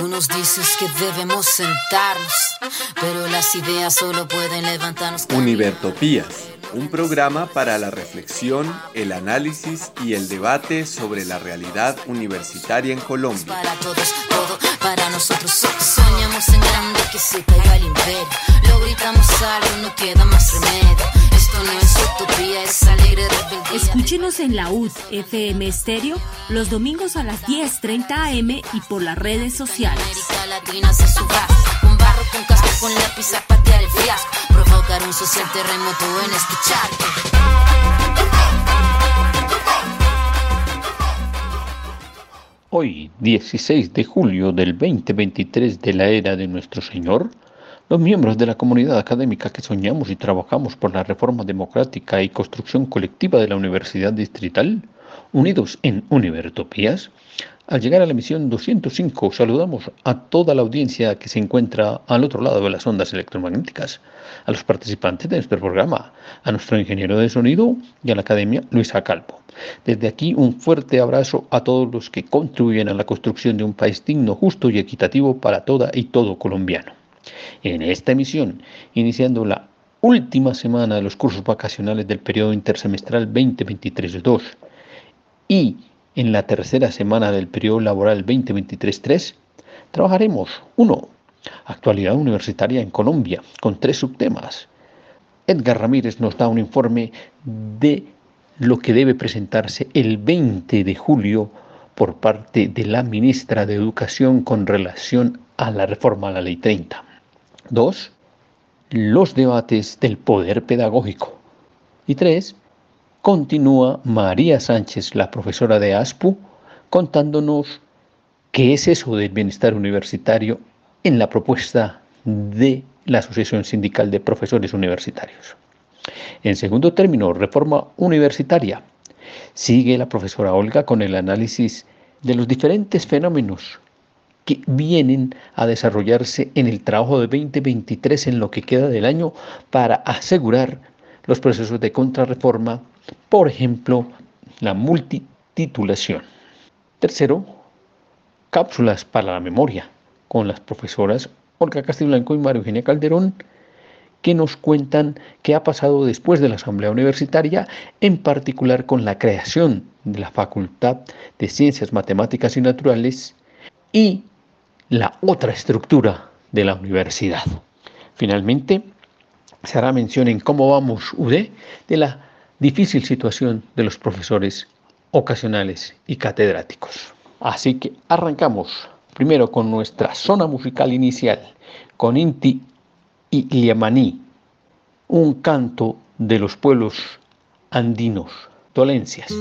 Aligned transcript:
Tú 0.00 0.08
nos 0.08 0.28
dices 0.28 0.78
que 0.78 0.88
debemos 0.98 1.44
sentarnos, 1.44 2.32
pero 2.98 3.26
las 3.26 3.54
ideas 3.54 3.94
solo 3.94 4.26
pueden 4.26 4.64
levantarnos. 4.64 5.26
Univertopías, 5.34 6.24
un 6.72 6.88
programa 6.88 7.44
para 7.44 7.76
la 7.76 7.90
reflexión, 7.90 8.74
el 8.94 9.12
análisis 9.12 9.92
y 10.02 10.14
el 10.14 10.26
debate 10.26 10.86
sobre 10.86 11.26
la 11.26 11.38
realidad 11.38 11.98
universitaria 12.06 12.94
en 12.94 13.00
Colombia. 13.00 13.44
Para 13.46 13.74
todos, 13.74 14.14
todo 14.30 14.58
para 14.80 15.10
nosotros. 15.10 15.50
Soñamos 15.50 16.48
en 16.48 16.60
grande 16.62 17.00
que 17.12 17.18
se 17.18 17.44
caiga 17.44 17.76
el 17.76 17.84
imperio. 17.84 18.26
Lo 18.70 18.80
gritamos 18.80 19.28
algo, 19.42 19.82
no 19.82 19.94
queda 19.96 20.24
más 20.24 20.54
remedio. 20.54 21.29
Esto 21.60 21.72
no 21.74 21.78
es 21.78 21.96
utopía, 22.14 22.64
es 22.64 22.82
alegre 22.84 23.28
rebeldía. 23.28 23.76
Escúchenos 23.76 24.40
en 24.40 24.56
la 24.56 24.70
UD 24.70 24.92
FM 25.10 25.66
Estéreo 25.66 26.16
los 26.48 26.70
domingos 26.70 27.16
a 27.16 27.22
las 27.22 27.42
10:30 27.42 28.38
am 28.38 28.50
y 28.50 28.80
por 28.88 29.02
las 29.02 29.18
redes 29.18 29.54
sociales. 29.56 30.02
América 30.02 30.46
Latina 30.46 30.92
se 30.94 31.06
suba 31.06 31.46
con 31.82 31.98
barro, 31.98 32.22
con 32.32 32.44
casco, 32.44 32.68
con 32.80 32.94
lápiz 32.94 33.34
a 33.34 33.42
patear 33.46 33.82
el 33.82 33.90
fiasco. 33.90 34.30
Provocar 34.48 35.02
un 35.02 35.12
social 35.12 35.46
terremoto 35.52 36.06
en 36.24 36.30
charco. 36.66 37.04
Hoy, 42.70 43.10
16 43.18 43.92
de 43.92 44.04
julio 44.04 44.52
del 44.52 44.78
2023 44.78 45.78
de 45.82 45.92
la 45.92 46.08
era 46.08 46.36
de 46.36 46.46
nuestro 46.46 46.80
Señor, 46.80 47.30
los 47.90 47.98
miembros 47.98 48.38
de 48.38 48.46
la 48.46 48.54
comunidad 48.54 48.96
académica 48.98 49.50
que 49.50 49.62
soñamos 49.62 50.10
y 50.10 50.16
trabajamos 50.16 50.76
por 50.76 50.94
la 50.94 51.02
reforma 51.02 51.42
democrática 51.42 52.22
y 52.22 52.28
construcción 52.28 52.86
colectiva 52.86 53.40
de 53.40 53.48
la 53.48 53.56
Universidad 53.56 54.12
Distrital, 54.12 54.80
unidos 55.32 55.76
en 55.82 56.04
Univertopías, 56.08 57.10
al 57.66 57.80
llegar 57.80 58.00
a 58.00 58.06
la 58.06 58.12
emisión 58.12 58.48
205 58.48 59.32
saludamos 59.32 59.90
a 60.04 60.14
toda 60.20 60.54
la 60.54 60.62
audiencia 60.62 61.16
que 61.16 61.28
se 61.28 61.40
encuentra 61.40 62.00
al 62.06 62.22
otro 62.22 62.40
lado 62.40 62.60
de 62.62 62.70
las 62.70 62.86
ondas 62.86 63.12
electromagnéticas, 63.12 64.00
a 64.46 64.52
los 64.52 64.62
participantes 64.62 65.28
de 65.28 65.38
nuestro 65.38 65.58
programa, 65.58 66.12
a 66.44 66.52
nuestro 66.52 66.78
ingeniero 66.78 67.18
de 67.18 67.28
sonido 67.28 67.74
y 68.04 68.12
a 68.12 68.14
la 68.14 68.20
Academia 68.20 68.62
Luisa 68.70 69.02
Calvo. 69.02 69.40
Desde 69.84 70.06
aquí 70.06 70.32
un 70.36 70.60
fuerte 70.60 71.00
abrazo 71.00 71.48
a 71.50 71.64
todos 71.64 71.92
los 71.92 72.08
que 72.08 72.24
contribuyen 72.24 72.88
a 72.88 72.94
la 72.94 73.04
construcción 73.04 73.56
de 73.56 73.64
un 73.64 73.72
país 73.72 74.04
digno, 74.04 74.36
justo 74.36 74.70
y 74.70 74.78
equitativo 74.78 75.38
para 75.38 75.64
toda 75.64 75.90
y 75.92 76.04
todo 76.04 76.38
colombiano. 76.38 76.99
En 77.62 77.82
esta 77.82 78.12
emisión, 78.12 78.62
iniciando 78.94 79.44
la 79.44 79.68
última 80.00 80.54
semana 80.54 80.96
de 80.96 81.02
los 81.02 81.16
cursos 81.16 81.44
vacacionales 81.44 82.06
del 82.06 82.20
periodo 82.20 82.52
intersemestral 82.52 83.32
2023-2 83.32 84.42
y 85.48 85.76
en 86.14 86.32
la 86.32 86.46
tercera 86.46 86.90
semana 86.90 87.32
del 87.32 87.48
periodo 87.48 87.80
laboral 87.80 88.24
2023-3, 88.24 89.34
trabajaremos 89.90 90.62
1. 90.76 91.08
Actualidad 91.66 92.14
universitaria 92.14 92.80
en 92.80 92.90
Colombia, 92.90 93.42
con 93.60 93.78
tres 93.78 93.98
subtemas. 93.98 94.68
Edgar 95.46 95.80
Ramírez 95.80 96.20
nos 96.20 96.36
da 96.36 96.48
un 96.48 96.58
informe 96.58 97.12
de 97.44 98.04
lo 98.58 98.78
que 98.78 98.92
debe 98.92 99.14
presentarse 99.14 99.88
el 99.94 100.18
20 100.18 100.84
de 100.84 100.94
julio 100.94 101.50
por 101.94 102.16
parte 102.16 102.68
de 102.68 102.84
la 102.84 103.02
ministra 103.02 103.66
de 103.66 103.74
Educación 103.74 104.42
con 104.42 104.66
relación 104.66 105.40
a 105.56 105.70
la 105.70 105.86
reforma 105.86 106.28
a 106.28 106.32
la 106.32 106.40
Ley 106.40 106.56
30. 106.56 107.09
2. 107.70 108.12
Los 108.90 109.34
debates 109.34 109.98
del 110.00 110.18
poder 110.18 110.64
pedagógico. 110.64 111.38
Y 112.06 112.16
3. 112.16 112.56
Continúa 113.22 114.00
María 114.02 114.58
Sánchez, 114.58 115.14
la 115.14 115.30
profesora 115.30 115.78
de 115.78 115.94
ASPU, 115.94 116.36
contándonos 116.88 117.80
qué 118.50 118.74
es 118.74 118.88
eso 118.88 119.14
del 119.14 119.30
bienestar 119.30 119.74
universitario 119.74 120.58
en 121.04 121.18
la 121.18 121.28
propuesta 121.28 122.00
de 122.24 122.82
la 123.04 123.18
Asociación 123.18 123.64
Sindical 123.64 124.10
de 124.10 124.18
Profesores 124.18 124.74
Universitarios. 124.74 125.56
En 126.42 126.56
segundo 126.56 126.92
término, 126.92 127.32
reforma 127.32 127.86
universitaria. 127.96 128.82
Sigue 129.54 129.96
la 129.96 130.08
profesora 130.08 130.52
Olga 130.54 130.84
con 130.84 131.02
el 131.02 131.14
análisis 131.14 131.86
de 132.22 132.34
los 132.34 132.48
diferentes 132.48 133.06
fenómenos 133.06 133.78
que 134.44 134.60
vienen 134.66 135.34
a 135.54 135.66
desarrollarse 135.66 136.50
en 136.54 136.66
el 136.66 136.82
trabajo 136.82 137.20
de 137.20 137.26
2023 137.26 138.26
en 138.28 138.38
lo 138.40 138.50
que 138.50 138.62
queda 138.62 138.88
del 138.88 139.04
año 139.04 139.32
para 139.70 139.96
asegurar 139.96 140.78
los 141.26 141.40
procesos 141.40 141.80
de 141.80 141.92
contrarreforma, 141.92 142.80
por 143.28 143.48
ejemplo, 143.48 144.06
la 144.60 144.74
multititulación. 144.74 146.22
Tercero, 146.98 147.44
cápsulas 148.50 149.04
para 149.04 149.32
la 149.32 149.40
memoria 149.40 149.88
con 150.28 150.48
las 150.48 150.60
profesoras 150.60 151.30
Olga 151.58 151.82
Castiblanco 151.82 152.34
y 152.34 152.38
María 152.38 152.60
Eugenia 152.60 152.82
Calderón, 152.82 153.34
que 154.22 154.34
nos 154.34 154.56
cuentan 154.56 155.18
qué 155.42 155.54
ha 155.54 155.62
pasado 155.62 156.06
después 156.06 156.40
de 156.40 156.48
la 156.48 156.54
Asamblea 156.54 156.90
Universitaria, 156.90 157.68
en 158.00 158.16
particular 158.16 158.86
con 158.86 159.04
la 159.04 159.18
creación 159.18 159.84
de 160.04 160.20
la 160.20 160.30
Facultad 160.30 160.98
de 161.38 161.48
Ciencias 161.48 161.92
Matemáticas 161.92 162.56
y 162.56 162.62
Naturales 162.62 163.34
y 163.92 164.24
la 164.90 165.16
otra 165.20 165.52
estructura 165.52 166.30
de 166.50 166.64
la 166.64 166.74
universidad. 166.74 167.44
Finalmente, 168.16 168.82
se 169.62 169.78
hará 169.78 169.92
mención 169.92 170.26
en 170.26 170.40
cómo 170.40 170.68
vamos 170.68 171.12
UD 171.16 171.46
de 171.86 171.96
la 171.96 172.26
difícil 172.58 173.04
situación 173.04 173.62
de 173.76 173.84
los 173.84 173.96
profesores 173.98 174.66
ocasionales 175.12 175.94
y 176.08 176.16
catedráticos. 176.16 177.14
Así 177.38 177.74
que 177.74 177.92
arrancamos 178.08 178.88
primero 179.14 179.50
con 179.50 179.70
nuestra 179.70 180.14
zona 180.14 180.48
musical 180.48 180.92
inicial, 180.92 181.40
con 181.96 182.16
Inti 182.16 182.60
y 183.30 183.42
Liamaní, 183.54 184.20
un 185.06 185.34
canto 185.34 185.96
de 186.18 186.40
los 186.40 186.56
pueblos 186.56 187.20
andinos, 187.70 188.32
dolencias. 188.74 189.32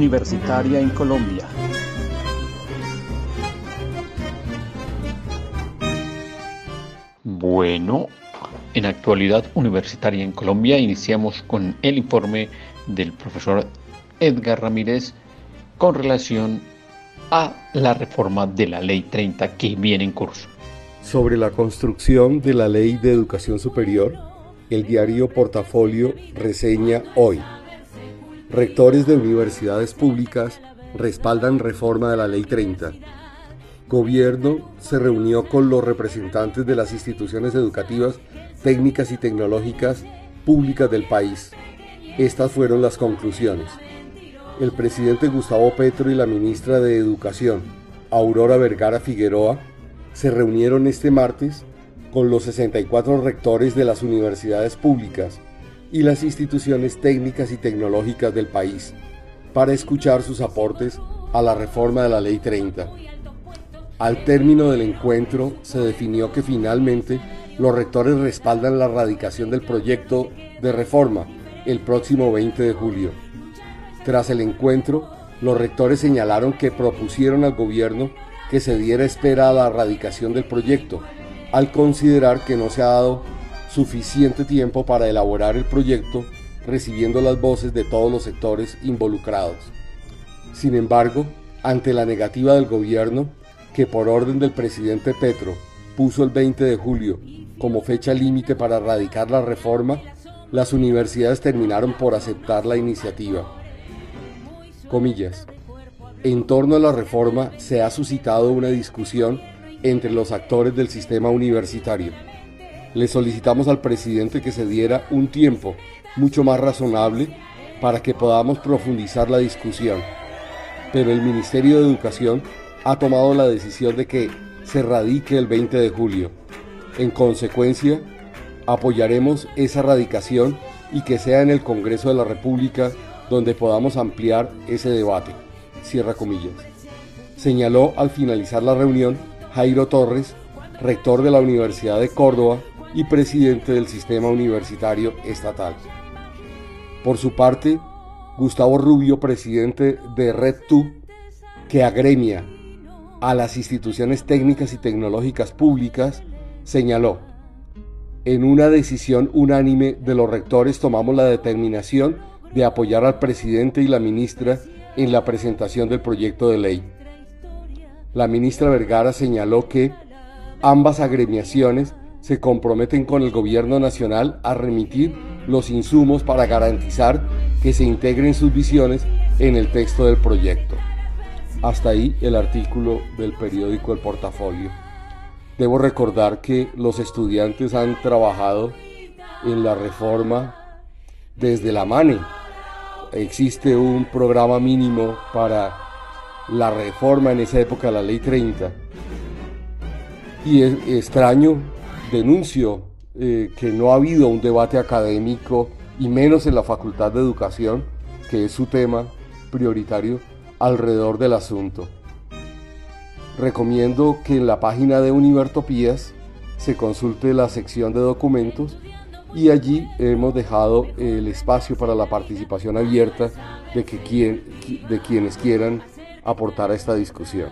Universitaria 0.00 0.80
en 0.80 0.88
Colombia. 0.88 1.46
Bueno, 7.22 8.06
en 8.72 8.86
actualidad 8.86 9.44
universitaria 9.52 10.24
en 10.24 10.32
Colombia 10.32 10.78
iniciamos 10.78 11.42
con 11.46 11.76
el 11.82 11.98
informe 11.98 12.48
del 12.86 13.12
profesor 13.12 13.66
Edgar 14.20 14.62
Ramírez 14.62 15.12
con 15.76 15.94
relación 15.94 16.62
a 17.30 17.52
la 17.74 17.92
reforma 17.92 18.46
de 18.46 18.68
la 18.68 18.80
Ley 18.80 19.02
30 19.02 19.58
que 19.58 19.76
viene 19.76 20.04
en 20.04 20.12
curso. 20.12 20.48
Sobre 21.02 21.36
la 21.36 21.50
construcción 21.50 22.40
de 22.40 22.54
la 22.54 22.68
Ley 22.68 22.96
de 22.96 23.12
Educación 23.12 23.58
Superior, 23.58 24.14
el 24.70 24.82
diario 24.86 25.28
Portafolio 25.28 26.14
reseña 26.34 27.02
hoy. 27.16 27.38
Rectores 28.50 29.06
de 29.06 29.16
universidades 29.16 29.94
públicas 29.94 30.60
respaldan 30.94 31.58
reforma 31.58 32.10
de 32.10 32.16
la 32.16 32.28
Ley 32.28 32.42
30. 32.42 32.92
Gobierno 33.88 34.72
se 34.80 34.98
reunió 34.98 35.48
con 35.48 35.70
los 35.70 35.84
representantes 35.84 36.66
de 36.66 36.76
las 36.76 36.92
instituciones 36.92 37.54
educativas, 37.54 38.18
técnicas 38.62 39.12
y 39.12 39.16
tecnológicas 39.16 40.04
públicas 40.44 40.90
del 40.90 41.06
país. 41.06 41.52
Estas 42.18 42.52
fueron 42.52 42.82
las 42.82 42.98
conclusiones 42.98 43.70
el 44.60 44.72
presidente 44.72 45.28
Gustavo 45.28 45.74
Petro 45.74 46.10
y 46.10 46.14
la 46.14 46.26
ministra 46.26 46.80
de 46.80 46.98
Educación, 46.98 47.62
Aurora 48.10 48.58
Vergara 48.58 49.00
Figueroa, 49.00 49.58
se 50.12 50.30
reunieron 50.30 50.86
este 50.86 51.10
martes 51.10 51.64
con 52.12 52.28
los 52.28 52.42
64 52.42 53.22
rectores 53.22 53.74
de 53.74 53.86
las 53.86 54.02
universidades 54.02 54.76
públicas 54.76 55.40
y 55.92 56.02
las 56.02 56.22
instituciones 56.22 57.00
técnicas 57.00 57.50
y 57.52 57.56
tecnológicas 57.56 58.34
del 58.34 58.46
país 58.46 58.94
para 59.52 59.72
escuchar 59.72 60.22
sus 60.22 60.40
aportes 60.40 61.00
a 61.32 61.42
la 61.42 61.54
reforma 61.54 62.02
de 62.02 62.08
la 62.08 62.20
Ley 62.20 62.38
30. 62.38 62.88
Al 63.98 64.24
término 64.24 64.70
del 64.70 64.82
encuentro 64.82 65.54
se 65.62 65.80
definió 65.80 66.32
que 66.32 66.42
finalmente 66.42 67.20
los 67.58 67.74
rectores 67.74 68.16
respaldan 68.16 68.78
la 68.78 68.88
radicación 68.88 69.50
del 69.50 69.62
proyecto 69.62 70.30
de 70.62 70.72
reforma 70.72 71.26
el 71.66 71.80
próximo 71.80 72.32
20 72.32 72.62
de 72.62 72.72
julio. 72.72 73.10
Tras 74.04 74.30
el 74.30 74.40
encuentro, 74.40 75.10
los 75.40 75.58
rectores 75.58 76.00
señalaron 76.00 76.54
que 76.54 76.70
propusieron 76.70 77.44
al 77.44 77.54
gobierno 77.54 78.10
que 78.50 78.60
se 78.60 78.78
diera 78.78 79.04
espera 79.04 79.48
a 79.48 79.52
la 79.52 79.66
erradicación 79.66 80.32
del 80.32 80.44
proyecto, 80.44 81.02
al 81.52 81.70
considerar 81.70 82.44
que 82.44 82.56
no 82.56 82.70
se 82.70 82.82
ha 82.82 82.86
dado 82.86 83.22
suficiente 83.72 84.44
tiempo 84.44 84.84
para 84.84 85.08
elaborar 85.08 85.56
el 85.56 85.64
proyecto, 85.64 86.24
recibiendo 86.66 87.20
las 87.20 87.40
voces 87.40 87.72
de 87.72 87.84
todos 87.84 88.10
los 88.10 88.24
sectores 88.24 88.76
involucrados. 88.82 89.56
Sin 90.52 90.74
embargo, 90.74 91.26
ante 91.62 91.92
la 91.92 92.04
negativa 92.04 92.54
del 92.54 92.66
gobierno, 92.66 93.28
que 93.74 93.86
por 93.86 94.08
orden 94.08 94.38
del 94.38 94.50
presidente 94.50 95.14
Petro 95.18 95.54
puso 95.96 96.24
el 96.24 96.30
20 96.30 96.64
de 96.64 96.76
julio 96.76 97.20
como 97.58 97.82
fecha 97.82 98.12
límite 98.14 98.56
para 98.56 98.78
erradicar 98.78 99.30
la 99.30 99.42
reforma, 99.42 100.00
las 100.50 100.72
universidades 100.72 101.40
terminaron 101.40 101.94
por 101.94 102.14
aceptar 102.14 102.66
la 102.66 102.76
iniciativa 102.76 103.60
comillas, 104.90 105.46
en 106.24 106.46
torno 106.46 106.76
a 106.76 106.80
la 106.80 106.92
reforma 106.92 107.52
se 107.56 107.80
ha 107.80 107.90
suscitado 107.90 108.50
una 108.50 108.68
discusión 108.68 109.40
entre 109.82 110.10
los 110.10 110.32
actores 110.32 110.74
del 110.76 110.88
sistema 110.88 111.30
universitario. 111.30 112.12
Le 112.94 113.06
solicitamos 113.06 113.68
al 113.68 113.80
presidente 113.80 114.42
que 114.42 114.50
se 114.50 114.66
diera 114.66 115.06
un 115.10 115.28
tiempo 115.28 115.76
mucho 116.16 116.42
más 116.42 116.58
razonable 116.58 117.28
para 117.80 118.02
que 118.02 118.14
podamos 118.14 118.58
profundizar 118.58 119.30
la 119.30 119.38
discusión. 119.38 120.00
Pero 120.92 121.12
el 121.12 121.22
Ministerio 121.22 121.78
de 121.78 121.86
Educación 121.86 122.42
ha 122.82 122.98
tomado 122.98 123.32
la 123.34 123.46
decisión 123.46 123.96
de 123.96 124.06
que 124.06 124.30
se 124.64 124.82
radique 124.82 125.38
el 125.38 125.46
20 125.46 125.76
de 125.76 125.90
julio. 125.90 126.30
En 126.98 127.10
consecuencia, 127.10 128.00
apoyaremos 128.66 129.46
esa 129.56 129.82
radicación 129.82 130.58
y 130.92 131.02
que 131.02 131.18
sea 131.18 131.42
en 131.42 131.50
el 131.50 131.62
Congreso 131.62 132.08
de 132.08 132.16
la 132.16 132.24
República 132.24 132.90
donde 133.28 133.54
podamos 133.54 133.96
ampliar 133.96 134.50
ese 134.68 134.90
debate. 134.90 135.30
Cierra 135.84 136.14
comillas. 136.14 136.52
Señaló 137.36 137.94
al 137.96 138.10
finalizar 138.10 138.62
la 138.62 138.74
reunión 138.74 139.16
Jairo 139.52 139.86
Torres, 139.86 140.34
rector 140.80 141.22
de 141.22 141.30
la 141.30 141.38
Universidad 141.38 142.00
de 142.00 142.08
Córdoba 142.08 142.58
y 142.94 143.04
presidente 143.04 143.72
del 143.72 143.86
Sistema 143.86 144.28
Universitario 144.28 145.14
Estatal. 145.24 145.74
Por 147.04 147.18
su 147.18 147.34
parte, 147.34 147.78
Gustavo 148.36 148.78
Rubio, 148.78 149.20
presidente 149.20 149.98
de 150.16 150.32
RedTu, 150.32 150.92
que 151.68 151.84
agremia 151.84 152.44
a 153.20 153.34
las 153.34 153.56
instituciones 153.56 154.24
técnicas 154.24 154.72
y 154.72 154.78
tecnológicas 154.78 155.52
públicas, 155.52 156.22
señaló, 156.64 157.18
en 158.24 158.44
una 158.44 158.68
decisión 158.68 159.30
unánime 159.32 159.94
de 159.94 160.14
los 160.14 160.28
rectores 160.28 160.78
tomamos 160.78 161.14
la 161.14 161.24
determinación 161.24 162.18
de 162.54 162.64
apoyar 162.64 163.04
al 163.04 163.18
presidente 163.18 163.82
y 163.82 163.88
la 163.88 163.98
ministra 163.98 164.58
en 164.96 165.12
la 165.12 165.24
presentación 165.24 165.88
del 165.88 166.00
proyecto 166.00 166.50
de 166.50 166.58
ley. 166.58 166.82
La 168.12 168.26
ministra 168.26 168.68
Vergara 168.68 169.12
señaló 169.12 169.68
que 169.68 169.92
ambas 170.60 171.00
agremiaciones 171.00 171.94
se 172.20 172.40
comprometen 172.40 173.04
con 173.04 173.22
el 173.22 173.30
gobierno 173.30 173.80
nacional 173.80 174.40
a 174.42 174.54
remitir 174.54 175.14
los 175.46 175.70
insumos 175.70 176.22
para 176.22 176.46
garantizar 176.46 177.22
que 177.62 177.72
se 177.72 177.84
integren 177.84 178.34
sus 178.34 178.52
visiones 178.52 179.06
en 179.38 179.56
el 179.56 179.70
texto 179.72 180.06
del 180.06 180.16
proyecto. 180.16 180.76
Hasta 181.62 181.90
ahí 181.90 182.16
el 182.20 182.36
artículo 182.36 183.00
del 183.18 183.32
periódico 183.34 183.92
El 183.92 184.00
Portafolio. 184.00 184.70
Debo 185.58 185.78
recordar 185.78 186.40
que 186.40 186.68
los 186.74 186.98
estudiantes 186.98 187.74
han 187.74 188.00
trabajado 188.00 188.72
en 189.44 189.62
la 189.62 189.74
reforma 189.74 190.54
desde 191.36 191.72
la 191.72 191.84
MANE, 191.84 192.18
existe 193.12 193.74
un 193.76 194.04
programa 194.04 194.60
mínimo 194.60 195.16
para 195.32 195.76
la 196.48 196.70
reforma 196.70 197.32
en 197.32 197.40
esa 197.40 197.60
época 197.60 197.90
la 197.90 198.02
ley 198.02 198.18
30. 198.18 198.70
Y 200.44 200.62
es 200.62 200.74
extraño, 200.88 201.60
denuncio 202.10 202.82
eh, 203.18 203.50
que 203.56 203.70
no 203.70 203.92
ha 203.92 203.96
habido 203.96 204.28
un 204.28 204.40
debate 204.40 204.78
académico 204.78 205.68
y 205.98 206.08
menos 206.08 206.46
en 206.46 206.54
la 206.54 206.62
Facultad 206.62 207.12
de 207.12 207.20
Educación, 207.20 207.84
que 208.30 208.44
es 208.44 208.52
su 208.52 208.66
tema 208.66 209.06
prioritario, 209.50 210.20
alrededor 210.58 211.18
del 211.18 211.32
asunto. 211.32 211.88
Recomiendo 213.38 214.18
que 214.24 214.36
en 214.36 214.46
la 214.46 214.60
página 214.60 215.00
de 215.00 215.10
Univertopías 215.10 216.12
se 216.56 216.76
consulte 216.76 217.32
la 217.32 217.48
sección 217.48 217.92
de 217.92 218.00
documentos 218.00 218.76
y 219.34 219.50
allí 219.50 219.88
hemos 219.98 220.34
dejado 220.34 220.86
el 220.98 221.26
espacio 221.28 221.76
para 221.76 221.94
la 221.94 222.06
participación 222.06 222.76
abierta 222.76 223.30
de, 223.74 223.84
que 223.84 224.42
de 224.88 225.00
quienes 225.00 225.36
quieran 225.36 225.82
aportar 226.24 226.70
a 226.70 226.74
esta 226.74 226.94
discusión. 226.94 227.50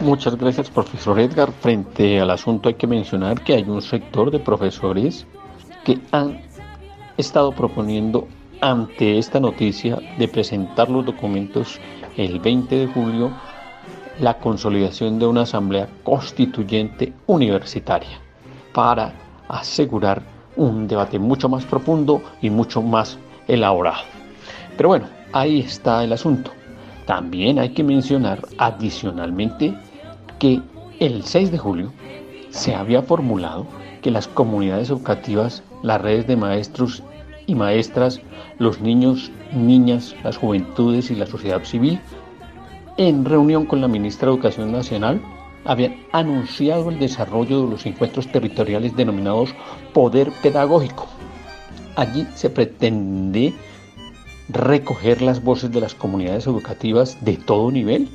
Muchas 0.00 0.36
gracias, 0.36 0.70
profesor 0.70 1.18
Edgar. 1.18 1.52
Frente 1.52 2.20
al 2.20 2.30
asunto 2.30 2.68
hay 2.68 2.74
que 2.74 2.86
mencionar 2.86 3.42
que 3.42 3.54
hay 3.54 3.62
un 3.62 3.82
sector 3.82 4.30
de 4.30 4.38
profesores 4.38 5.26
que 5.84 5.98
han 6.12 6.40
estado 7.16 7.52
proponiendo 7.52 8.28
ante 8.60 9.18
esta 9.18 9.40
noticia 9.40 9.98
de 10.18 10.28
presentar 10.28 10.88
los 10.88 11.04
documentos 11.04 11.80
el 12.16 12.40
20 12.40 12.76
de 12.76 12.86
julio 12.86 13.32
la 14.20 14.38
consolidación 14.38 15.18
de 15.18 15.26
una 15.26 15.42
asamblea 15.42 15.88
constituyente 16.02 17.12
universitaria 17.26 18.20
para 18.72 19.12
asegurar 19.48 20.22
un 20.56 20.86
debate 20.86 21.18
mucho 21.18 21.48
más 21.48 21.64
profundo 21.64 22.22
y 22.40 22.50
mucho 22.50 22.80
más 22.80 23.18
elaborado. 23.48 24.04
Pero 24.76 24.88
bueno, 24.90 25.08
ahí 25.32 25.60
está 25.60 26.04
el 26.04 26.12
asunto. 26.12 26.52
También 27.06 27.58
hay 27.58 27.70
que 27.70 27.84
mencionar 27.84 28.40
adicionalmente 28.58 29.74
que 30.38 30.60
el 31.00 31.24
6 31.24 31.52
de 31.52 31.58
julio 31.58 31.92
se 32.50 32.74
había 32.74 33.02
formulado 33.02 33.66
que 34.00 34.10
las 34.10 34.28
comunidades 34.28 34.90
educativas, 34.90 35.62
las 35.82 36.00
redes 36.00 36.26
de 36.26 36.36
maestros 36.36 37.02
y 37.46 37.54
maestras, 37.54 38.20
los 38.58 38.80
niños, 38.80 39.30
niñas, 39.52 40.14
las 40.22 40.36
juventudes 40.36 41.10
y 41.10 41.14
la 41.14 41.26
sociedad 41.26 41.64
civil, 41.64 42.00
en 42.96 43.24
reunión 43.24 43.66
con 43.66 43.80
la 43.80 43.88
ministra 43.88 44.28
de 44.28 44.34
Educación 44.34 44.72
Nacional, 44.72 45.20
habían 45.64 45.96
anunciado 46.12 46.90
el 46.90 46.98
desarrollo 46.98 47.62
de 47.62 47.70
los 47.70 47.86
encuentros 47.86 48.28
territoriales 48.28 48.94
denominados 48.96 49.54
poder 49.92 50.30
pedagógico. 50.42 51.06
Allí 51.96 52.26
se 52.34 52.50
pretende 52.50 53.54
recoger 54.48 55.22
las 55.22 55.42
voces 55.42 55.72
de 55.72 55.80
las 55.80 55.94
comunidades 55.94 56.46
educativas 56.46 57.22
de 57.24 57.36
todo 57.36 57.70
nivel 57.70 58.08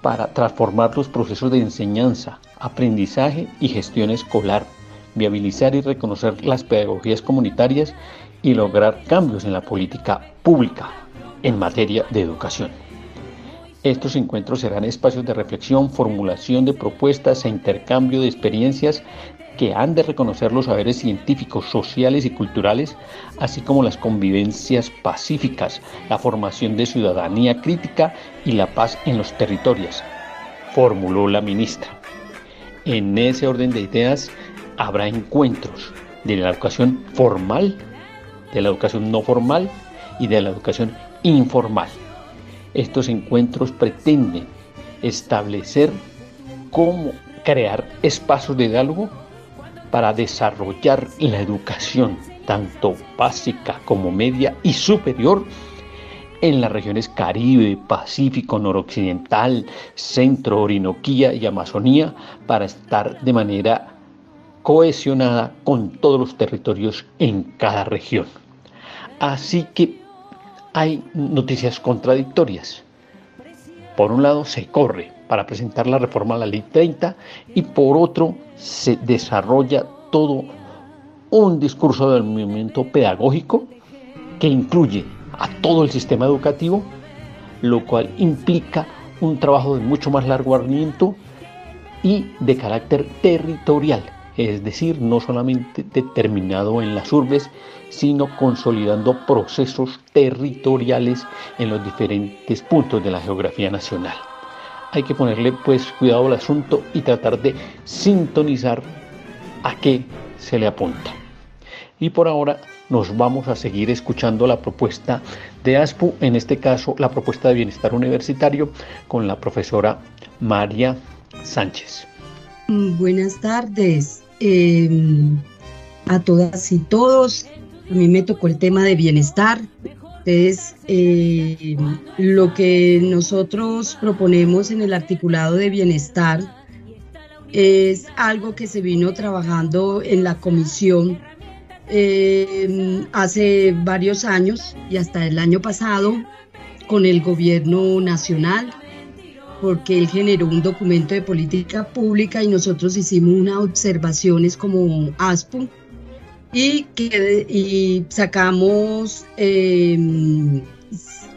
para 0.00 0.32
transformar 0.32 0.96
los 0.96 1.08
procesos 1.08 1.50
de 1.50 1.60
enseñanza, 1.60 2.40
aprendizaje 2.58 3.48
y 3.60 3.68
gestión 3.68 4.10
escolar, 4.10 4.64
viabilizar 5.14 5.74
y 5.74 5.80
reconocer 5.80 6.44
las 6.44 6.64
pedagogías 6.64 7.22
comunitarias 7.22 7.94
y 8.42 8.54
lograr 8.54 9.04
cambios 9.06 9.44
en 9.44 9.52
la 9.52 9.60
política 9.60 10.32
pública 10.42 10.90
en 11.42 11.58
materia 11.58 12.04
de 12.10 12.22
educación. 12.22 12.70
Estos 13.84 14.14
encuentros 14.14 14.60
serán 14.60 14.84
espacios 14.84 15.24
de 15.24 15.34
reflexión, 15.34 15.90
formulación 15.90 16.64
de 16.64 16.72
propuestas 16.72 17.44
e 17.44 17.48
intercambio 17.48 18.20
de 18.20 18.28
experiencias 18.28 19.02
que 19.56 19.74
han 19.74 19.94
de 19.94 20.02
reconocer 20.02 20.52
los 20.52 20.66
saberes 20.66 20.98
científicos, 20.98 21.66
sociales 21.66 22.24
y 22.24 22.30
culturales, 22.30 22.96
así 23.38 23.60
como 23.60 23.82
las 23.82 23.96
convivencias 23.96 24.90
pacíficas, 25.02 25.80
la 26.08 26.18
formación 26.18 26.76
de 26.76 26.86
ciudadanía 26.86 27.60
crítica 27.60 28.14
y 28.44 28.52
la 28.52 28.66
paz 28.74 28.98
en 29.04 29.18
los 29.18 29.36
territorios, 29.36 30.02
formuló 30.74 31.28
la 31.28 31.40
ministra. 31.40 31.88
En 32.84 33.16
ese 33.18 33.46
orden 33.46 33.70
de 33.70 33.82
ideas 33.82 34.30
habrá 34.76 35.06
encuentros 35.06 35.92
de 36.24 36.36
la 36.36 36.50
educación 36.50 37.04
formal, 37.14 37.76
de 38.52 38.60
la 38.60 38.68
educación 38.68 39.10
no 39.10 39.22
formal 39.22 39.70
y 40.18 40.26
de 40.26 40.40
la 40.40 40.50
educación 40.50 40.96
informal. 41.22 41.88
Estos 42.74 43.08
encuentros 43.08 43.70
pretenden 43.70 44.46
establecer 45.02 45.90
cómo 46.70 47.12
crear 47.44 47.84
espacios 48.02 48.56
de 48.56 48.68
diálogo 48.68 49.10
para 49.92 50.12
desarrollar 50.14 51.06
la 51.18 51.40
educación, 51.40 52.18
tanto 52.46 52.96
básica 53.16 53.80
como 53.84 54.10
media 54.10 54.56
y 54.64 54.72
superior, 54.72 55.44
en 56.40 56.60
las 56.60 56.72
regiones 56.72 57.08
Caribe, 57.08 57.78
Pacífico, 57.86 58.58
Noroccidental, 58.58 59.64
Centro, 59.94 60.62
Orinoquía 60.62 61.34
y 61.34 61.46
Amazonía, 61.46 62.12
para 62.48 62.64
estar 62.64 63.20
de 63.20 63.32
manera 63.32 63.94
cohesionada 64.62 65.52
con 65.62 65.90
todos 65.90 66.18
los 66.18 66.36
territorios 66.36 67.04
en 67.20 67.44
cada 67.58 67.84
región. 67.84 68.26
Así 69.20 69.66
que 69.74 70.00
hay 70.72 71.04
noticias 71.14 71.78
contradictorias. 71.78 72.82
Por 73.96 74.10
un 74.10 74.22
lado, 74.22 74.44
se 74.44 74.66
corre 74.66 75.12
para 75.32 75.46
presentar 75.46 75.86
la 75.86 75.96
reforma 75.96 76.34
a 76.34 76.38
la 76.40 76.44
ley 76.44 76.62
30 76.72 77.16
y 77.54 77.62
por 77.62 77.96
otro, 77.96 78.34
se 78.54 78.96
desarrolla 78.96 79.82
todo 80.10 80.44
un 81.30 81.58
discurso 81.58 82.10
del 82.10 82.22
movimiento 82.22 82.84
pedagógico 82.84 83.64
que 84.38 84.48
incluye 84.48 85.06
a 85.38 85.48
todo 85.62 85.84
el 85.84 85.90
sistema 85.90 86.26
educativo, 86.26 86.82
lo 87.62 87.82
cual 87.86 88.10
implica 88.18 88.86
un 89.22 89.38
trabajo 89.38 89.74
de 89.74 89.80
mucho 89.80 90.10
más 90.10 90.28
largo 90.28 90.54
aliento 90.54 91.16
y 92.02 92.26
de 92.40 92.54
carácter 92.54 93.06
territorial, 93.22 94.02
es 94.36 94.62
decir, 94.62 95.00
no 95.00 95.18
solamente 95.18 95.82
determinado 95.82 96.82
en 96.82 96.94
las 96.94 97.10
urbes, 97.10 97.48
sino 97.88 98.36
consolidando 98.36 99.24
procesos 99.24 99.98
territoriales 100.12 101.26
en 101.58 101.70
los 101.70 101.82
diferentes 101.82 102.60
puntos 102.60 103.02
de 103.02 103.10
la 103.10 103.20
geografía 103.22 103.70
nacional. 103.70 104.16
Hay 104.92 105.02
que 105.02 105.14
ponerle 105.14 105.52
pues 105.52 105.86
cuidado 105.98 106.26
al 106.26 106.34
asunto 106.34 106.82
y 106.94 107.00
tratar 107.00 107.40
de 107.40 107.54
sintonizar 107.84 108.82
a 109.62 109.74
qué 109.76 110.04
se 110.38 110.58
le 110.58 110.66
apunta. 110.66 111.14
Y 111.98 112.10
por 112.10 112.28
ahora 112.28 112.60
nos 112.90 113.16
vamos 113.16 113.48
a 113.48 113.56
seguir 113.56 113.88
escuchando 113.90 114.46
la 114.46 114.60
propuesta 114.60 115.22
de 115.64 115.78
ASPU, 115.78 116.14
en 116.20 116.36
este 116.36 116.58
caso 116.58 116.94
la 116.98 117.10
propuesta 117.10 117.48
de 117.48 117.54
bienestar 117.54 117.94
universitario 117.94 118.70
con 119.08 119.26
la 119.26 119.40
profesora 119.40 119.98
María 120.40 120.96
Sánchez. 121.42 122.06
Buenas 122.68 123.40
tardes 123.40 124.22
em, 124.40 125.38
a 126.06 126.20
todas 126.20 126.70
y 126.70 126.78
todos. 126.78 127.46
A 127.90 127.94
mí 127.94 128.08
me 128.08 128.22
tocó 128.22 128.46
el 128.46 128.58
tema 128.58 128.82
de 128.82 128.94
bienestar. 128.94 129.60
Entonces, 130.24 130.76
eh, 130.86 131.76
lo 132.16 132.54
que 132.54 133.00
nosotros 133.02 133.98
proponemos 134.00 134.70
en 134.70 134.80
el 134.82 134.92
articulado 134.92 135.56
de 135.56 135.68
bienestar 135.68 136.40
es 137.52 138.06
algo 138.16 138.54
que 138.54 138.68
se 138.68 138.80
vino 138.80 139.12
trabajando 139.12 140.00
en 140.00 140.22
la 140.22 140.36
comisión 140.38 141.18
eh, 141.88 143.04
hace 143.12 143.74
varios 143.84 144.24
años 144.24 144.76
y 144.88 144.96
hasta 144.96 145.26
el 145.26 145.38
año 145.40 145.60
pasado 145.60 146.14
con 146.86 147.04
el 147.04 147.20
gobierno 147.20 148.00
nacional, 148.00 148.72
porque 149.60 149.98
él 149.98 150.08
generó 150.08 150.46
un 150.46 150.62
documento 150.62 151.14
de 151.14 151.22
política 151.22 151.84
pública 151.88 152.44
y 152.44 152.48
nosotros 152.48 152.96
hicimos 152.96 153.40
unas 153.40 153.56
observaciones 153.56 154.56
como 154.56 155.12
ASPO 155.18 155.68
y, 156.52 156.84
que, 156.94 157.46
y 157.48 158.04
sacamos 158.08 159.24
em, 159.36 160.62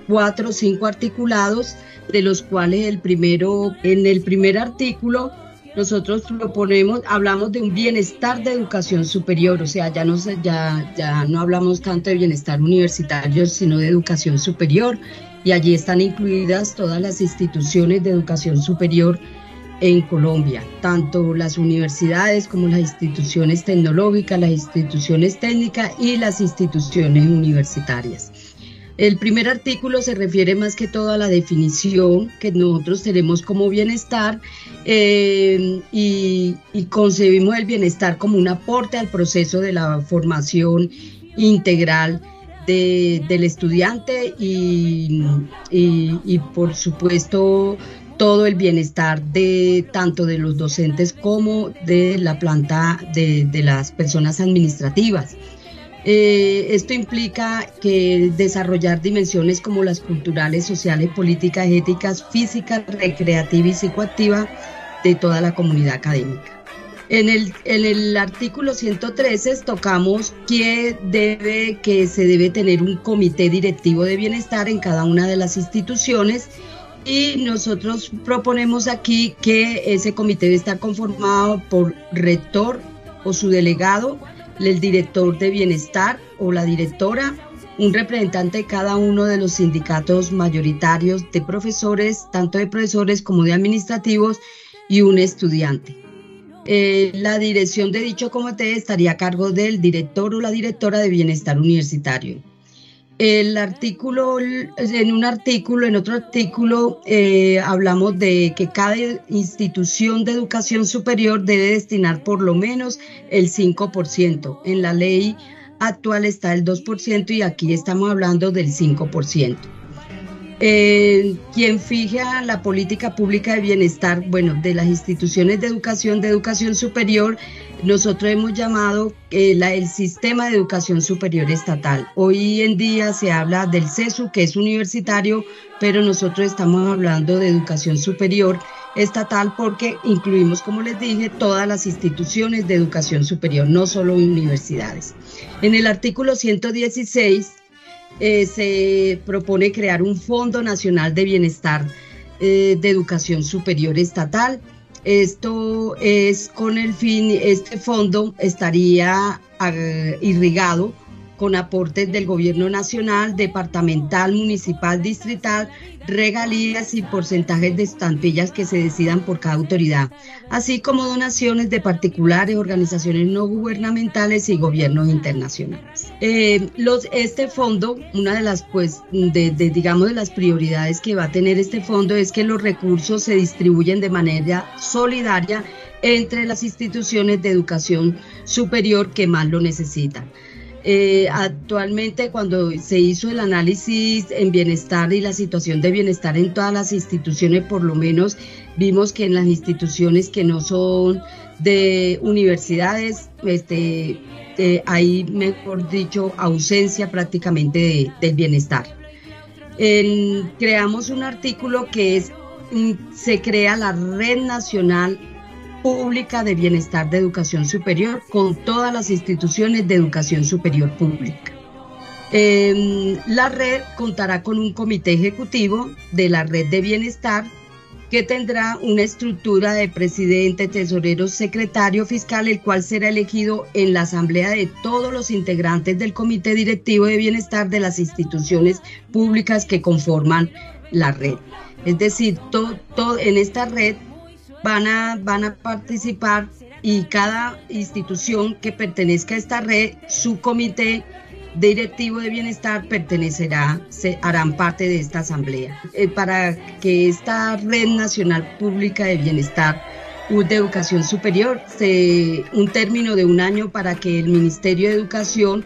cuatro 0.07 0.49
o 0.49 0.51
cinco 0.51 0.85
articulados, 0.85 1.75
de 2.11 2.21
los 2.21 2.41
cuales 2.41 2.87
el 2.87 2.99
primero, 2.99 3.75
en 3.83 4.05
el 4.05 4.21
primer 4.21 4.57
artículo, 4.57 5.31
nosotros 5.75 6.23
proponemos, 6.23 7.01
hablamos 7.07 7.51
de 7.51 7.61
un 7.61 7.73
bienestar 7.73 8.43
de 8.43 8.53
educación 8.53 9.03
superior, 9.03 9.61
o 9.61 9.67
sea, 9.67 9.89
ya 9.91 10.05
no, 10.05 10.15
ya, 10.41 10.93
ya 10.95 11.25
no 11.25 11.41
hablamos 11.41 11.81
tanto 11.81 12.09
de 12.09 12.17
bienestar 12.17 12.61
universitario, 12.61 13.45
sino 13.45 13.77
de 13.77 13.87
educación 13.87 14.37
superior, 14.37 14.97
y 15.43 15.51
allí 15.51 15.73
están 15.73 16.01
incluidas 16.01 16.75
todas 16.75 17.01
las 17.01 17.19
instituciones 17.21 18.03
de 18.03 18.11
educación 18.11 18.61
superior 18.61 19.19
en 19.81 20.01
Colombia, 20.03 20.63
tanto 20.81 21.33
las 21.33 21.57
universidades 21.57 22.47
como 22.47 22.67
las 22.67 22.79
instituciones 22.79 23.65
tecnológicas, 23.65 24.39
las 24.39 24.51
instituciones 24.51 25.39
técnicas 25.39 25.91
y 25.99 26.17
las 26.17 26.39
instituciones 26.41 27.25
universitarias. 27.25 28.31
El 28.97 29.17
primer 29.17 29.49
artículo 29.49 30.01
se 30.01 30.15
refiere 30.15 30.55
más 30.55 30.75
que 30.75 30.87
todo 30.87 31.11
a 31.11 31.17
la 31.17 31.27
definición 31.27 32.31
que 32.39 32.53
nosotros 32.53 33.03
tenemos 33.03 33.41
como 33.41 33.67
bienestar 33.67 34.39
eh, 34.85 35.81
y, 35.91 36.55
concebimos 36.89 37.57
el 37.57 37.65
bienestar 37.65 38.17
como 38.17 38.37
un 38.37 38.47
aporte 38.47 38.97
al 38.97 39.09
proceso 39.09 39.59
de 39.59 39.73
la 39.73 39.99
formación 39.99 40.89
integral 41.35 42.21
del 42.65 43.43
estudiante 43.43 44.33
y, 44.39 45.21
y, 45.69 46.39
por 46.53 46.73
supuesto 46.73 47.77
todo 48.17 48.45
el 48.45 48.55
bienestar 48.55 49.21
de 49.21 49.85
tanto 49.91 50.25
de 50.25 50.37
los 50.37 50.57
docentes 50.57 51.13
como 51.13 51.69
de 51.85 52.17
la 52.17 52.39
planta 52.39 52.99
de, 53.13 53.45
de 53.45 53.63
las 53.63 53.91
personas 53.91 54.39
administrativas. 54.39 55.35
Eh, 56.07 56.67
esto 56.69 56.93
implica 56.93 57.67
que 57.81 58.31
desarrollar 58.37 59.01
dimensiones 59.01 59.59
como 59.59 59.83
las 59.83 59.99
culturales, 59.99 60.63
sociales, 60.63 61.09
políticas, 61.15 61.67
éticas, 61.67 62.23
físicas, 62.29 62.83
recreativa 62.85 63.67
y 63.67 63.73
psicoactiva 63.73 64.47
de 65.03 65.15
toda 65.15 65.41
la 65.41 65.55
comunidad 65.55 65.95
académica. 65.95 66.63
En 67.09 67.27
el, 67.27 67.53
en 67.65 67.85
el 67.85 68.17
artículo 68.17 68.75
113 68.75 69.57
tocamos 69.63 70.33
que, 70.47 70.95
debe, 71.09 71.79
que 71.81 72.05
se 72.05 72.25
debe 72.25 72.51
tener 72.51 72.83
un 72.83 72.97
comité 72.97 73.49
directivo 73.49 74.03
de 74.03 74.15
bienestar 74.15 74.69
en 74.69 74.79
cada 74.79 75.03
una 75.03 75.27
de 75.27 75.37
las 75.37 75.57
instituciones 75.57 76.49
y 77.05 77.43
nosotros 77.43 78.11
proponemos 78.23 78.87
aquí 78.87 79.35
que 79.41 79.93
ese 79.93 80.13
comité 80.13 80.53
está 80.53 80.77
conformado 80.79 81.61
por 81.69 81.95
rector 82.11 82.81
o 83.23 83.31
su 83.31 83.49
delegado, 83.49 84.19
el 84.59 84.79
director 84.79 85.37
de 85.37 85.51
bienestar 85.51 86.19
o 86.39 86.51
la 86.51 86.65
directora, 86.65 87.35
un 87.77 87.93
representante 87.93 88.59
de 88.59 88.65
cada 88.65 88.95
uno 88.95 89.25
de 89.25 89.37
los 89.37 89.53
sindicatos 89.53 90.31
mayoritarios 90.31 91.23
de 91.31 91.41
profesores, 91.41 92.25
tanto 92.31 92.57
de 92.57 92.67
profesores 92.67 93.21
como 93.21 93.43
de 93.43 93.53
administrativos, 93.53 94.39
y 94.87 95.01
un 95.01 95.17
estudiante. 95.17 95.95
Eh, 96.67 97.11
la 97.13 97.37
dirección 97.37 97.91
de 97.91 97.99
dicho 97.99 98.31
comité 98.31 98.73
estaría 98.73 99.11
a 99.11 99.17
cargo 99.17 99.51
del 99.51 99.81
director 99.81 100.33
o 100.33 100.41
la 100.41 100.51
directora 100.51 100.99
de 100.99 101.09
bienestar 101.09 101.59
universitario. 101.59 102.41
El 103.17 103.57
artículo, 103.57 104.39
en 104.39 105.13
un 105.13 105.23
artículo, 105.23 105.87
en 105.87 105.95
otro 105.95 106.15
artículo, 106.15 106.99
eh, 107.05 107.59
hablamos 107.59 108.19
de 108.19 108.53
que 108.57 108.67
cada 108.67 108.97
institución 109.29 110.25
de 110.25 110.33
educación 110.33 110.85
superior 110.85 111.45
debe 111.45 111.71
destinar 111.71 112.23
por 112.25 112.41
lo 112.41 112.55
menos 112.55 112.99
el 113.29 113.49
5%. 113.49 114.59
En 114.65 114.81
la 114.81 114.93
ley 114.93 115.37
actual 115.79 116.25
está 116.25 116.53
el 116.53 116.65
2% 116.65 117.31
y 117.31 117.41
aquí 117.41 117.71
estamos 117.73 118.11
hablando 118.11 118.51
del 118.51 118.67
5%. 118.67 119.55
Eh, 120.59 121.35
quien 121.53 121.79
fija 121.79 122.41
la 122.41 122.61
política 122.61 123.15
pública 123.15 123.55
de 123.55 123.61
bienestar, 123.61 124.23
bueno, 124.27 124.57
de 124.61 124.73
las 124.73 124.87
instituciones 124.87 125.59
de 125.59 125.67
educación, 125.67 126.21
de 126.21 126.29
educación 126.29 126.75
superior, 126.75 127.37
nosotros 127.83 128.31
hemos 128.31 128.53
llamado 128.53 129.13
eh, 129.31 129.51
el 129.51 129.87
sistema 129.87 130.49
de 130.49 130.55
educación 130.55 131.01
superior 131.01 131.49
estatal. 131.51 132.07
Hoy 132.15 132.61
en 132.61 132.77
día 132.77 133.13
se 133.13 133.31
habla 133.31 133.65
del 133.65 133.87
CESU, 133.87 134.31
que 134.31 134.43
es 134.43 134.55
universitario, 134.55 135.43
pero 135.79 136.01
nosotros 136.01 136.47
estamos 136.47 136.89
hablando 136.89 137.37
de 137.37 137.49
educación 137.49 137.97
superior 137.97 138.59
estatal 138.95 139.53
porque 139.57 139.97
incluimos, 140.03 140.61
como 140.61 140.81
les 140.81 140.99
dije, 140.99 141.29
todas 141.29 141.67
las 141.67 141.85
instituciones 141.85 142.67
de 142.67 142.75
educación 142.75 143.25
superior, 143.25 143.67
no 143.67 143.85
solo 143.87 144.15
universidades. 144.15 145.13
En 145.61 145.75
el 145.75 145.85
artículo 145.85 146.35
116 146.35 147.51
eh, 148.19 148.45
se 148.45 149.19
propone 149.25 149.71
crear 149.71 150.01
un 150.01 150.15
Fondo 150.15 150.61
Nacional 150.63 151.13
de 151.13 151.25
Bienestar 151.25 151.85
eh, 152.39 152.77
de 152.79 152.89
Educación 152.89 153.43
Superior 153.43 153.99
Estatal 153.99 154.61
esto 155.05 155.95
es 156.01 156.49
con 156.49 156.77
el 156.77 156.93
fin, 156.93 157.37
este 157.41 157.77
fondo 157.77 158.33
estaría 158.39 159.39
eh, 159.61 160.17
irrigado 160.21 160.91
con 161.37 161.55
aportes 161.55 162.11
del 162.11 162.25
gobierno 162.25 162.69
nacional, 162.69 163.35
departamental, 163.35 164.33
municipal, 164.33 165.01
distrital, 165.01 165.69
regalías 166.07 166.93
y 166.93 167.01
porcentajes 167.01 167.75
de 167.75 167.83
estampillas 167.83 168.51
que 168.51 168.65
se 168.65 168.77
decidan 168.77 169.21
por 169.21 169.39
cada 169.39 169.55
autoridad, 169.55 170.11
así 170.49 170.79
como 170.79 171.05
donaciones 171.05 171.69
de 171.69 171.81
particulares, 171.81 172.55
organizaciones 172.55 173.27
no 173.27 173.47
gubernamentales 173.47 174.49
y 174.49 174.57
gobiernos 174.57 175.09
internacionales. 175.09 176.11
Eh, 176.21 176.69
los, 176.77 177.07
este 177.11 177.47
fondo, 177.47 177.97
una 178.13 178.35
de 178.35 178.41
las, 178.41 178.63
pues, 178.63 179.01
de, 179.11 179.51
digamos, 179.51 180.09
de 180.09 180.13
las 180.13 180.29
prioridades 180.29 181.01
que 181.01 181.15
va 181.15 181.25
a 181.25 181.31
tener 181.31 181.57
este 181.57 181.81
fondo 181.81 182.15
es 182.15 182.31
que 182.31 182.43
los 182.43 182.61
recursos 182.61 183.23
se 183.23 183.35
distribuyen 183.35 183.99
de 183.99 184.09
manera 184.09 184.65
solidaria 184.79 185.63
entre 186.01 186.45
las 186.45 186.61
instituciones 186.61 187.41
de 187.41 187.49
educación 187.49 188.17
superior 188.43 189.11
que 189.11 189.25
más 189.27 189.47
lo 189.47 189.59
necesitan. 189.59 190.29
Eh, 190.87 191.27
actualmente 191.31 192.29
cuando 192.29 192.69
se 192.79 192.99
hizo 192.99 193.31
el 193.31 193.39
análisis 193.39 194.27
en 194.29 194.51
bienestar 194.51 195.11
y 195.11 195.19
la 195.19 195.33
situación 195.33 195.81
de 195.81 195.89
bienestar 195.89 196.37
en 196.37 196.53
todas 196.53 196.71
las 196.71 196.93
instituciones, 196.93 197.63
por 197.63 197.83
lo 197.83 197.95
menos 197.95 198.37
vimos 198.77 199.11
que 199.11 199.25
en 199.25 199.33
las 199.33 199.47
instituciones 199.47 200.29
que 200.29 200.43
no 200.43 200.61
son 200.61 201.23
de 201.57 202.19
universidades, 202.21 203.31
este, 203.43 204.19
eh, 204.59 204.83
hay, 204.85 205.23
mejor 205.23 205.89
dicho, 205.89 206.31
ausencia 206.37 207.09
prácticamente 207.09 208.11
del 208.21 208.35
bienestar. 208.35 208.85
creamos 210.59 211.09
un 211.09 211.23
artículo 211.23 211.87
que 211.91 212.17
es, 212.17 212.31
mm, 212.71 212.91
se 213.15 213.41
crea 213.41 213.75
la 213.75 213.91
Red 213.91 214.43
Nacional 214.43 215.17
pública 215.85 216.43
de 216.43 216.55
bienestar 216.55 217.11
de 217.11 217.19
educación 217.19 217.63
superior 217.63 218.23
con 218.31 218.55
todas 218.55 218.91
las 218.91 219.11
instituciones 219.11 219.87
de 219.87 219.93
educación 219.93 220.43
superior 220.43 220.89
pública. 220.97 221.53
Em, 222.31 223.19
la 223.27 223.49
red 223.49 223.83
contará 223.95 224.41
con 224.41 224.57
un 224.57 224.73
comité 224.73 225.13
ejecutivo 225.13 225.91
de 226.11 226.29
la 226.29 226.43
red 226.43 226.71
de 226.71 226.81
bienestar 226.81 227.45
que 228.09 228.23
tendrá 228.23 228.79
una 228.81 229.03
estructura 229.03 229.73
de 229.73 229.87
presidente, 229.87 230.67
tesorero, 230.67 231.27
secretario 231.27 232.07
fiscal, 232.07 232.47
el 232.47 232.61
cual 232.61 232.81
será 232.81 233.09
elegido 233.09 233.67
en 233.75 233.93
la 233.93 234.01
asamblea 234.01 234.49
de 234.49 234.67
todos 234.81 235.13
los 235.13 235.29
integrantes 235.29 235.99
del 235.99 236.13
comité 236.13 236.55
directivo 236.55 237.05
de 237.05 237.17
bienestar 237.17 237.69
de 237.69 237.79
las 237.79 237.99
instituciones 237.99 238.81
públicas 239.11 239.67
que 239.67 239.83
conforman 239.83 240.49
la 240.89 241.11
red. 241.11 241.35
Es 241.85 241.99
decir, 241.99 242.39
en 243.19 243.37
esta 243.37 243.65
red 243.65 243.95
van 244.65 244.87
a, 244.87 245.15
van 245.21 245.43
a 245.43 245.55
participar 245.55 246.49
y 246.81 247.03
cada 247.03 247.59
institución 247.69 248.55
que 248.55 248.71
pertenezca 248.71 249.35
a 249.35 249.37
esta 249.37 249.61
red, 249.61 249.91
su 250.09 250.41
comité 250.41 251.03
directivo 251.53 252.19
de 252.19 252.31
bienestar 252.31 252.87
pertenecerá, 252.87 253.79
se 253.89 254.17
harán 254.23 254.57
parte 254.57 254.89
de 254.89 254.99
esta 254.99 255.19
asamblea. 255.19 255.79
Eh, 255.93 256.07
para 256.07 256.55
que 256.79 257.07
esta 257.07 257.57
red 257.57 257.87
nacional 257.89 258.57
pública 258.57 259.05
de 259.05 259.17
bienestar 259.17 259.81
de 260.29 260.55
educación 260.55 261.03
superior, 261.03 261.61
se, 261.67 262.43
un 262.51 262.67
término 262.67 263.15
de 263.15 263.25
un 263.25 263.39
año 263.39 263.69
para 263.69 263.93
que 263.93 264.19
el 264.19 264.25
Ministerio 264.25 264.89
de 264.89 264.95
Educación 264.95 265.63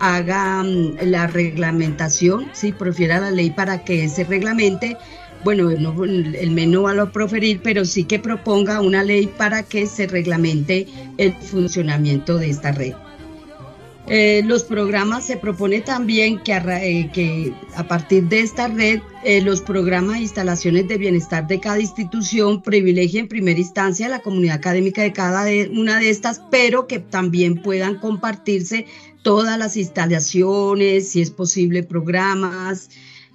haga 0.00 0.64
mm, 0.64 0.96
la 1.02 1.28
reglamentación, 1.28 2.50
si 2.52 2.72
profiera 2.72 3.20
la 3.20 3.30
ley 3.30 3.50
para 3.50 3.84
que 3.84 4.08
se 4.08 4.24
reglamente 4.24 4.96
bueno, 5.44 5.70
el 5.70 6.50
MEN 6.50 6.70
no 6.70 6.88
a 6.88 7.12
proferir, 7.12 7.60
pero 7.62 7.84
sí 7.84 8.04
que 8.04 8.18
proponga 8.18 8.80
una 8.80 9.02
ley 9.02 9.26
para 9.26 9.62
que 9.62 9.86
se 9.86 10.06
reglamente 10.06 10.86
el 11.18 11.32
funcionamiento 11.34 12.36
de 12.36 12.50
esta 12.50 12.72
red. 12.72 12.94
Eh, 14.12 14.42
los 14.44 14.64
programas 14.64 15.24
se 15.24 15.36
propone 15.36 15.82
también 15.82 16.40
que 16.40 16.52
a, 16.52 16.84
eh, 16.84 17.52
a 17.76 17.86
partir 17.86 18.24
de 18.24 18.40
esta 18.40 18.66
red, 18.66 19.00
eh, 19.22 19.40
los 19.40 19.60
programas 19.60 20.16
e 20.16 20.22
instalaciones 20.22 20.88
de 20.88 20.98
bienestar 20.98 21.46
de 21.46 21.60
cada 21.60 21.78
institución 21.78 22.60
privilegien 22.60 23.24
en 23.24 23.28
primera 23.28 23.60
instancia 23.60 24.08
la 24.08 24.18
comunidad 24.18 24.56
académica 24.56 25.02
de 25.02 25.12
cada 25.12 25.44
una 25.70 26.00
de 26.00 26.10
estas, 26.10 26.40
pero 26.50 26.88
que 26.88 26.98
también 26.98 27.62
puedan 27.62 27.98
compartirse 27.98 28.86
todas 29.22 29.56
las 29.58 29.76
instalaciones, 29.76 31.10
si 31.10 31.20
es 31.20 31.30
posible, 31.30 31.84
programas, 31.84 32.90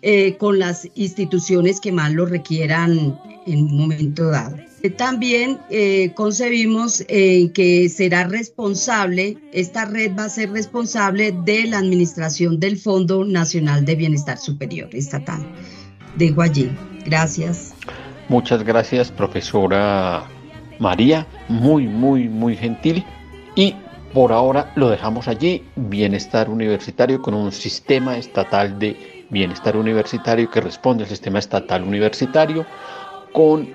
eh, 0.07 0.37
con 0.37 0.59
las 0.59 0.87
instituciones 0.93 1.79
que 1.79 1.91
más 1.91 2.13
lo 2.13 2.27
requieran 2.27 3.19
en 3.47 3.63
un 3.63 3.75
momento 3.75 4.27
dado. 4.29 4.55
Eh, 4.83 4.91
también 4.91 5.57
eh, 5.71 6.11
concebimos 6.13 7.03
que 7.07 7.89
será 7.89 8.25
responsable, 8.25 9.39
esta 9.51 9.85
red 9.85 10.15
va 10.15 10.25
a 10.25 10.29
ser 10.29 10.51
responsable 10.51 11.31
de 11.43 11.65
la 11.65 11.79
administración 11.79 12.59
del 12.59 12.77
Fondo 12.77 13.25
Nacional 13.25 13.83
de 13.83 13.95
Bienestar 13.95 14.37
Superior 14.37 14.89
Estatal. 14.93 15.43
Dejo 16.15 16.43
allí. 16.43 16.69
Gracias. 17.03 17.73
Muchas 18.29 18.63
gracias, 18.63 19.09
profesora 19.09 20.29
María. 20.77 21.25
Muy, 21.49 21.87
muy, 21.87 22.29
muy 22.29 22.55
gentil. 22.55 23.03
Y 23.55 23.73
por 24.13 24.31
ahora 24.31 24.71
lo 24.75 24.87
dejamos 24.87 25.27
allí. 25.27 25.63
Bienestar 25.75 26.47
universitario 26.47 27.23
con 27.23 27.33
un 27.33 27.51
sistema 27.51 28.19
estatal 28.19 28.77
de 28.77 29.14
bienestar 29.29 29.75
universitario 29.75 30.49
que 30.49 30.61
responde 30.61 31.03
al 31.03 31.09
sistema 31.09 31.39
estatal 31.39 31.83
universitario 31.83 32.65
con 33.33 33.69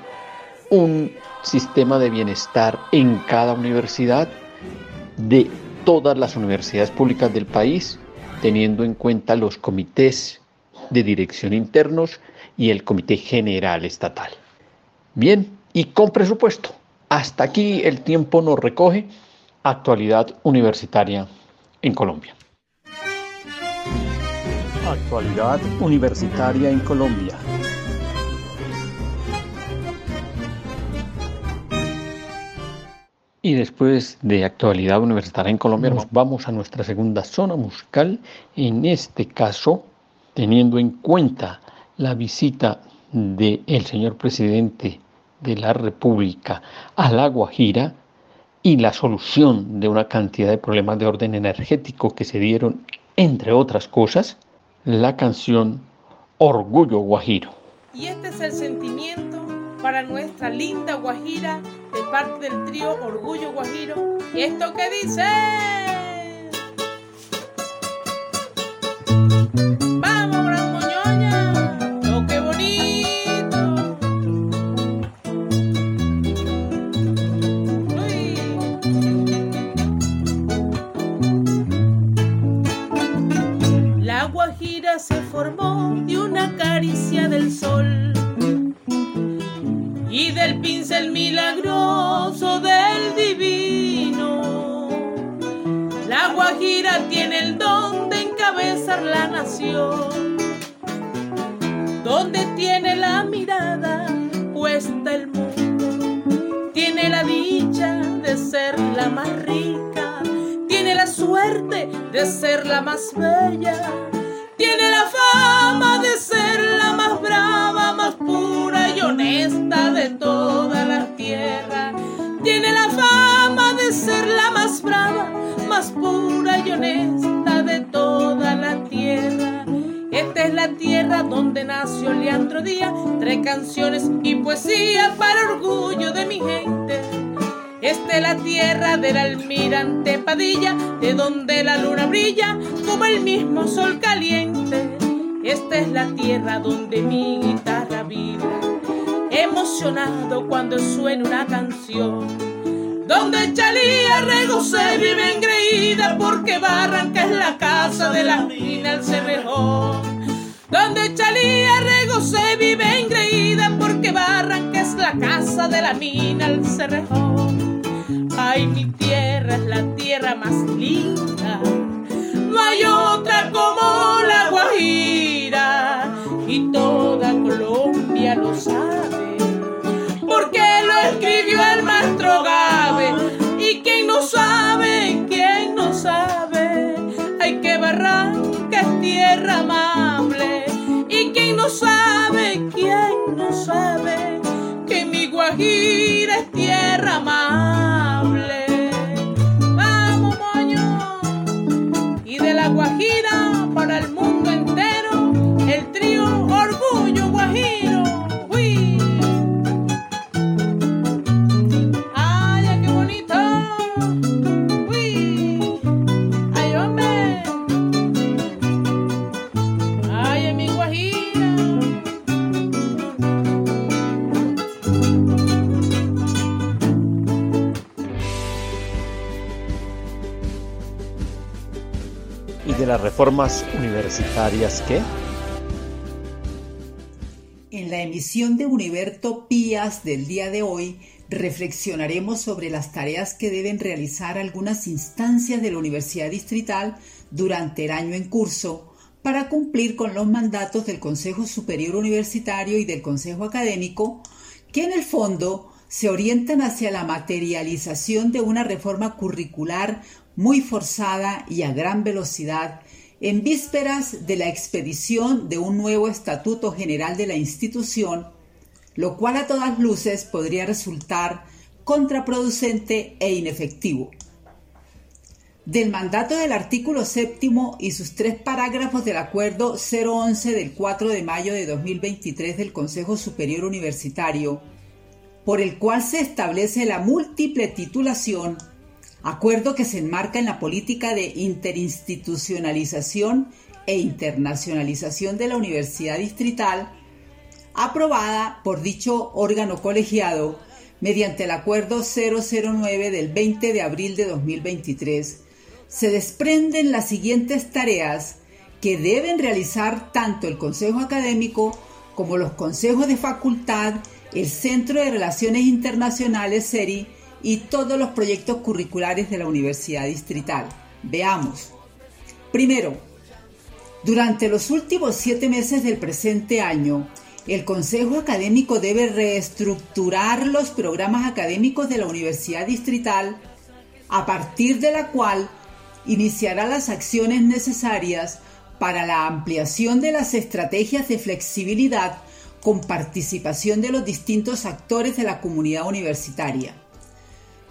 un 0.70 1.12
sistema 1.42 1.98
de 1.98 2.10
bienestar 2.10 2.78
en 2.92 3.18
cada 3.26 3.54
universidad 3.54 4.28
de 5.16 5.50
todas 5.84 6.16
las 6.16 6.36
universidades 6.36 6.90
públicas 6.90 7.32
del 7.32 7.46
país, 7.46 7.98
teniendo 8.42 8.84
en 8.84 8.94
cuenta 8.94 9.36
los 9.36 9.58
comités 9.58 10.40
de 10.90 11.02
dirección 11.02 11.52
internos 11.52 12.20
y 12.56 12.70
el 12.70 12.84
comité 12.84 13.16
general 13.16 13.84
estatal. 13.84 14.30
Bien, 15.14 15.58
y 15.72 15.86
con 15.86 16.10
presupuesto. 16.10 16.70
Hasta 17.08 17.44
aquí 17.44 17.82
el 17.84 18.02
tiempo 18.02 18.40
nos 18.40 18.58
recoge 18.58 19.06
actualidad 19.62 20.34
universitaria 20.42 21.26
en 21.82 21.94
Colombia. 21.94 22.34
Actualidad 24.90 25.60
universitaria 25.80 26.68
en 26.68 26.80
Colombia. 26.80 27.38
Y 33.40 33.54
después 33.54 34.18
de 34.20 34.44
actualidad 34.44 35.00
universitaria 35.00 35.50
en 35.50 35.58
Colombia, 35.58 35.90
nos 35.90 36.10
vamos 36.10 36.48
a 36.48 36.52
nuestra 36.52 36.82
segunda 36.82 37.22
zona 37.22 37.54
musical. 37.54 38.18
En 38.56 38.84
este 38.84 39.26
caso, 39.26 39.84
teniendo 40.34 40.76
en 40.76 40.90
cuenta 40.90 41.60
la 41.96 42.14
visita 42.14 42.80
del 43.12 43.62
el 43.68 43.86
señor 43.86 44.16
presidente 44.16 44.98
de 45.40 45.56
la 45.56 45.72
República 45.72 46.62
a 46.96 47.12
La 47.12 47.28
Guajira 47.28 47.94
y 48.64 48.76
la 48.78 48.92
solución 48.92 49.78
de 49.78 49.86
una 49.86 50.08
cantidad 50.08 50.50
de 50.50 50.58
problemas 50.58 50.98
de 50.98 51.06
orden 51.06 51.36
energético 51.36 52.10
que 52.10 52.24
se 52.24 52.40
dieron, 52.40 52.84
entre 53.16 53.52
otras 53.52 53.86
cosas, 53.86 54.36
la 54.84 55.16
canción 55.16 55.80
Orgullo 56.38 57.00
Guajiro. 57.00 57.50
Y 57.92 58.06
este 58.06 58.28
es 58.28 58.40
el 58.40 58.52
sentimiento 58.52 59.38
para 59.82 60.02
nuestra 60.02 60.48
linda 60.48 60.94
Guajira 60.94 61.60
de 61.92 62.02
parte 62.10 62.48
del 62.48 62.64
trío 62.64 62.92
Orgullo 63.04 63.52
Guajiro. 63.52 64.18
¿Esto 64.34 64.72
qué 64.74 64.88
dice? 65.02 65.24
De 84.98 86.18
una 86.18 86.56
caricia 86.56 87.28
del 87.28 87.52
sol 87.52 88.12
y 90.10 90.32
del 90.32 90.60
pincel 90.60 91.12
milagroso 91.12 92.58
del 92.58 93.14
divino. 93.16 94.88
Guajira 96.34 96.98
tiene 97.08 97.38
el 97.38 97.58
don 97.58 98.10
de 98.10 98.22
encabezar 98.22 99.02
la 99.02 99.28
nación, 99.28 100.36
donde 102.02 102.44
tiene 102.56 102.96
la 102.96 103.22
mirada 103.22 104.06
puesta 104.52 105.14
el 105.14 105.28
mundo, 105.28 106.72
tiene 106.74 107.08
la 107.10 107.22
dicha 107.22 107.94
de 108.22 108.36
ser 108.36 108.76
la 108.96 109.08
más 109.08 109.30
rica, 109.44 110.20
tiene 110.66 110.96
la 110.96 111.06
suerte 111.06 111.88
de 112.10 112.26
ser 112.26 112.66
la 112.66 112.80
más 112.80 113.12
bella, 113.14 114.10
tiene 114.60 114.90
la 114.90 115.06
fama 115.06 115.98
de 116.00 116.18
ser 116.18 116.60
la 116.76 116.92
más 116.92 117.18
brava, 117.22 117.94
más 117.94 118.14
pura 118.16 118.94
y 118.94 119.00
honesta 119.00 119.90
de 119.90 120.10
toda 120.10 120.84
la 120.84 121.06
tierra, 121.16 121.94
tiene 122.42 122.70
la 122.70 122.90
fama 122.90 123.72
de 123.72 123.90
ser 123.90 124.28
la 124.28 124.50
más 124.50 124.82
brava, 124.82 125.30
más 125.66 125.90
pura 125.92 126.58
y 126.58 126.72
honesta 126.72 127.62
de 127.62 127.80
toda 127.80 128.54
la 128.54 128.84
tierra. 128.84 129.64
Esta 130.12 130.44
es 130.44 130.52
la 130.52 130.68
tierra 130.68 131.22
donde 131.22 131.64
nació 131.64 132.12
Leandro 132.12 132.60
Díaz, 132.60 132.92
tres 133.18 133.38
canciones 133.42 134.10
y 134.22 134.34
poesía 134.34 135.14
para 135.16 135.52
orgullo 135.54 136.12
de 136.12 136.26
mi 136.26 136.38
gente. 136.38 136.99
Esta 137.82 138.16
es 138.16 138.22
la 138.22 138.36
tierra 138.36 138.96
del 138.96 139.16
almirante 139.16 140.18
Padilla, 140.18 140.74
de 141.00 141.14
donde 141.14 141.64
la 141.64 141.78
luna 141.78 142.06
brilla 142.06 142.58
como 142.86 143.04
el 143.04 143.20
mismo 143.20 143.66
sol 143.66 143.98
caliente. 144.00 144.98
Esta 145.44 145.78
es 145.78 145.88
la 145.88 146.06
tierra 146.14 146.58
donde 146.58 147.00
mi 147.00 147.40
guitarra 147.42 148.02
vibra, 148.02 148.60
emocionado 149.30 150.46
cuando 150.46 150.78
suena 150.78 151.24
una 151.24 151.46
canción 151.46 152.50
donde 153.10 153.52
Chalía 153.54 154.24
se 154.62 154.98
vive 154.98 155.34
engreída 155.34 156.16
porque 156.16 156.58
Barranca 156.58 157.24
es 157.24 157.32
la 157.32 157.58
casa 157.58 158.10
de 158.10 158.22
la 158.22 158.42
mina 158.42 158.92
el 158.92 159.04
Cerrejón. 159.04 160.00
Donde 160.70 161.12
Chalía 161.16 161.72
se 162.22 162.56
vive 162.56 163.00
engreída 163.00 163.76
porque 163.80 164.12
Barranca 164.12 164.80
es 164.80 164.94
la 164.94 165.12
casa 165.14 165.66
de 165.66 165.82
la 165.82 165.94
mina 165.94 166.46
el 166.46 166.64
Cerrejón. 166.64 167.69
Ay, 168.52 168.66
mi 168.66 168.84
tierra 168.84 169.54
es 169.54 169.66
la 169.66 169.94
tierra 169.94 170.34
más 170.34 170.52
linda, 170.76 171.60
no 172.34 172.60
hay 172.60 172.82
otra 172.82 173.48
como 173.52 174.22
la 174.26 174.50
Guajira 174.50 176.12
y 176.48 176.72
toda 176.72 177.30
Colombia 177.30 178.34
lo 178.34 178.52
sabe 178.56 179.36
porque 180.26 180.58
lo 180.84 180.98
escribió 181.10 181.60
el 181.74 181.84
maestro 181.84 182.42
Gabe. 182.42 183.14
Y 183.60 183.82
quien 183.82 184.08
no 184.08 184.20
sabe, 184.20 185.24
quien 185.28 185.76
no 185.76 185.94
sabe, 185.94 186.96
hay 187.40 187.60
que 187.60 187.78
Barranca 187.78 188.80
es 188.80 189.00
tierra 189.00 189.58
amable. 189.58 190.64
Y 191.08 191.30
quien 191.30 191.54
no 191.54 191.68
sabe, 191.68 192.68
quien 192.74 193.36
no 193.36 193.52
sabe, 193.52 194.40
que 194.88 195.04
mi 195.04 195.28
Guajira 195.28 196.09
las 232.90 233.00
reformas 233.02 233.64
universitarias 233.78 234.82
que... 234.82 235.00
En 237.70 237.88
la 237.88 238.02
emisión 238.02 238.56
de 238.56 238.66
Univerto 238.66 239.46
Pías 239.46 240.02
del 240.02 240.26
día 240.26 240.50
de 240.50 240.62
hoy 240.62 240.98
reflexionaremos 241.28 242.40
sobre 242.40 242.68
las 242.68 242.90
tareas 242.90 243.34
que 243.34 243.48
deben 243.48 243.78
realizar 243.78 244.38
algunas 244.38 244.88
instancias 244.88 245.62
de 245.62 245.70
la 245.70 245.78
Universidad 245.78 246.32
Distrital 246.32 246.96
durante 247.30 247.84
el 247.84 247.92
año 247.92 248.16
en 248.16 248.28
curso 248.28 248.92
para 249.22 249.48
cumplir 249.48 249.94
con 249.94 250.12
los 250.12 250.26
mandatos 250.26 250.84
del 250.84 250.98
Consejo 250.98 251.46
Superior 251.46 251.94
Universitario 251.94 252.76
y 252.76 252.84
del 252.84 253.02
Consejo 253.02 253.44
Académico, 253.44 254.20
que 254.72 254.82
en 254.82 254.90
el 254.90 255.04
fondo 255.04 255.70
se 255.86 256.08
orientan 256.08 256.62
hacia 256.62 256.90
la 256.90 257.02
materialización 257.02 258.30
de 258.30 258.40
una 258.40 258.62
reforma 258.62 259.16
curricular 259.16 260.02
muy 260.36 260.60
forzada 260.60 261.44
y 261.48 261.62
a 261.62 261.72
gran 261.72 262.04
velocidad 262.04 262.80
en 263.20 263.42
vísperas 263.42 264.26
de 264.26 264.36
la 264.36 264.48
expedición 264.48 265.48
de 265.48 265.58
un 265.58 265.76
nuevo 265.76 266.08
Estatuto 266.08 266.72
General 266.72 267.16
de 267.16 267.26
la 267.26 267.34
institución, 267.34 268.26
lo 268.94 269.16
cual 269.16 269.36
a 269.36 269.46
todas 269.46 269.78
luces 269.78 270.24
podría 270.24 270.64
resultar 270.64 271.44
contraproducente 271.84 273.16
e 273.20 273.34
inefectivo. 273.34 274.10
Del 275.66 275.90
mandato 275.90 276.36
del 276.36 276.52
artículo 276.52 277.04
séptimo 277.04 277.76
y 277.78 277.92
sus 277.92 278.14
tres 278.14 278.36
parágrafos 278.36 279.04
del 279.04 279.18
Acuerdo 279.18 279.76
011 279.76 280.52
del 280.52 280.72
4 280.72 281.08
de 281.10 281.22
mayo 281.22 281.52
de 281.52 281.66
2023 281.66 282.56
del 282.56 282.72
Consejo 282.72 283.16
Superior 283.18 283.64
Universitario, 283.64 284.62
por 285.44 285.60
el 285.60 285.78
cual 285.78 286.02
se 286.02 286.20
establece 286.20 286.86
la 286.86 286.98
múltiple 286.98 287.68
titulación 287.68 288.56
acuerdo 289.22 289.74
que 289.74 289.84
se 289.84 289.98
enmarca 289.98 290.38
en 290.38 290.46
la 290.46 290.58
política 290.58 291.14
de 291.14 291.32
interinstitucionalización 291.36 293.48
e 293.86 293.98
internacionalización 293.98 295.38
de 295.38 295.48
la 295.48 295.56
Universidad 295.56 296.18
Distrital, 296.18 296.90
aprobada 297.74 298.60
por 298.64 298.82
dicho 298.82 299.30
órgano 299.34 299.80
colegiado 299.80 300.58
mediante 301.00 301.44
el 301.44 301.50
Acuerdo 301.50 302.02
009 302.02 303.10
del 303.10 303.32
20 303.32 303.72
de 303.72 303.82
abril 303.82 304.16
de 304.16 304.26
2023, 304.26 305.40
se 305.88 306.10
desprenden 306.10 306.92
las 306.92 307.08
siguientes 307.08 307.70
tareas 307.70 308.36
que 308.80 308.96
deben 308.96 309.38
realizar 309.38 310.12
tanto 310.12 310.46
el 310.46 310.58
Consejo 310.58 311.00
Académico 311.00 311.78
como 312.14 312.36
los 312.36 312.52
consejos 312.52 313.08
de 313.08 313.16
facultad, 313.16 313.94
el 314.34 314.48
Centro 314.48 315.00
de 315.00 315.10
Relaciones 315.10 315.62
Internacionales 315.62 316.70
CERI, 316.70 317.06
y 317.42 317.58
todos 317.58 317.98
los 317.98 318.10
proyectos 318.10 318.58
curriculares 318.58 319.30
de 319.30 319.38
la 319.38 319.46
Universidad 319.46 320.06
Distrital. 320.06 320.66
Veamos. 321.02 321.70
Primero, 322.52 322.96
durante 324.02 324.48
los 324.48 324.70
últimos 324.70 325.14
siete 325.14 325.48
meses 325.48 325.82
del 325.82 325.98
presente 325.98 326.60
año, 326.60 327.06
el 327.46 327.64
Consejo 327.64 328.18
Académico 328.18 328.80
debe 328.80 329.08
reestructurar 329.08 330.46
los 330.46 330.70
programas 330.70 331.26
académicos 331.30 331.88
de 331.88 331.98
la 331.98 332.06
Universidad 332.06 332.66
Distrital, 332.66 333.36
a 334.08 334.26
partir 334.26 334.80
de 334.80 334.92
la 334.92 335.08
cual 335.08 335.48
iniciará 336.06 336.66
las 336.66 336.88
acciones 336.88 337.42
necesarias 337.42 338.40
para 338.78 339.06
la 339.06 339.26
ampliación 339.26 340.00
de 340.00 340.12
las 340.12 340.34
estrategias 340.34 341.08
de 341.08 341.18
flexibilidad 341.18 342.18
con 342.62 342.80
participación 342.80 343.80
de 343.80 343.90
los 343.90 344.04
distintos 344.04 344.66
actores 344.66 345.16
de 345.16 345.24
la 345.24 345.40
comunidad 345.40 345.86
universitaria. 345.86 346.74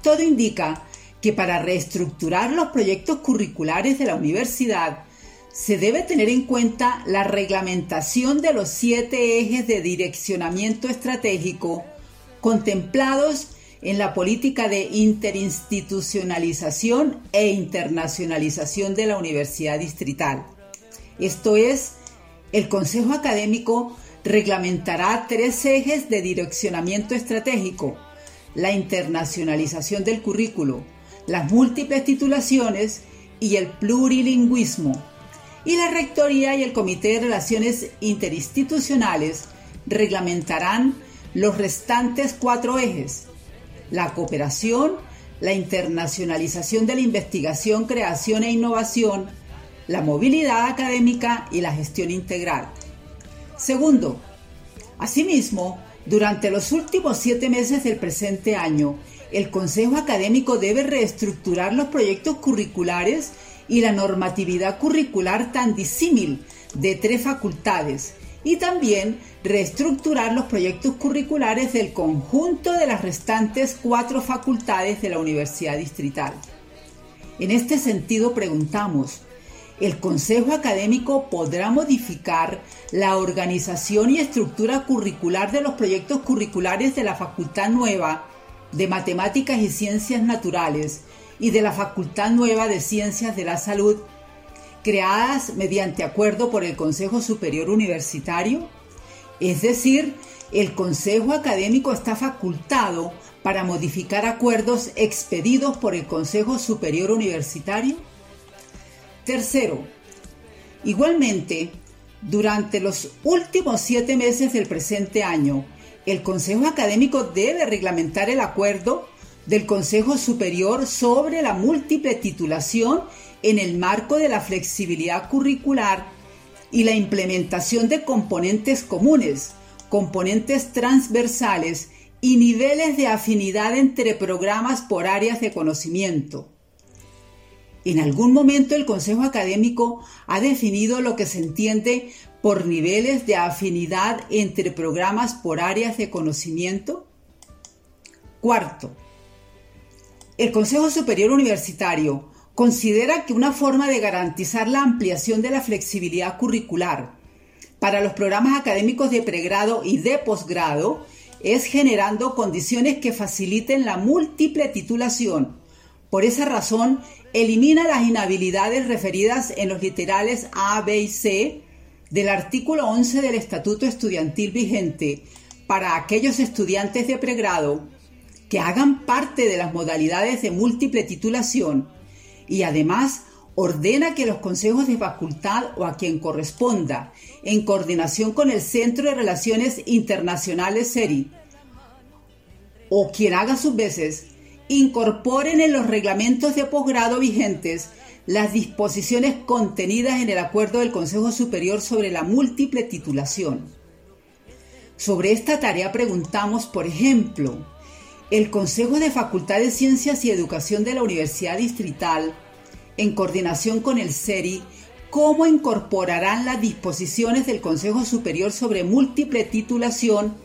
Todo 0.01 0.23
indica 0.23 0.81
que 1.21 1.33
para 1.33 1.61
reestructurar 1.61 2.51
los 2.51 2.69
proyectos 2.69 3.17
curriculares 3.17 3.99
de 3.99 4.05
la 4.05 4.15
universidad 4.15 5.03
se 5.51 5.77
debe 5.77 6.03
tener 6.03 6.29
en 6.29 6.43
cuenta 6.43 7.03
la 7.05 7.25
reglamentación 7.25 8.41
de 8.41 8.53
los 8.53 8.69
siete 8.69 9.39
ejes 9.39 9.67
de 9.67 9.81
direccionamiento 9.81 10.87
estratégico 10.87 11.83
contemplados 12.39 13.49
en 13.81 13.97
la 13.97 14.13
política 14.13 14.69
de 14.69 14.87
interinstitucionalización 14.91 17.17
e 17.31 17.47
internacionalización 17.47 18.93
de 18.95 19.07
la 19.07 19.17
Universidad 19.17 19.79
Distrital. 19.79 20.45
Esto 21.19 21.55
es, 21.57 21.93
el 22.51 22.67
Consejo 22.69 23.13
Académico 23.13 23.95
reglamentará 24.23 25.25
tres 25.27 25.65
ejes 25.65 26.09
de 26.09 26.21
direccionamiento 26.21 27.15
estratégico 27.15 27.97
la 28.55 28.71
internacionalización 28.71 30.03
del 30.03 30.21
currículo, 30.21 30.83
las 31.27 31.51
múltiples 31.51 32.03
titulaciones 32.03 33.01
y 33.39 33.55
el 33.55 33.67
plurilingüismo. 33.67 34.91
Y 35.65 35.75
la 35.75 35.91
Rectoría 35.91 36.55
y 36.55 36.63
el 36.63 36.73
Comité 36.73 37.09
de 37.09 37.19
Relaciones 37.21 37.91
Interinstitucionales 37.99 39.45
reglamentarán 39.85 40.95
los 41.33 41.57
restantes 41.57 42.35
cuatro 42.39 42.79
ejes, 42.79 43.27
la 43.91 44.13
cooperación, 44.13 44.93
la 45.41 45.53
internacionalización 45.53 46.85
de 46.85 46.95
la 46.95 47.01
investigación, 47.01 47.85
creación 47.85 48.43
e 48.43 48.51
innovación, 48.51 49.27
la 49.87 50.01
movilidad 50.01 50.65
académica 50.65 51.47
y 51.51 51.61
la 51.61 51.73
gestión 51.73 52.11
integral. 52.11 52.69
Segundo, 53.57 54.19
asimismo, 54.97 55.79
durante 56.09 56.49
los 56.49 56.71
últimos 56.71 57.17
siete 57.17 57.49
meses 57.49 57.83
del 57.83 57.97
presente 57.97 58.55
año, 58.55 58.95
el 59.31 59.51
Consejo 59.51 59.95
Académico 59.95 60.57
debe 60.57 60.81
reestructurar 60.81 61.73
los 61.73 61.89
proyectos 61.89 62.37
curriculares 62.37 63.33
y 63.67 63.81
la 63.81 63.91
normatividad 63.91 64.79
curricular 64.79 65.51
tan 65.51 65.75
disímil 65.75 66.43
de 66.73 66.95
tres 66.95 67.21
facultades 67.21 68.15
y 68.43 68.55
también 68.55 69.19
reestructurar 69.43 70.33
los 70.33 70.45
proyectos 70.45 70.95
curriculares 70.95 71.73
del 71.73 71.93
conjunto 71.93 72.73
de 72.73 72.87
las 72.87 73.03
restantes 73.03 73.77
cuatro 73.81 74.21
facultades 74.21 75.03
de 75.03 75.09
la 75.09 75.19
Universidad 75.19 75.77
Distrital. 75.77 76.33
En 77.37 77.51
este 77.51 77.77
sentido 77.77 78.33
preguntamos, 78.33 79.21
¿el 79.79 79.99
Consejo 79.99 80.53
Académico 80.53 81.29
podrá 81.29 81.71
modificar 81.71 82.61
la 82.91 83.17
organización 83.17 84.09
y 84.09 84.19
estructura 84.19 84.85
curricular 84.85 85.51
de 85.51 85.61
los 85.61 85.73
proyectos 85.73 86.19
curriculares 86.19 86.95
de 86.95 87.03
la 87.03 87.15
Facultad 87.15 87.69
Nueva 87.69 88.25
de 88.71 88.87
Matemáticas 88.87 89.59
y 89.59 89.69
Ciencias 89.69 90.21
Naturales 90.21 91.01
y 91.39 91.51
de 91.51 91.61
la 91.61 91.71
Facultad 91.71 92.31
Nueva 92.31 92.67
de 92.67 92.81
Ciencias 92.81 93.35
de 93.35 93.45
la 93.45 93.57
Salud, 93.57 93.97
creadas 94.83 95.55
mediante 95.55 96.03
acuerdo 96.03 96.51
por 96.51 96.63
el 96.63 96.75
Consejo 96.75 97.21
Superior 97.21 97.69
Universitario? 97.69 98.67
Es 99.39 99.61
decir, 99.61 100.15
el 100.51 100.73
Consejo 100.73 101.33
Académico 101.33 101.93
está 101.93 102.15
facultado 102.15 103.13
para 103.43 103.63
modificar 103.63 104.25
acuerdos 104.25 104.91
expedidos 104.95 105.77
por 105.77 105.95
el 105.95 106.05
Consejo 106.05 106.59
Superior 106.59 107.11
Universitario. 107.11 107.95
Tercero, 109.25 109.83
igualmente, 110.83 111.71
durante 112.21 112.79
los 112.79 113.11
últimos 113.23 113.81
siete 113.81 114.17
meses 114.17 114.53
del 114.53 114.67
presente 114.67 115.23
año, 115.23 115.65
el 116.05 116.23
Consejo 116.23 116.67
Académico 116.67 117.23
debe 117.23 117.65
reglamentar 117.65 118.29
el 118.29 118.39
acuerdo 118.39 119.07
del 119.45 119.65
Consejo 119.65 120.17
Superior 120.17 120.87
sobre 120.87 121.41
la 121.41 121.53
múltiple 121.53 122.15
titulación 122.15 123.01
en 123.43 123.59
el 123.59 123.77
marco 123.77 124.17
de 124.17 124.29
la 124.29 124.41
flexibilidad 124.41 125.29
curricular 125.29 126.05
y 126.71 126.83
la 126.83 126.93
implementación 126.93 127.89
de 127.89 128.03
componentes 128.03 128.83
comunes, 128.83 129.51
componentes 129.89 130.73
transversales 130.73 131.89
y 132.21 132.37
niveles 132.37 132.97
de 132.97 133.07
afinidad 133.07 133.75
entre 133.77 134.13
programas 134.13 134.81
por 134.81 135.07
áreas 135.07 135.41
de 135.41 135.51
conocimiento. 135.51 136.49
En 137.89 137.99
algún 137.99 138.33
momento 138.33 138.75
el 138.75 138.85
Consejo 138.85 139.23
Académico 139.23 140.05
ha 140.27 140.39
definido 140.39 141.01
lo 141.01 141.15
que 141.15 141.25
se 141.25 141.39
entiende 141.39 142.11
por 142.39 142.67
niveles 142.67 143.25
de 143.25 143.35
afinidad 143.35 144.21
entre 144.29 144.69
programas 144.69 145.33
por 145.33 145.59
áreas 145.59 145.97
de 145.97 146.11
conocimiento? 146.11 147.07
Cuarto, 148.41 148.95
el 150.37 150.51
Consejo 150.51 150.91
Superior 150.91 151.31
Universitario 151.31 152.29
considera 152.53 153.25
que 153.25 153.33
una 153.33 153.53
forma 153.53 153.87
de 153.87 153.99
garantizar 153.99 154.67
la 154.67 154.83
ampliación 154.83 155.41
de 155.41 155.49
la 155.49 155.61
flexibilidad 155.61 156.37
curricular 156.37 157.17
para 157.79 158.01
los 158.01 158.13
programas 158.13 158.59
académicos 158.59 159.09
de 159.09 159.23
pregrado 159.23 159.81
y 159.83 159.97
de 159.97 160.19
posgrado 160.19 161.07
es 161.39 161.65
generando 161.65 162.35
condiciones 162.35 162.99
que 162.99 163.13
faciliten 163.13 163.83
la 163.83 163.97
múltiple 163.97 164.67
titulación. 164.67 165.57
Por 166.09 166.25
esa 166.25 166.45
razón, 166.45 167.01
elimina 167.33 167.87
las 167.87 168.07
inhabilidades 168.07 168.87
referidas 168.87 169.53
en 169.55 169.69
los 169.69 169.81
literales 169.81 170.47
A, 170.53 170.81
B 170.81 170.99
y 170.99 171.07
C 171.07 171.61
del 172.09 172.29
artículo 172.29 172.87
11 172.87 173.21
del 173.21 173.35
Estatuto 173.35 173.85
Estudiantil 173.85 174.51
vigente 174.51 175.23
para 175.67 175.95
aquellos 175.95 176.39
estudiantes 176.39 177.07
de 177.07 177.19
pregrado 177.19 177.87
que 178.49 178.59
hagan 178.59 179.05
parte 179.05 179.47
de 179.47 179.57
las 179.57 179.73
modalidades 179.73 180.41
de 180.41 180.49
múltiple 180.49 181.03
titulación 181.03 181.87
y 182.47 182.63
además 182.63 183.25
ordena 183.53 184.15
que 184.15 184.25
los 184.25 184.37
consejos 184.37 184.87
de 184.87 184.97
facultad 184.97 185.65
o 185.77 185.85
a 185.85 185.97
quien 185.97 186.19
corresponda, 186.19 187.13
en 187.43 187.65
coordinación 187.65 188.31
con 188.31 188.49
el 188.49 188.61
Centro 188.61 189.09
de 189.09 189.15
Relaciones 189.15 189.83
Internacionales 189.85 190.91
SERI, 190.91 191.29
o 192.89 193.11
quien 193.11 193.33
haga 193.33 193.55
sus 193.57 193.75
veces, 193.75 194.27
incorporen 194.69 195.59
en 195.59 195.73
los 195.73 195.87
reglamentos 195.87 196.55
de 196.55 196.63
posgrado 196.63 197.19
vigentes 197.19 197.89
las 198.25 198.53
disposiciones 198.53 199.35
contenidas 199.45 200.21
en 200.21 200.29
el 200.29 200.37
acuerdo 200.37 200.79
del 200.79 200.91
Consejo 200.91 201.31
Superior 201.31 201.81
sobre 201.81 202.11
la 202.11 202.23
múltiple 202.23 202.83
titulación. 202.83 203.65
Sobre 204.95 205.31
esta 205.31 205.59
tarea 205.59 205.91
preguntamos, 205.91 206.67
por 206.67 206.85
ejemplo, 206.85 207.57
el 208.29 208.51
Consejo 208.51 208.99
de 208.99 209.09
Facultad 209.09 209.57
de 209.57 209.71
Ciencias 209.71 210.23
y 210.23 210.29
Educación 210.29 210.83
de 210.83 210.93
la 210.93 211.01
Universidad 211.01 211.57
Distrital, 211.57 212.33
en 212.97 213.15
coordinación 213.15 213.79
con 213.79 213.97
el 213.97 214.13
CERI, 214.13 214.61
cómo 215.09 215.47
incorporarán 215.47 216.45
las 216.45 216.61
disposiciones 216.61 217.47
del 217.47 217.61
Consejo 217.61 218.05
Superior 218.05 218.51
sobre 218.51 218.83
múltiple 218.83 219.43
titulación 219.45 220.35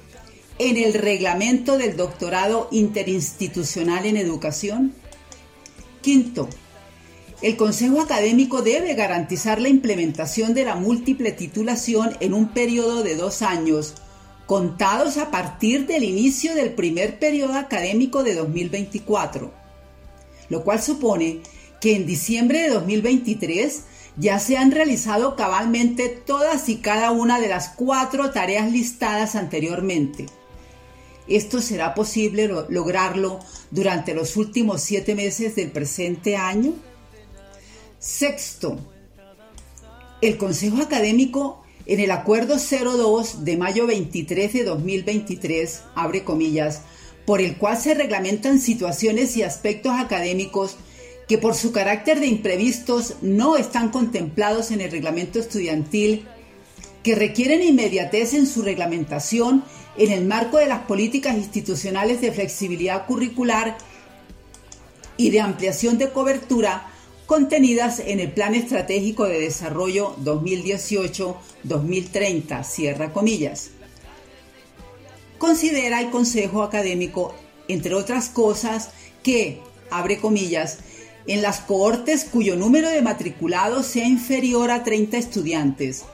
en 0.58 0.76
el 0.76 0.94
reglamento 0.94 1.78
del 1.78 1.96
doctorado 1.96 2.68
interinstitucional 2.70 4.06
en 4.06 4.16
educación. 4.16 4.94
Quinto, 6.00 6.48
el 7.42 7.56
Consejo 7.56 8.00
Académico 8.00 8.62
debe 8.62 8.94
garantizar 8.94 9.60
la 9.60 9.68
implementación 9.68 10.54
de 10.54 10.64
la 10.64 10.76
múltiple 10.76 11.32
titulación 11.32 12.16
en 12.20 12.34
un 12.34 12.48
periodo 12.48 13.02
de 13.02 13.16
dos 13.16 13.42
años, 13.42 13.94
contados 14.46 15.16
a 15.18 15.30
partir 15.30 15.86
del 15.86 16.04
inicio 16.04 16.54
del 16.54 16.72
primer 16.72 17.18
periodo 17.18 17.54
académico 17.54 18.22
de 18.22 18.34
2024, 18.34 19.52
lo 20.48 20.64
cual 20.64 20.80
supone 20.80 21.40
que 21.80 21.96
en 21.96 22.06
diciembre 22.06 22.60
de 22.62 22.68
2023 22.70 23.82
ya 24.16 24.38
se 24.38 24.56
han 24.56 24.70
realizado 24.70 25.34
cabalmente 25.34 26.08
todas 26.08 26.68
y 26.68 26.76
cada 26.76 27.10
una 27.10 27.40
de 27.40 27.48
las 27.48 27.70
cuatro 27.70 28.30
tareas 28.30 28.70
listadas 28.70 29.34
anteriormente. 29.34 30.26
Esto 31.26 31.60
será 31.60 31.94
posible 31.94 32.48
lograrlo 32.68 33.40
durante 33.70 34.14
los 34.14 34.36
últimos 34.36 34.82
siete 34.82 35.14
meses 35.14 35.56
del 35.56 35.70
presente 35.70 36.36
año. 36.36 36.74
Sexto, 37.98 38.78
el 40.20 40.36
Consejo 40.36 40.82
Académico 40.82 41.64
en 41.86 42.00
el 42.00 42.10
Acuerdo 42.10 42.56
02 42.56 43.44
de 43.44 43.56
mayo 43.56 43.86
23 43.86 44.52
de 44.52 44.64
2023, 44.64 45.82
abre 45.94 46.24
comillas, 46.24 46.80
por 47.26 47.40
el 47.40 47.56
cual 47.56 47.78
se 47.78 47.94
reglamentan 47.94 48.58
situaciones 48.58 49.36
y 49.36 49.42
aspectos 49.42 49.92
académicos 49.94 50.76
que 51.28 51.38
por 51.38 51.54
su 51.54 51.72
carácter 51.72 52.20
de 52.20 52.26
imprevistos 52.26 53.14
no 53.22 53.56
están 53.56 53.90
contemplados 53.90 54.70
en 54.70 54.80
el 54.80 54.90
reglamento 54.90 55.38
estudiantil, 55.38 56.26
que 57.02 57.14
requieren 57.14 57.62
inmediatez 57.62 58.34
en 58.34 58.46
su 58.46 58.62
reglamentación 58.62 59.64
en 59.96 60.12
el 60.12 60.24
marco 60.24 60.58
de 60.58 60.66
las 60.66 60.80
políticas 60.80 61.36
institucionales 61.36 62.20
de 62.20 62.32
flexibilidad 62.32 63.06
curricular 63.06 63.78
y 65.16 65.30
de 65.30 65.40
ampliación 65.40 65.96
de 65.98 66.10
cobertura 66.10 66.90
contenidas 67.26 68.00
en 68.00 68.18
el 68.20 68.32
Plan 68.32 68.54
Estratégico 68.54 69.24
de 69.24 69.40
Desarrollo 69.40 70.14
2018-2030, 70.22 72.64
cierra 72.64 73.12
comillas. 73.12 73.70
Considera 75.38 76.00
el 76.00 76.10
Consejo 76.10 76.62
Académico, 76.62 77.34
entre 77.68 77.94
otras 77.94 78.28
cosas, 78.28 78.90
que, 79.22 79.62
abre 79.90 80.18
comillas, 80.18 80.80
en 81.26 81.40
las 81.40 81.60
cohortes 81.60 82.24
cuyo 82.24 82.56
número 82.56 82.90
de 82.90 83.00
matriculados 83.00 83.86
sea 83.86 84.06
inferior 84.06 84.70
a 84.70 84.84
30 84.84 85.16
estudiantes, 85.16 86.04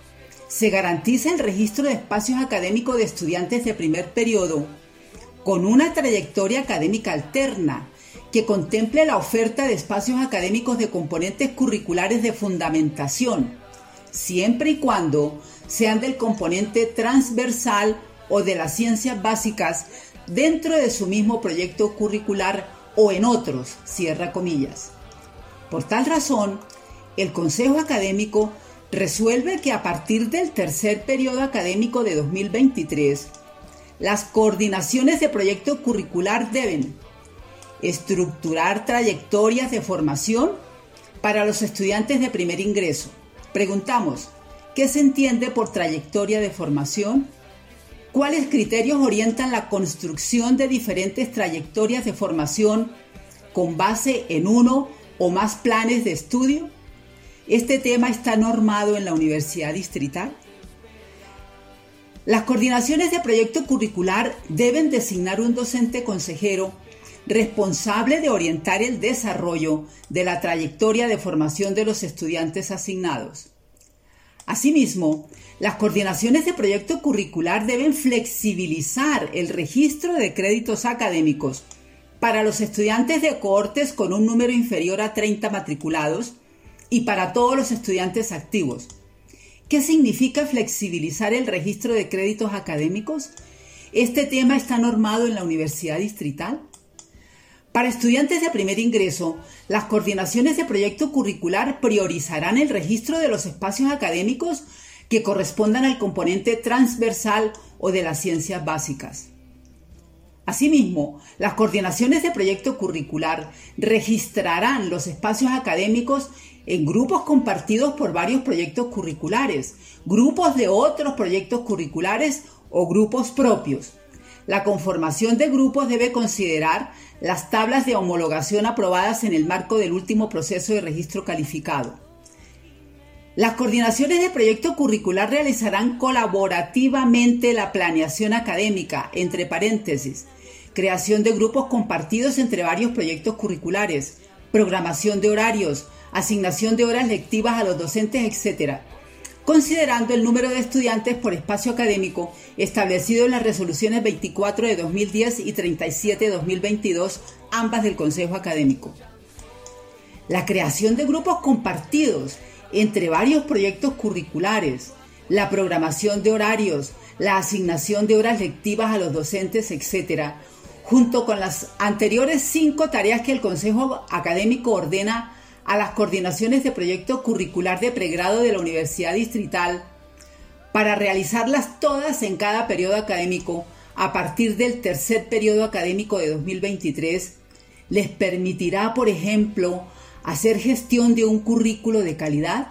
se 0.51 0.69
garantiza 0.69 1.31
el 1.31 1.39
registro 1.39 1.85
de 1.85 1.93
espacios 1.93 2.43
académicos 2.43 2.97
de 2.97 3.05
estudiantes 3.05 3.65
de 3.65 3.73
primer 3.73 4.13
periodo 4.13 4.67
con 5.45 5.65
una 5.65 5.95
trayectoria 5.95 6.61
académica 6.61 7.13
alterna 7.13 7.89
que 8.33 8.45
contemple 8.45 9.07
la 9.07 9.17
oferta 9.17 9.69
de 9.69 9.75
espacios 9.75 10.21
académicos 10.21 10.77
de 10.77 10.91
componentes 10.91 11.51
curriculares 11.51 12.23
de 12.25 12.33
fundamentación, 12.33 13.53
siempre 14.11 14.71
y 14.71 14.77
cuando 14.79 15.41
sean 15.69 16.01
del 16.01 16.17
componente 16.17 16.85
transversal 16.85 18.01
o 18.29 18.43
de 18.43 18.57
las 18.57 18.75
ciencias 18.75 19.23
básicas 19.23 19.87
dentro 20.27 20.77
de 20.77 20.91
su 20.91 21.07
mismo 21.07 21.41
proyecto 21.41 21.95
curricular 21.95 22.69
o 22.97 23.13
en 23.13 23.25
otros, 23.25 23.77
cierra 23.85 24.33
comillas. 24.33 24.91
Por 25.71 25.85
tal 25.85 26.07
razón, 26.07 26.59
el 27.17 27.33
Consejo 27.33 27.79
Académico 27.79 28.53
resuelve 28.93 29.61
que 29.61 29.73
a 29.73 29.83
partir 29.83 30.31
del 30.31 30.51
tercer 30.51 31.05
periodo 31.05 31.43
académico 31.43 32.03
de 32.03 32.17
2023, 32.17 33.29
las 33.99 34.25
coordinaciones 34.25 35.21
de 35.21 35.29
proyecto 35.29 35.83
curricular 35.83 36.51
deben 36.51 36.95
estructurar 37.83 38.85
trayectorias 38.85 39.71
de 39.71 39.81
formación 39.81 40.53
para 41.21 41.45
los 41.45 41.63
estudiantes 41.63 42.21
de 42.21 42.31
primer 42.31 42.61
ingreso. 42.61 43.11
Preguntamos, 43.53 44.29
¿qué 44.75 44.89
se 44.89 45.01
entiende 45.01 45.51
por 45.51 45.73
trayectoria 45.73 46.41
de 46.41 46.51
formación? 46.51 47.29
¿Cuáles 48.13 48.49
criterios 48.49 48.99
orientan 49.01 49.53
la 49.53 49.69
construcción 49.69 50.57
de 50.57 50.67
diferentes 50.67 51.31
trayectorias 51.31 52.05
de 52.05 52.13
formación 52.13 52.91
con 53.53 53.77
base 53.77 54.25
en 54.29 54.47
uno 54.47 54.89
o 55.19 55.31
más 55.31 55.57
planes 55.57 56.05
de 56.05 56.13
estudio? 56.13 56.71
¿Este 57.51 57.81
tema 57.81 58.09
está 58.09 58.37
normado 58.37 58.97
en 58.97 59.05
la 59.05 59.13
Universidad 59.13 59.75
Distrital? 59.75 60.31
Las 62.25 62.45
coordinaciones 62.45 63.11
de 63.11 63.19
proyecto 63.19 63.67
curricular 63.67 64.37
deben 64.49 64.89
designar 64.89 65.41
un 65.41 65.57
docente 65.57 66.05
consejero 66.05 66.73
responsable 67.27 68.21
de 68.21 68.31
orientar 68.31 68.85
el 68.85 69.01
desarrollo 69.01 69.87
de 70.11 70.23
la 70.23 70.41
trayectoria 70.41 71.09
de 71.09 71.19
formación 71.19 71.75
de 71.75 71.85
los 71.85 72.05
estudiantes 72.05 72.71
asignados. 72.71 73.49
Asimismo, 74.47 75.29
las 75.59 75.75
coordinaciones 75.75 76.45
de 76.45 76.55
proyecto 76.55 77.03
curricular 77.03 77.67
deben 77.67 77.95
flexibilizar 77.95 79.29
el 79.35 79.49
registro 79.49 80.15
de 80.15 80.35
créditos 80.35 80.85
académicos 80.85 81.65
para 82.21 82.45
los 82.45 82.61
estudiantes 82.61 83.23
de 83.23 83.41
cohortes 83.41 83.93
con 83.93 84.13
un 84.13 84.25
número 84.25 84.53
inferior 84.53 85.01
a 85.01 85.15
30 85.15 85.51
matriculados 85.51 86.35
y 86.91 87.03
para 87.03 87.33
todos 87.33 87.57
los 87.57 87.71
estudiantes 87.71 88.33
activos. 88.33 88.89
¿Qué 89.69 89.81
significa 89.81 90.47
flexibilizar 90.47 91.33
el 91.33 91.47
registro 91.47 91.95
de 91.95 92.09
créditos 92.09 92.53
académicos? 92.53 93.31
Este 93.93 94.25
tema 94.25 94.57
está 94.57 94.79
normado 94.79 95.27
en 95.27 95.37
la 95.37 95.45
Universidad 95.45 95.99
Distrital. 95.99 96.61
Para 97.73 97.89
estudiantes 97.89 98.41
de 98.41 98.51
primer 98.51 98.81
ingreso, 98.81 99.39
las 99.69 99.85
coordinaciones 99.85 100.57
de 100.57 100.65
proyecto 100.65 101.13
curricular 101.13 101.81
priorizarán 101.81 102.59
el 102.59 102.69
registro 102.69 103.21
de 103.21 103.29
los 103.29 103.47
espacios 103.47 103.93
académicos 103.93 104.65
que 105.09 105.23
correspondan 105.23 105.85
al 105.85 105.99
componente 105.99 106.57
transversal 106.57 107.53
o 107.79 107.93
de 107.93 108.03
las 108.03 108.21
ciencias 108.21 108.65
básicas. 108.65 109.29
Asimismo, 110.47 111.21
las 111.39 111.55
coordinaciones 111.55 112.25
de 112.25 112.33
proyecto 112.33 112.77
curricular 112.77 113.53
registrarán 113.77 114.91
los 114.91 115.07
espacios 115.07 115.53
académicos 115.53 116.31
en 116.71 116.87
grupos 116.87 117.23
compartidos 117.23 117.95
por 117.95 118.13
varios 118.13 118.43
proyectos 118.43 118.87
curriculares, 118.87 119.75
grupos 120.05 120.55
de 120.55 120.69
otros 120.69 121.15
proyectos 121.15 121.63
curriculares 121.63 122.45
o 122.71 122.87
grupos 122.87 123.33
propios. 123.33 123.95
La 124.47 124.63
conformación 124.63 125.37
de 125.37 125.49
grupos 125.49 125.89
debe 125.89 126.13
considerar 126.13 126.93
las 127.21 127.51
tablas 127.51 127.87
de 127.87 127.97
homologación 127.97 128.67
aprobadas 128.67 129.25
en 129.25 129.35
el 129.35 129.47
marco 129.47 129.79
del 129.79 129.93
último 129.93 130.29
proceso 130.29 130.73
de 130.73 130.81
registro 130.81 131.25
calificado. 131.25 131.99
Las 133.35 133.55
coordinaciones 133.55 134.21
de 134.21 134.31
proyecto 134.31 134.77
curricular 134.77 135.29
realizarán 135.29 135.99
colaborativamente 135.99 137.53
la 137.53 137.73
planeación 137.73 138.33
académica, 138.33 139.11
entre 139.13 139.45
paréntesis, 139.45 140.27
creación 140.73 141.25
de 141.25 141.33
grupos 141.33 141.67
compartidos 141.67 142.39
entre 142.39 142.63
varios 142.63 142.93
proyectos 142.93 143.35
curriculares, 143.35 144.19
programación 144.53 145.21
de 145.21 145.31
horarios, 145.31 145.89
asignación 146.13 146.77
de 146.77 146.85
horas 146.85 147.07
lectivas 147.09 147.61
a 147.61 147.65
los 147.65 147.79
docentes, 147.79 148.47
etc., 148.47 148.79
considerando 149.45 150.15
el 150.15 150.23
número 150.23 150.49
de 150.49 150.59
estudiantes 150.59 151.17
por 151.17 151.35
espacio 151.35 151.73
académico 151.73 152.33
establecido 152.57 153.25
en 153.25 153.33
las 153.33 153.43
resoluciones 153.43 154.03
24 154.03 154.67
de 154.67 154.77
2010 154.77 155.41
y 155.41 155.53
37 155.53 156.27
de 156.27 156.31
2022, 156.31 157.21
ambas 157.51 157.83
del 157.83 157.97
Consejo 157.97 158.37
Académico. 158.37 158.95
La 160.29 160.47
creación 160.47 160.95
de 160.95 161.05
grupos 161.05 161.41
compartidos 161.41 162.37
entre 162.73 163.09
varios 163.09 163.45
proyectos 163.45 163.95
curriculares, 163.95 164.93
la 165.29 165.51
programación 165.51 166.23
de 166.23 166.33
horarios, 166.33 166.93
la 167.19 167.37
asignación 167.37 168.07
de 168.07 168.17
horas 168.17 168.39
lectivas 168.41 168.93
a 168.93 168.99
los 168.99 169.13
docentes, 169.13 169.71
etc., 169.71 170.35
junto 170.85 171.25
con 171.25 171.41
las 171.41 171.69
anteriores 171.79 172.43
cinco 172.43 172.91
tareas 172.91 173.23
que 173.23 173.33
el 173.33 173.41
Consejo 173.41 174.07
Académico 174.11 174.73
ordena 174.73 175.37
a 175.65 175.77
las 175.77 175.91
coordinaciones 175.91 176.65
de 176.65 176.73
proyecto 176.73 177.23
curricular 177.23 177.81
de 177.81 177.93
pregrado 177.93 178.43
de 178.43 178.53
la 178.53 178.59
Universidad 178.59 179.15
Distrital 179.15 179.85
para 180.73 180.95
realizarlas 180.95 181.81
todas 181.81 182.23
en 182.23 182.37
cada 182.37 182.67
periodo 182.67 182.97
académico 182.97 183.65
a 183.95 184.13
partir 184.13 184.57
del 184.57 184.81
tercer 184.81 185.29
periodo 185.29 185.65
académico 185.65 186.19
de 186.19 186.31
2023, 186.31 187.35
les 187.91 188.09
permitirá, 188.09 188.95
por 188.95 189.09
ejemplo, 189.09 189.85
hacer 190.23 190.59
gestión 190.59 191.15
de 191.15 191.25
un 191.25 191.41
currículo 191.41 192.01
de 192.01 192.17
calidad, 192.17 192.69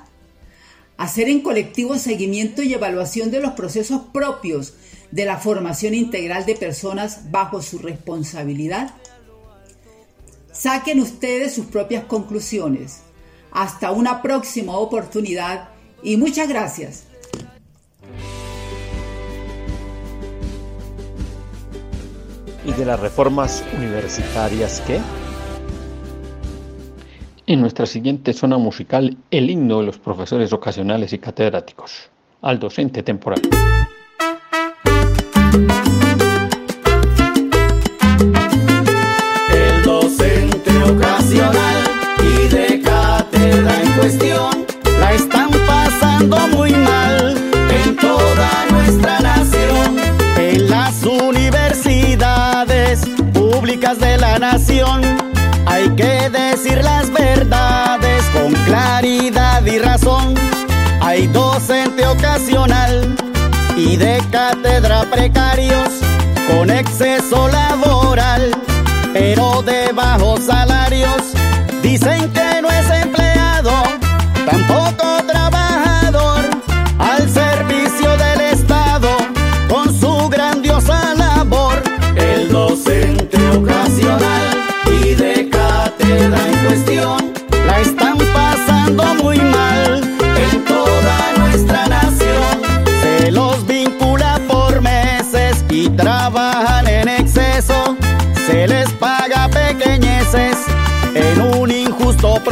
hacer 0.97 1.29
en 1.29 1.41
colectivo 1.41 1.97
seguimiento 1.97 2.63
y 2.63 2.73
evaluación 2.73 3.31
de 3.31 3.41
los 3.41 3.51
procesos 3.51 4.01
propios 4.13 4.73
de 5.11 5.25
la 5.25 5.37
formación 5.37 5.93
integral 5.93 6.45
de 6.45 6.55
personas 6.55 7.31
bajo 7.31 7.61
su 7.61 7.79
responsabilidad? 7.79 8.93
Saquen 10.59 10.99
ustedes 10.99 11.55
sus 11.55 11.67
propias 11.67 12.03
conclusiones. 12.03 13.03
Hasta 13.49 13.91
una 13.91 14.21
próxima 14.21 14.75
oportunidad 14.75 15.69
y 16.03 16.17
muchas 16.17 16.49
gracias. 16.49 17.05
¿Y 22.65 22.73
de 22.73 22.85
las 22.85 22.99
reformas 22.99 23.63
universitarias 23.77 24.83
qué? 24.85 24.99
En 27.47 27.61
nuestra 27.61 27.85
siguiente 27.85 28.33
zona 28.33 28.57
musical, 28.57 29.15
el 29.31 29.49
himno 29.49 29.79
de 29.79 29.85
los 29.85 29.97
profesores 29.97 30.51
ocasionales 30.51 31.13
y 31.13 31.19
catedráticos, 31.19 32.09
al 32.41 32.59
docente 32.59 33.01
temporal. 33.01 33.39
Pasando 46.19 46.57
muy 46.57 46.71
mal 46.71 47.37
en 47.69 47.95
toda 47.95 48.65
nuestra 48.71 49.19
nación. 49.19 49.97
En 50.37 50.69
las 50.69 51.03
universidades 51.03 53.01
públicas 53.33 53.99
de 53.99 54.17
la 54.17 54.39
nación 54.39 55.01
hay 55.65 55.89
que 55.89 56.29
decir 56.29 56.83
las 56.83 57.11
verdades 57.11 58.23
con 58.33 58.53
claridad 58.65 59.65
y 59.65 59.79
razón. 59.79 60.35
Hay 61.01 61.27
docente 61.27 62.05
ocasional 62.05 63.15
y 63.77 63.95
de 63.95 64.21
cátedra 64.31 65.03
precarios 65.03 65.89
con 66.47 66.69
exceso 66.69 67.47
laboral, 67.47 68.51
pero 69.13 69.61
de 69.61 69.91
bajos 69.93 70.41
salarios. 70.41 71.33
Dicen 71.81 72.31
que 72.33 72.58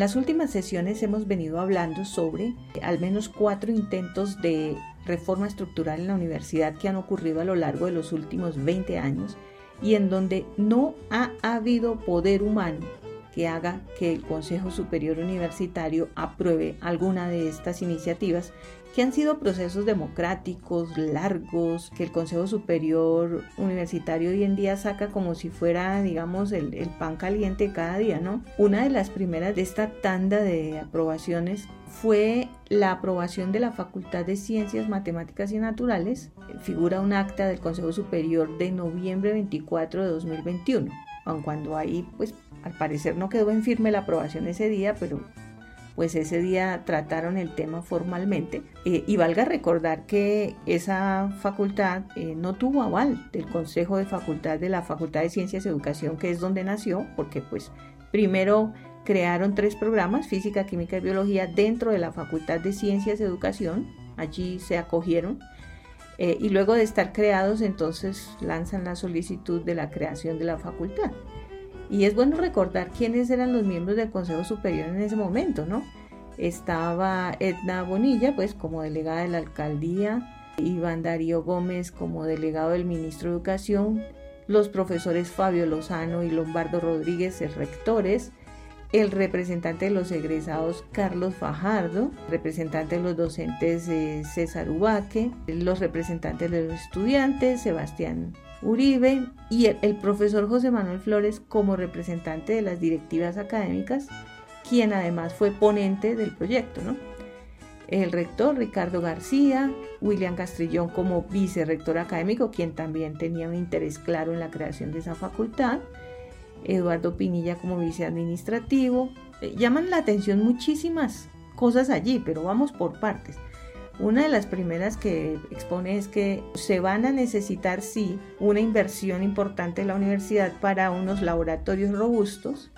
Las 0.00 0.16
últimas 0.16 0.50
sesiones 0.50 1.02
hemos 1.02 1.26
venido 1.26 1.60
hablando 1.60 2.06
sobre 2.06 2.54
al 2.80 2.98
menos 3.00 3.28
cuatro 3.28 3.70
intentos 3.70 4.40
de 4.40 4.74
reforma 5.04 5.46
estructural 5.46 6.00
en 6.00 6.06
la 6.06 6.14
universidad 6.14 6.74
que 6.74 6.88
han 6.88 6.96
ocurrido 6.96 7.42
a 7.42 7.44
lo 7.44 7.54
largo 7.54 7.84
de 7.84 7.92
los 7.92 8.10
últimos 8.12 8.64
20 8.64 8.96
años 8.96 9.36
y 9.82 9.96
en 9.96 10.08
donde 10.08 10.46
no 10.56 10.94
ha 11.10 11.32
habido 11.42 12.00
poder 12.00 12.42
humano 12.42 12.78
haga 13.48 13.80
que 13.98 14.12
el 14.12 14.22
Consejo 14.22 14.70
Superior 14.70 15.18
Universitario 15.18 16.08
apruebe 16.14 16.76
alguna 16.80 17.28
de 17.28 17.48
estas 17.48 17.82
iniciativas 17.82 18.52
que 18.94 19.02
han 19.02 19.12
sido 19.12 19.38
procesos 19.38 19.86
democráticos 19.86 20.96
largos, 20.98 21.90
que 21.96 22.02
el 22.02 22.10
Consejo 22.10 22.46
Superior 22.46 23.44
Universitario 23.56 24.30
hoy 24.30 24.42
en 24.42 24.56
día 24.56 24.76
saca 24.76 25.08
como 25.08 25.34
si 25.34 25.48
fuera, 25.48 26.02
digamos, 26.02 26.50
el, 26.52 26.74
el, 26.74 26.88
pan 26.88 27.16
caliente 27.16 27.72
cada 27.72 27.98
día, 27.98 28.18
¿no? 28.18 28.42
Una 28.58 28.82
de 28.82 28.90
las 28.90 29.10
primeras 29.10 29.54
de 29.54 29.62
esta 29.62 29.92
tanda 30.02 30.38
de 30.38 30.80
aprobaciones 30.80 31.68
fue 31.86 32.48
la 32.68 32.92
aprobación 32.92 33.52
de 33.52 33.60
la 33.60 33.72
Facultad 33.72 34.24
de 34.24 34.36
Ciencias 34.36 34.88
Matemáticas 34.88 35.52
y 35.52 35.58
Naturales. 35.58 36.30
Figura 36.62 37.00
un 37.00 37.12
acta 37.12 37.46
del 37.46 37.60
Consejo 37.60 37.92
Superior 37.92 38.58
de 38.58 38.72
noviembre 38.72 39.32
24 39.32 40.02
de 40.04 40.10
2021, 40.10 40.92
aun 41.24 41.42
cuando 41.42 41.76
ahí, 41.76 42.08
pues, 42.16 42.34
al 42.62 42.72
parecer 42.72 43.16
no 43.16 43.28
quedó 43.28 43.50
en 43.50 43.62
firme 43.62 43.90
la 43.90 44.00
aprobación 44.00 44.46
ese 44.46 44.68
día, 44.68 44.94
pero 44.98 45.20
pues 45.94 46.14
ese 46.14 46.40
día 46.40 46.82
trataron 46.86 47.36
el 47.36 47.54
tema 47.54 47.82
formalmente. 47.82 48.62
Eh, 48.84 49.04
y 49.06 49.16
valga 49.16 49.44
recordar 49.44 50.06
que 50.06 50.56
esa 50.64 51.30
facultad 51.40 52.04
eh, 52.16 52.34
no 52.36 52.54
tuvo 52.54 52.82
aval 52.82 53.28
del 53.32 53.46
Consejo 53.46 53.98
de 53.98 54.06
Facultad 54.06 54.58
de 54.58 54.70
la 54.70 54.82
Facultad 54.82 55.20
de 55.20 55.30
Ciencias 55.30 55.66
y 55.66 55.68
Educación, 55.68 56.16
que 56.16 56.30
es 56.30 56.40
donde 56.40 56.64
nació, 56.64 57.06
porque 57.16 57.42
pues 57.42 57.70
primero 58.10 58.72
crearon 59.04 59.54
tres 59.54 59.76
programas, 59.76 60.26
física, 60.26 60.64
química 60.64 60.96
y 60.96 61.00
biología, 61.00 61.46
dentro 61.46 61.90
de 61.90 61.98
la 61.98 62.12
Facultad 62.12 62.60
de 62.60 62.72
Ciencias 62.72 63.20
y 63.20 63.24
Educación, 63.24 63.86
allí 64.16 64.58
se 64.58 64.78
acogieron. 64.78 65.38
Eh, 66.18 66.36
y 66.38 66.50
luego 66.50 66.74
de 66.74 66.82
estar 66.82 67.12
creados, 67.12 67.62
entonces 67.62 68.30
lanzan 68.40 68.84
la 68.84 68.94
solicitud 68.94 69.62
de 69.64 69.74
la 69.74 69.90
creación 69.90 70.38
de 70.38 70.44
la 70.44 70.58
facultad. 70.58 71.12
Y 71.90 72.04
es 72.04 72.14
bueno 72.14 72.36
recordar 72.36 72.90
quiénes 72.90 73.30
eran 73.30 73.52
los 73.52 73.64
miembros 73.64 73.96
del 73.96 74.10
Consejo 74.10 74.44
Superior 74.44 74.88
en 74.88 75.02
ese 75.02 75.16
momento, 75.16 75.66
¿no? 75.66 75.82
Estaba 76.38 77.34
Edna 77.40 77.82
Bonilla, 77.82 78.36
pues 78.36 78.54
como 78.54 78.82
delegada 78.82 79.22
de 79.22 79.28
la 79.28 79.38
alcaldía, 79.38 80.54
Iván 80.56 81.02
Darío 81.02 81.42
Gómez 81.42 81.90
como 81.90 82.24
delegado 82.24 82.70
del 82.70 82.84
ministro 82.84 83.30
de 83.30 83.36
Educación, 83.36 84.04
los 84.46 84.68
profesores 84.68 85.28
Fabio 85.30 85.66
Lozano 85.66 86.22
y 86.22 86.30
Lombardo 86.30 86.78
Rodríguez, 86.78 87.40
rectores, 87.56 88.30
el 88.92 89.10
representante 89.10 89.86
de 89.86 89.90
los 89.90 90.12
egresados 90.12 90.84
Carlos 90.92 91.34
Fajardo, 91.34 92.10
representante 92.28 92.96
de 92.96 93.02
los 93.02 93.16
docentes 93.16 93.84
César 94.28 94.70
Ubaque, 94.70 95.32
los 95.48 95.80
representantes 95.80 96.50
de 96.50 96.66
los 96.66 96.74
estudiantes 96.74 97.62
Sebastián 97.62 98.32
Uribe 98.62 99.26
y 99.48 99.66
el, 99.66 99.96
profesor 99.96 100.48
José 100.48 100.70
Manuel 100.70 101.00
Flores 101.00 101.40
como 101.40 101.76
representante 101.76 102.52
de 102.54 102.62
las 102.62 102.80
directivas 102.80 103.36
académicas, 103.38 104.08
quien 104.68 104.92
además 104.92 105.34
fue 105.34 105.50
ponente 105.50 106.14
del 106.14 106.34
proyecto, 106.36 106.82
¿no? 106.82 106.96
El 107.88 108.12
rector 108.12 108.56
Ricardo 108.56 109.00
García, 109.00 109.72
William 110.00 110.36
Castrillón 110.36 110.90
como 110.90 111.22
vicerrector 111.22 111.98
académico, 111.98 112.52
quien 112.52 112.72
también 112.72 113.18
tenía 113.18 113.48
un 113.48 113.56
interés 113.56 113.98
claro 113.98 114.32
en 114.32 114.38
la 114.38 114.50
creación 114.50 114.92
de 114.92 115.00
esa 115.00 115.16
facultad, 115.16 115.80
Eduardo 116.62 117.16
Pinilla 117.16 117.56
como 117.56 117.78
viceadministrativo. 117.78 119.10
Eh, 119.40 119.54
llaman 119.56 119.90
la 119.90 119.96
atención 119.96 120.44
muchísimas 120.44 121.28
cosas 121.56 121.90
allí, 121.90 122.22
pero 122.24 122.44
vamos 122.44 122.70
por 122.70 123.00
partes. 123.00 123.36
Una 124.00 124.22
de 124.22 124.30
las 124.30 124.46
primeras 124.46 124.96
que 124.96 125.38
expone 125.50 125.98
es 125.98 126.08
que 126.08 126.42
se 126.54 126.80
van 126.80 127.04
a 127.04 127.12
necesitar, 127.12 127.82
sí, 127.82 128.18
una 128.38 128.60
inversión 128.60 129.22
importante 129.22 129.82
en 129.82 129.88
la 129.88 129.94
universidad 129.94 130.52
para 130.58 130.90
unos 130.90 131.20
laboratorios 131.20 131.92
robustos 131.92 132.70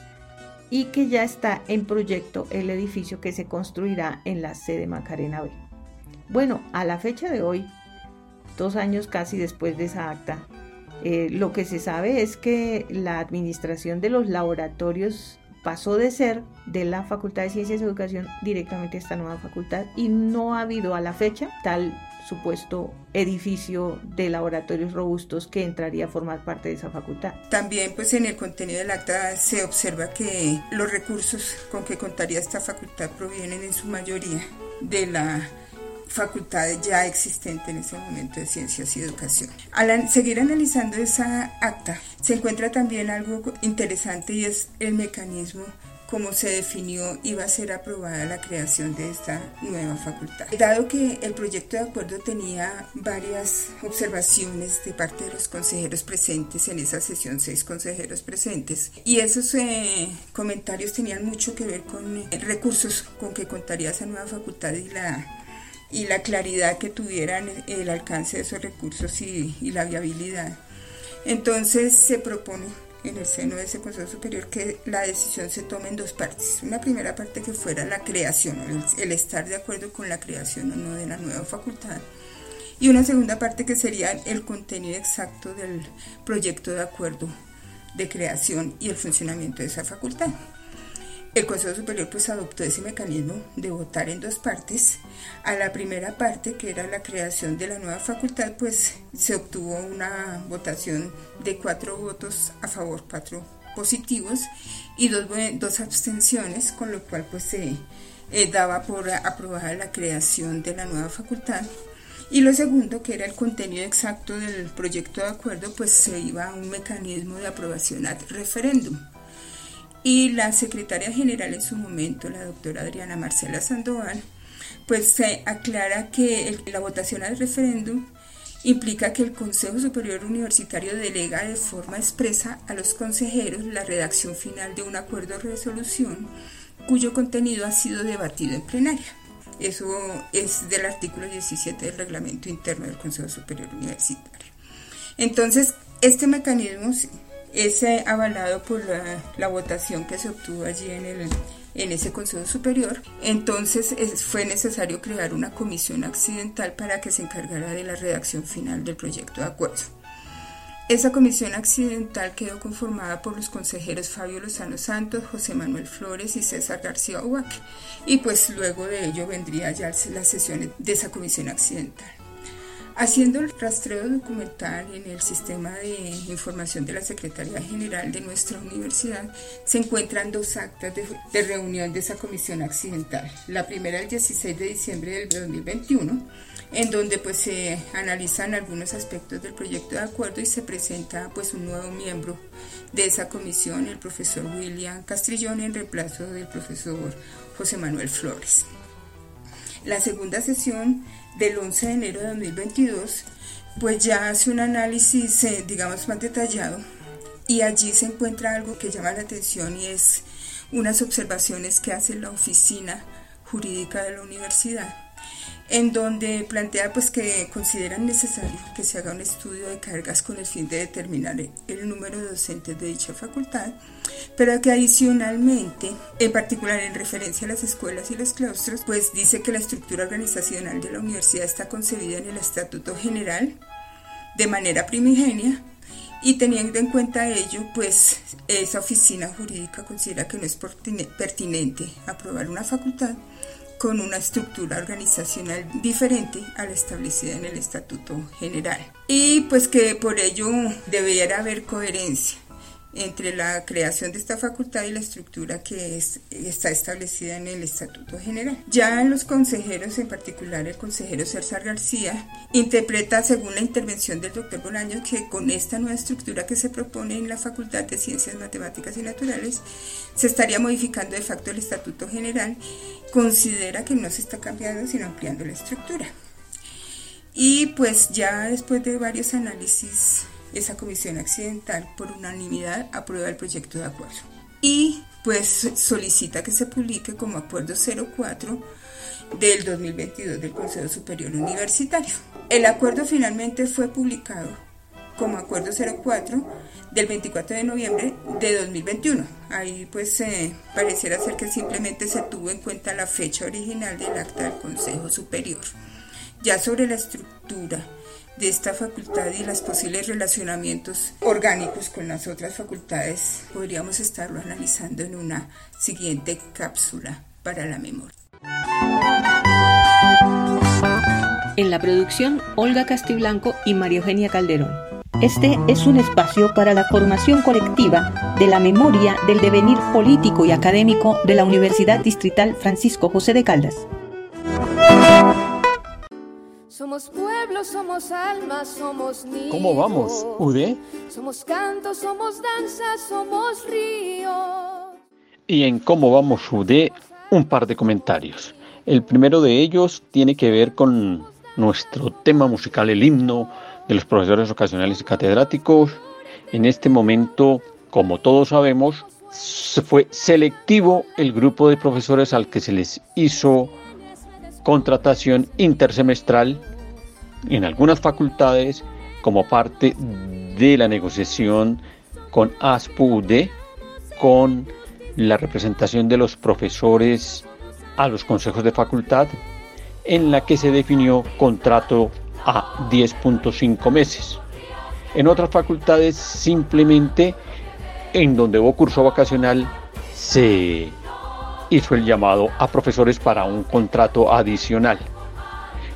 y 0.68 0.86
que 0.86 1.08
ya 1.08 1.22
está 1.22 1.62
en 1.68 1.84
proyecto 1.84 2.48
el 2.50 2.70
edificio 2.70 3.20
que 3.20 3.30
se 3.30 3.44
construirá 3.44 4.20
en 4.24 4.42
la 4.42 4.56
sede 4.56 4.88
Macarena 4.88 5.42
B. 5.42 5.50
Bueno, 6.28 6.60
a 6.72 6.84
la 6.84 6.98
fecha 6.98 7.30
de 7.30 7.42
hoy, 7.42 7.66
dos 8.58 8.74
años 8.74 9.06
casi 9.06 9.36
después 9.36 9.78
de 9.78 9.84
esa 9.84 10.10
acta, 10.10 10.48
eh, 11.04 11.28
lo 11.30 11.52
que 11.52 11.64
se 11.64 11.78
sabe 11.78 12.22
es 12.22 12.36
que 12.36 12.84
la 12.88 13.20
administración 13.20 14.00
de 14.00 14.10
los 14.10 14.28
laboratorios 14.28 15.38
pasó 15.62 15.96
de 15.96 16.10
ser 16.10 16.42
de 16.66 16.84
la 16.84 17.04
Facultad 17.04 17.42
de 17.42 17.50
Ciencias 17.50 17.80
y 17.80 17.84
Educación 17.84 18.26
directamente 18.42 18.96
a 18.96 19.00
esta 19.00 19.16
nueva 19.16 19.38
facultad 19.38 19.86
y 19.96 20.08
no 20.08 20.54
ha 20.54 20.62
habido 20.62 20.94
a 20.94 21.00
la 21.00 21.12
fecha 21.12 21.50
tal 21.62 21.94
supuesto 22.28 22.92
edificio 23.12 23.98
de 24.04 24.30
laboratorios 24.30 24.92
robustos 24.92 25.48
que 25.48 25.64
entraría 25.64 26.06
a 26.06 26.08
formar 26.08 26.44
parte 26.44 26.68
de 26.68 26.76
esa 26.76 26.90
facultad. 26.90 27.34
También 27.50 27.92
pues 27.94 28.14
en 28.14 28.26
el 28.26 28.36
contenido 28.36 28.78
del 28.78 28.90
acta 28.90 29.36
se 29.36 29.64
observa 29.64 30.10
que 30.10 30.60
los 30.70 30.90
recursos 30.90 31.54
con 31.70 31.84
que 31.84 31.98
contaría 31.98 32.38
esta 32.38 32.60
facultad 32.60 33.10
provienen 33.10 33.62
en 33.62 33.72
su 33.72 33.86
mayoría 33.86 34.40
de 34.80 35.06
la 35.06 35.48
facultad 36.12 36.68
ya 36.82 37.06
existente 37.06 37.70
en 37.70 37.78
ese 37.78 37.96
momento 37.96 38.40
de 38.40 38.46
ciencias 38.46 38.96
y 38.96 39.02
educación. 39.02 39.50
Al 39.72 40.08
seguir 40.08 40.40
analizando 40.40 40.96
esa 40.96 41.52
acta, 41.60 41.98
se 42.20 42.34
encuentra 42.34 42.70
también 42.70 43.10
algo 43.10 43.52
interesante 43.62 44.32
y 44.32 44.44
es 44.44 44.68
el 44.78 44.94
mecanismo 44.94 45.64
como 46.12 46.34
se 46.34 46.50
definió 46.50 47.18
iba 47.22 47.42
a 47.42 47.48
ser 47.48 47.72
aprobada 47.72 48.26
la 48.26 48.38
creación 48.38 48.94
de 48.94 49.10
esta 49.10 49.40
nueva 49.62 49.96
facultad. 49.96 50.46
Dado 50.58 50.86
que 50.86 51.18
el 51.22 51.32
proyecto 51.32 51.78
de 51.78 51.84
acuerdo 51.84 52.18
tenía 52.18 52.86
varias 52.92 53.68
observaciones 53.82 54.84
de 54.84 54.92
parte 54.92 55.24
de 55.24 55.32
los 55.32 55.48
consejeros 55.48 56.02
presentes 56.02 56.68
en 56.68 56.80
esa 56.80 57.00
sesión, 57.00 57.40
seis 57.40 57.64
consejeros 57.64 58.20
presentes, 58.20 58.92
y 59.06 59.20
esos 59.20 59.54
eh, 59.54 60.10
comentarios 60.34 60.92
tenían 60.92 61.24
mucho 61.24 61.54
que 61.54 61.64
ver 61.64 61.80
con 61.84 62.18
eh, 62.18 62.28
recursos 62.40 63.06
con 63.18 63.32
que 63.32 63.48
contaría 63.48 63.88
esa 63.88 64.04
nueva 64.04 64.26
facultad 64.26 64.74
y 64.74 64.90
la 64.90 65.41
y 65.92 66.06
la 66.06 66.22
claridad 66.22 66.78
que 66.78 66.88
tuvieran 66.88 67.50
el 67.66 67.90
alcance 67.90 68.38
de 68.38 68.42
esos 68.42 68.62
recursos 68.62 69.20
y, 69.20 69.54
la 69.70 69.84
viabilidad. 69.84 70.58
Entonces 71.24 71.94
se 71.94 72.18
propone 72.18 72.66
en 73.04 73.18
el 73.18 73.26
seno 73.26 73.56
de 73.56 73.64
ese 73.64 73.80
Consejo 73.80 74.10
Superior 74.10 74.48
que 74.48 74.78
la 74.86 75.02
decisión 75.02 75.50
se 75.50 75.62
tome 75.62 75.88
en 75.88 75.96
dos 75.96 76.12
partes. 76.12 76.60
Una 76.62 76.80
primera 76.80 77.14
parte 77.14 77.42
que 77.42 77.52
fuera 77.52 77.84
la 77.84 78.00
creación, 78.00 78.56
el, 78.98 79.12
estar 79.12 79.46
de 79.46 79.56
acuerdo 79.56 79.92
con 79.92 80.08
la 80.08 80.18
creación 80.18 80.72
o 80.72 80.76
no 80.76 80.94
de 80.94 81.06
la 81.06 81.18
nueva 81.18 81.44
facultad. 81.44 81.98
Y 82.80 82.88
una 82.88 83.04
segunda 83.04 83.38
parte 83.38 83.66
que 83.66 83.76
sería 83.76 84.12
el 84.12 84.44
contenido 84.44 84.96
exacto 84.96 85.54
del 85.54 85.82
proyecto 86.24 86.72
de 86.72 86.80
acuerdo 86.80 87.28
de 87.94 88.08
creación 88.08 88.74
y 88.80 88.88
el 88.88 88.96
funcionamiento 88.96 89.58
de 89.58 89.68
esa 89.68 89.84
facultad. 89.84 90.30
El 91.34 91.46
Consejo 91.46 91.74
Superior 91.74 92.10
pues 92.10 92.28
adoptó 92.28 92.62
ese 92.62 92.82
mecanismo 92.82 93.34
de 93.56 93.70
votar 93.70 94.10
en 94.10 94.20
dos 94.20 94.38
partes. 94.38 94.98
A 95.44 95.54
la 95.54 95.72
primera 95.72 96.18
parte, 96.18 96.54
que 96.54 96.68
era 96.68 96.86
la 96.86 97.02
creación 97.02 97.56
de 97.56 97.68
la 97.68 97.78
nueva 97.78 97.98
facultad, 98.00 98.52
pues 98.58 98.96
se 99.16 99.36
obtuvo 99.36 99.76
una 99.76 100.44
votación 100.50 101.10
de 101.42 101.56
cuatro 101.56 101.96
votos 101.96 102.52
a 102.60 102.68
favor, 102.68 103.04
cuatro 103.08 103.42
positivos 103.74 104.40
y 104.98 105.08
dos, 105.08 105.26
dos 105.54 105.80
abstenciones, 105.80 106.70
con 106.72 106.92
lo 106.92 107.02
cual 107.02 107.26
pues 107.30 107.44
se 107.44 107.76
eh, 108.30 108.50
daba 108.52 108.82
por 108.82 109.10
aprobada 109.10 109.72
la 109.72 109.90
creación 109.90 110.62
de 110.62 110.76
la 110.76 110.84
nueva 110.84 111.08
facultad. 111.08 111.62
Y 112.30 112.42
lo 112.42 112.52
segundo, 112.52 113.02
que 113.02 113.14
era 113.14 113.24
el 113.24 113.34
contenido 113.34 113.84
exacto 113.84 114.38
del 114.38 114.66
proyecto 114.66 115.22
de 115.22 115.28
acuerdo, 115.28 115.72
pues 115.74 115.92
se 115.92 116.18
iba 116.20 116.44
a 116.44 116.54
un 116.54 116.68
mecanismo 116.68 117.36
de 117.36 117.46
aprobación 117.46 118.06
ad 118.06 118.18
referéndum. 118.28 118.98
Y 120.04 120.30
la 120.30 120.52
secretaria 120.52 121.12
general 121.12 121.54
en 121.54 121.62
su 121.62 121.76
momento, 121.76 122.28
la 122.28 122.44
doctora 122.44 122.82
Adriana 122.82 123.16
Marcela 123.16 123.60
Sandoval, 123.60 124.20
pues 124.86 125.12
se 125.12 125.42
aclara 125.46 126.10
que 126.10 126.58
la 126.72 126.80
votación 126.80 127.22
al 127.22 127.38
referéndum 127.38 128.06
implica 128.64 129.12
que 129.12 129.22
el 129.22 129.32
Consejo 129.32 129.78
Superior 129.78 130.24
Universitario 130.24 130.96
delega 130.96 131.44
de 131.44 131.56
forma 131.56 131.96
expresa 131.96 132.60
a 132.68 132.74
los 132.74 132.94
consejeros 132.94 133.64
la 133.64 133.84
redacción 133.84 134.36
final 134.36 134.74
de 134.74 134.82
un 134.82 134.96
acuerdo 134.96 135.36
de 135.36 135.50
resolución 135.50 136.28
cuyo 136.86 137.12
contenido 137.12 137.66
ha 137.66 137.72
sido 137.72 138.02
debatido 138.04 138.54
en 138.54 138.62
plenaria. 138.62 139.16
Eso 139.60 139.86
es 140.32 140.68
del 140.68 140.86
artículo 140.86 141.28
17 141.28 141.86
del 141.86 141.98
reglamento 141.98 142.48
interno 142.48 142.86
del 142.86 142.98
Consejo 142.98 143.28
Superior 143.28 143.68
Universitario. 143.72 144.52
Entonces, 145.16 145.74
este 146.00 146.26
mecanismo 146.26 146.92
es 147.52 147.82
avalado 148.06 148.62
por 148.62 148.82
la, 149.36 149.48
votación 149.48 150.06
que 150.06 150.18
se 150.18 150.30
obtuvo 150.30 150.64
allí 150.64 150.90
en, 150.90 151.04
el, 151.04 151.28
en 151.74 151.92
ese 151.92 152.12
Consejo 152.12 152.46
Superior. 152.46 153.02
Entonces 153.22 153.94
fue 154.24 154.44
necesario 154.44 155.00
crear 155.00 155.34
una 155.34 155.52
comisión 155.52 156.04
accidental 156.04 156.72
para 156.72 157.00
que 157.00 157.10
se 157.10 157.22
encargara 157.22 157.70
de 157.70 157.84
la 157.84 157.94
redacción 157.94 158.44
final 158.44 158.84
del 158.84 158.96
proyecto 158.96 159.40
de 159.40 159.46
acuerdo. 159.46 159.82
Esa 160.88 161.12
comisión 161.12 161.54
accidental 161.54 162.34
quedó 162.34 162.58
conformada 162.58 163.22
por 163.22 163.36
los 163.36 163.48
consejeros 163.48 164.10
Fabio 164.10 164.40
Lozano 164.40 164.76
Santos, 164.76 165.24
José 165.30 165.54
Manuel 165.54 165.86
Flores 165.86 166.36
y 166.36 166.42
César 166.42 166.80
García 166.82 167.22
Huaque. 167.22 167.56
Y 168.04 168.18
pues 168.18 168.50
luego 168.50 168.86
de 168.86 169.06
ello 169.06 169.26
vendría 169.26 169.70
ya 169.70 169.90
las 170.10 170.28
sesiones 170.28 170.70
de 170.78 170.92
esa 170.92 171.10
comisión 171.10 171.48
accidental. 171.48 172.21
Haciendo 172.94 173.40
el 173.40 173.50
rastreo 173.58 174.06
documental 174.06 174.94
en 174.94 175.10
el 175.10 175.20
sistema 175.22 175.70
de 175.70 176.10
información 176.28 176.84
de 176.84 176.92
la 176.92 177.00
Secretaría 177.00 177.60
General 177.60 178.12
de 178.12 178.20
nuestra 178.20 178.58
universidad, 178.58 179.34
se 179.64 179.78
encuentran 179.78 180.30
dos 180.30 180.56
actas 180.56 180.92
de, 180.94 181.42
reunión 181.42 181.92
de 181.92 182.00
esa 182.00 182.16
comisión 182.16 182.62
accidental. 182.62 183.30
La 183.46 183.66
primera 183.66 183.98
el 184.00 184.08
16 184.08 184.58
de 184.58 184.68
diciembre 184.68 185.12
del 185.12 185.28
2021, 185.28 186.28
en 186.72 186.90
donde 186.90 187.18
pues 187.18 187.38
se 187.38 187.78
analizan 187.94 188.54
algunos 188.54 188.92
aspectos 188.92 189.42
del 189.42 189.54
proyecto 189.54 189.94
de 189.94 190.02
acuerdo 190.02 190.40
y 190.40 190.46
se 190.46 190.62
presenta 190.62 191.30
pues 191.34 191.54
un 191.54 191.64
nuevo 191.64 191.90
miembro 191.90 192.38
de 192.92 193.06
esa 193.06 193.28
comisión, 193.28 193.88
el 193.88 193.98
profesor 193.98 194.44
William 194.44 195.02
Castrillón, 195.02 195.60
en 195.60 195.72
reemplazo 195.72 196.26
del 196.26 196.46
profesor 196.46 197.14
José 197.56 197.78
Manuel 197.78 198.10
Flores. 198.10 198.66
La 199.84 199.98
segunda 199.98 200.40
sesión 200.40 201.04
del 201.38 201.58
11 201.58 201.86
de 201.86 201.92
enero 201.92 202.20
de 202.20 202.26
2022, 202.28 203.24
pues 203.80 204.04
ya 204.04 204.28
hace 204.28 204.50
un 204.50 204.60
análisis, 204.60 205.44
eh, 205.44 205.64
digamos, 205.66 206.08
más 206.08 206.20
detallado 206.20 206.78
y 207.48 207.62
allí 207.62 207.92
se 207.92 208.06
encuentra 208.06 208.54
algo 208.54 208.78
que 208.78 208.90
llama 208.90 209.12
la 209.12 209.22
atención 209.22 209.76
y 209.76 209.86
es 209.86 210.22
unas 210.70 211.02
observaciones 211.02 211.80
que 211.80 211.92
hace 211.92 212.14
la 212.14 212.30
oficina 212.30 213.02
jurídica 213.44 214.02
de 214.04 214.16
la 214.16 214.22
universidad 214.22 215.01
en 215.72 215.90
donde 215.90 216.44
plantea 216.46 216.92
pues 216.92 217.10
que 217.10 217.48
consideran 217.50 218.04
necesario 218.04 218.60
que 218.76 218.84
se 218.84 218.98
haga 218.98 219.12
un 219.12 219.22
estudio 219.22 219.68
de 219.68 219.80
cargas 219.80 220.22
con 220.22 220.36
el 220.36 220.44
fin 220.44 220.68
de 220.68 220.76
determinar 220.76 221.40
el 221.40 221.88
número 221.88 222.18
de 222.18 222.28
docentes 222.28 222.78
de 222.78 222.88
dicha 222.88 223.14
facultad, 223.14 223.72
pero 224.36 224.60
que 224.60 224.70
adicionalmente, 224.70 225.90
en 226.18 226.30
particular 226.30 226.78
en 226.80 226.94
referencia 226.94 227.46
a 227.46 227.52
las 227.52 227.64
escuelas 227.64 228.10
y 228.10 228.16
los 228.16 228.34
claustros, 228.34 228.82
pues 228.84 229.14
dice 229.14 229.40
que 229.40 229.50
la 229.50 229.60
estructura 229.60 230.04
organizacional 230.04 230.82
de 230.82 230.92
la 230.92 230.98
universidad 230.98 231.46
está 231.46 231.70
concebida 231.70 232.18
en 232.18 232.28
el 232.28 232.36
Estatuto 232.36 232.94
General 232.94 233.58
de 234.36 234.46
manera 234.46 234.84
primigenia 234.84 235.62
y 236.22 236.34
teniendo 236.34 236.78
en 236.78 236.88
cuenta 236.88 237.30
ello, 237.30 237.66
pues 237.74 238.18
esa 238.46 238.80
oficina 238.80 239.28
jurídica 239.28 239.86
considera 239.86 240.28
que 240.28 240.36
no 240.36 240.44
es 240.44 240.56
pertinente 240.56 241.88
aprobar 242.06 242.50
una 242.50 242.62
facultad 242.62 243.14
con 243.82 243.98
una 243.98 244.18
estructura 244.18 244.78
organizacional 244.78 245.66
diferente 245.82 246.38
a 246.56 246.66
la 246.66 246.70
establecida 246.70 247.32
en 247.32 247.46
el 247.46 247.58
Estatuto 247.58 248.14
General. 248.38 248.78
Y 249.08 249.40
pues 249.50 249.66
que 249.66 249.96
por 249.96 250.20
ello 250.20 250.48
debiera 250.86 251.40
haber 251.40 251.64
coherencia 251.64 252.38
entre 252.94 253.34
la 253.34 253.64
creación 253.64 254.12
de 254.12 254.18
esta 254.18 254.36
facultad 254.36 254.84
y 254.84 254.92
la 254.92 255.00
estructura 255.00 255.62
que 255.62 255.96
es, 255.96 256.20
está 256.30 256.70
establecida 256.70 257.36
en 257.36 257.48
el 257.48 257.62
Estatuto 257.62 258.18
General. 258.18 258.62
Ya 258.68 259.02
los 259.04 259.24
consejeros, 259.24 259.98
en 259.98 260.08
particular 260.08 260.66
el 260.66 260.76
consejero 260.76 261.24
César 261.24 261.64
García, 261.64 262.28
interpreta 262.52 263.22
según 263.22 263.54
la 263.54 263.60
intervención 263.60 264.20
del 264.20 264.32
doctor 264.32 264.62
Bolaño 264.62 265.02
que 265.02 265.28
con 265.28 265.50
esta 265.50 265.78
nueva 265.78 265.94
estructura 265.94 266.46
que 266.46 266.56
se 266.56 266.70
propone 266.70 267.16
en 267.16 267.28
la 267.28 267.38
Facultad 267.38 267.84
de 267.84 267.96
Ciencias 267.96 268.36
Matemáticas 268.36 268.96
y 268.96 269.02
Naturales 269.02 269.60
se 270.14 270.26
estaría 270.26 270.58
modificando 270.58 271.16
de 271.16 271.22
facto 271.22 271.50
el 271.50 271.58
Estatuto 271.58 272.08
General. 272.08 272.56
Considera 273.12 273.84
que 273.84 273.94
no 273.94 274.10
se 274.10 274.22
está 274.22 274.38
cambiando 274.38 274.86
sino 274.90 275.06
ampliando 275.06 275.44
la 275.44 275.52
estructura. 275.52 276.06
Y 277.34 277.66
pues 277.68 278.10
ya 278.10 278.44
después 278.48 278.84
de 278.84 278.98
varios 278.98 279.32
análisis 279.32 280.26
esa 280.54 280.76
comisión 280.76 281.18
accidental 281.18 281.88
por 281.96 282.10
unanimidad 282.12 282.88
aprueba 282.92 283.28
el 283.28 283.36
proyecto 283.36 283.78
de 283.78 283.86
acuerdo 283.86 284.20
y 284.60 285.02
pues 285.24 285.70
solicita 285.74 286.42
que 286.42 286.50
se 286.50 286.66
publique 286.66 287.14
como 287.14 287.38
acuerdo 287.38 287.74
04 287.74 288.60
del 289.38 289.64
2022 289.64 290.40
del 290.40 290.52
Consejo 290.52 290.88
Superior 290.88 291.34
Universitario. 291.34 292.14
El 292.48 292.66
acuerdo 292.66 293.04
finalmente 293.04 293.66
fue 293.66 293.88
publicado 293.88 294.56
como 295.16 295.36
acuerdo 295.36 295.70
04 295.72 296.46
del 296.92 297.06
24 297.06 297.56
de 297.56 297.64
noviembre 297.64 298.14
de 298.40 298.56
2021. 298.56 299.24
Ahí 299.50 299.86
pues 299.90 300.20
eh, 300.20 300.52
pareciera 300.74 301.18
ser 301.18 301.36
que 301.36 301.48
simplemente 301.48 302.06
se 302.06 302.22
tuvo 302.22 302.50
en 302.50 302.58
cuenta 302.58 302.94
la 302.94 303.06
fecha 303.06 303.46
original 303.46 303.98
del 303.98 304.18
acta 304.18 304.44
del 304.44 304.60
Consejo 304.60 305.08
Superior. 305.08 305.60
Ya 306.42 306.58
sobre 306.58 306.86
la 306.86 306.96
estructura 306.96 307.84
de 308.36 308.48
esta 308.48 308.74
facultad 308.74 309.32
y 309.38 309.44
los 309.44 309.60
posibles 309.60 310.08
relacionamientos 310.08 311.12
orgánicos 311.20 311.90
con 311.90 312.08
las 312.08 312.26
otras 312.26 312.54
facultades 312.54 313.44
podríamos 313.52 314.00
estarlo 314.00 314.40
analizando 314.40 315.02
en 315.02 315.16
una 315.16 315.48
siguiente 315.78 316.38
cápsula 316.52 317.22
para 317.42 317.66
la 317.66 317.78
memoria. 317.78 318.16
En 321.56 321.70
la 321.70 321.78
producción, 321.78 322.40
Olga 322.56 322.86
Castiblanco 322.86 323.54
y 323.66 323.74
María 323.74 323.98
Eugenia 323.98 324.28
Calderón. 324.28 324.70
Este 325.20 325.58
es 325.68 325.86
un 325.86 325.98
espacio 325.98 326.52
para 326.54 326.74
la 326.74 326.84
formación 326.84 327.42
colectiva 327.42 328.34
de 328.38 328.46
la 328.46 328.58
memoria 328.58 329.14
del 329.26 329.40
devenir 329.40 329.78
político 329.92 330.44
y 330.46 330.50
académico 330.50 331.18
de 331.26 331.34
la 331.34 331.44
Universidad 331.44 332.00
Distrital 332.00 332.56
Francisco 332.56 333.08
José 333.08 333.34
de 333.34 333.44
Caldas. 333.44 333.76
Somos 336.72 337.10
pueblo, 337.10 337.64
somos 337.64 338.10
alma, 338.10 338.64
somos 338.64 339.26
niños. 339.26 339.50
¿Cómo 339.50 339.74
vamos, 339.74 340.26
UD? 340.38 340.74
Somos 341.10 341.44
canto, 341.44 341.92
somos 341.92 342.40
danza, 342.40 342.96
somos 343.10 343.66
ríos. 343.68 344.96
Y 345.46 345.64
en 345.64 345.78
cómo 345.80 346.10
vamos, 346.10 346.50
UD, 346.50 346.88
un 347.30 347.44
par 347.44 347.66
de 347.66 347.76
comentarios. 347.76 348.54
El 348.86 349.02
primero 349.02 349.42
de 349.42 349.60
ellos 349.60 350.02
tiene 350.12 350.34
que 350.34 350.50
ver 350.50 350.74
con 350.74 351.22
nuestro 351.58 352.10
tema 352.10 352.46
musical, 352.46 352.88
el 352.88 353.02
himno 353.02 353.50
de 353.86 353.96
los 353.96 354.06
profesores 354.06 354.50
ocasionales 354.50 355.02
y 355.02 355.04
catedráticos. 355.04 355.92
En 356.52 356.64
este 356.64 356.88
momento, 356.88 357.60
como 357.90 358.18
todos 358.18 358.48
sabemos, 358.48 359.04
fue 359.84 360.06
selectivo 360.08 361.04
el 361.18 361.34
grupo 361.34 361.68
de 361.68 361.76
profesores 361.76 362.32
al 362.32 362.46
que 362.46 362.60
se 362.60 362.72
les 362.72 362.98
hizo 363.14 363.68
contratación 364.64 365.48
intersemestral 365.56 366.60
en 367.48 367.64
algunas 367.64 368.00
facultades 368.00 368.84
como 369.22 369.48
parte 369.48 369.94
de 370.58 370.76
la 370.76 370.88
negociación 370.88 371.80
con 372.30 372.52
ASPUD, 372.60 373.48
con 374.20 374.66
la 375.16 375.36
representación 375.36 376.08
de 376.08 376.16
los 376.16 376.36
profesores 376.36 377.44
a 377.96 378.08
los 378.08 378.24
consejos 378.24 378.64
de 378.64 378.72
facultad, 378.72 379.28
en 380.04 380.30
la 380.30 380.44
que 380.44 380.56
se 380.56 380.70
definió 380.70 381.22
contrato 381.36 382.10
a 382.44 382.88
10.5 382.90 383.90
meses. 383.90 384.38
En 385.14 385.28
otras 385.28 385.50
facultades 385.50 386.16
simplemente 386.16 387.34
en 388.12 388.34
donde 388.34 388.58
hubo 388.58 388.74
curso 388.74 389.04
vacacional 389.04 389.68
se 390.14 390.88
hizo 391.72 391.94
el 391.94 392.04
llamado 392.04 392.50
a 392.58 392.66
profesores 392.66 393.18
para 393.18 393.44
un 393.44 393.62
contrato 393.64 394.32
adicional. 394.32 394.98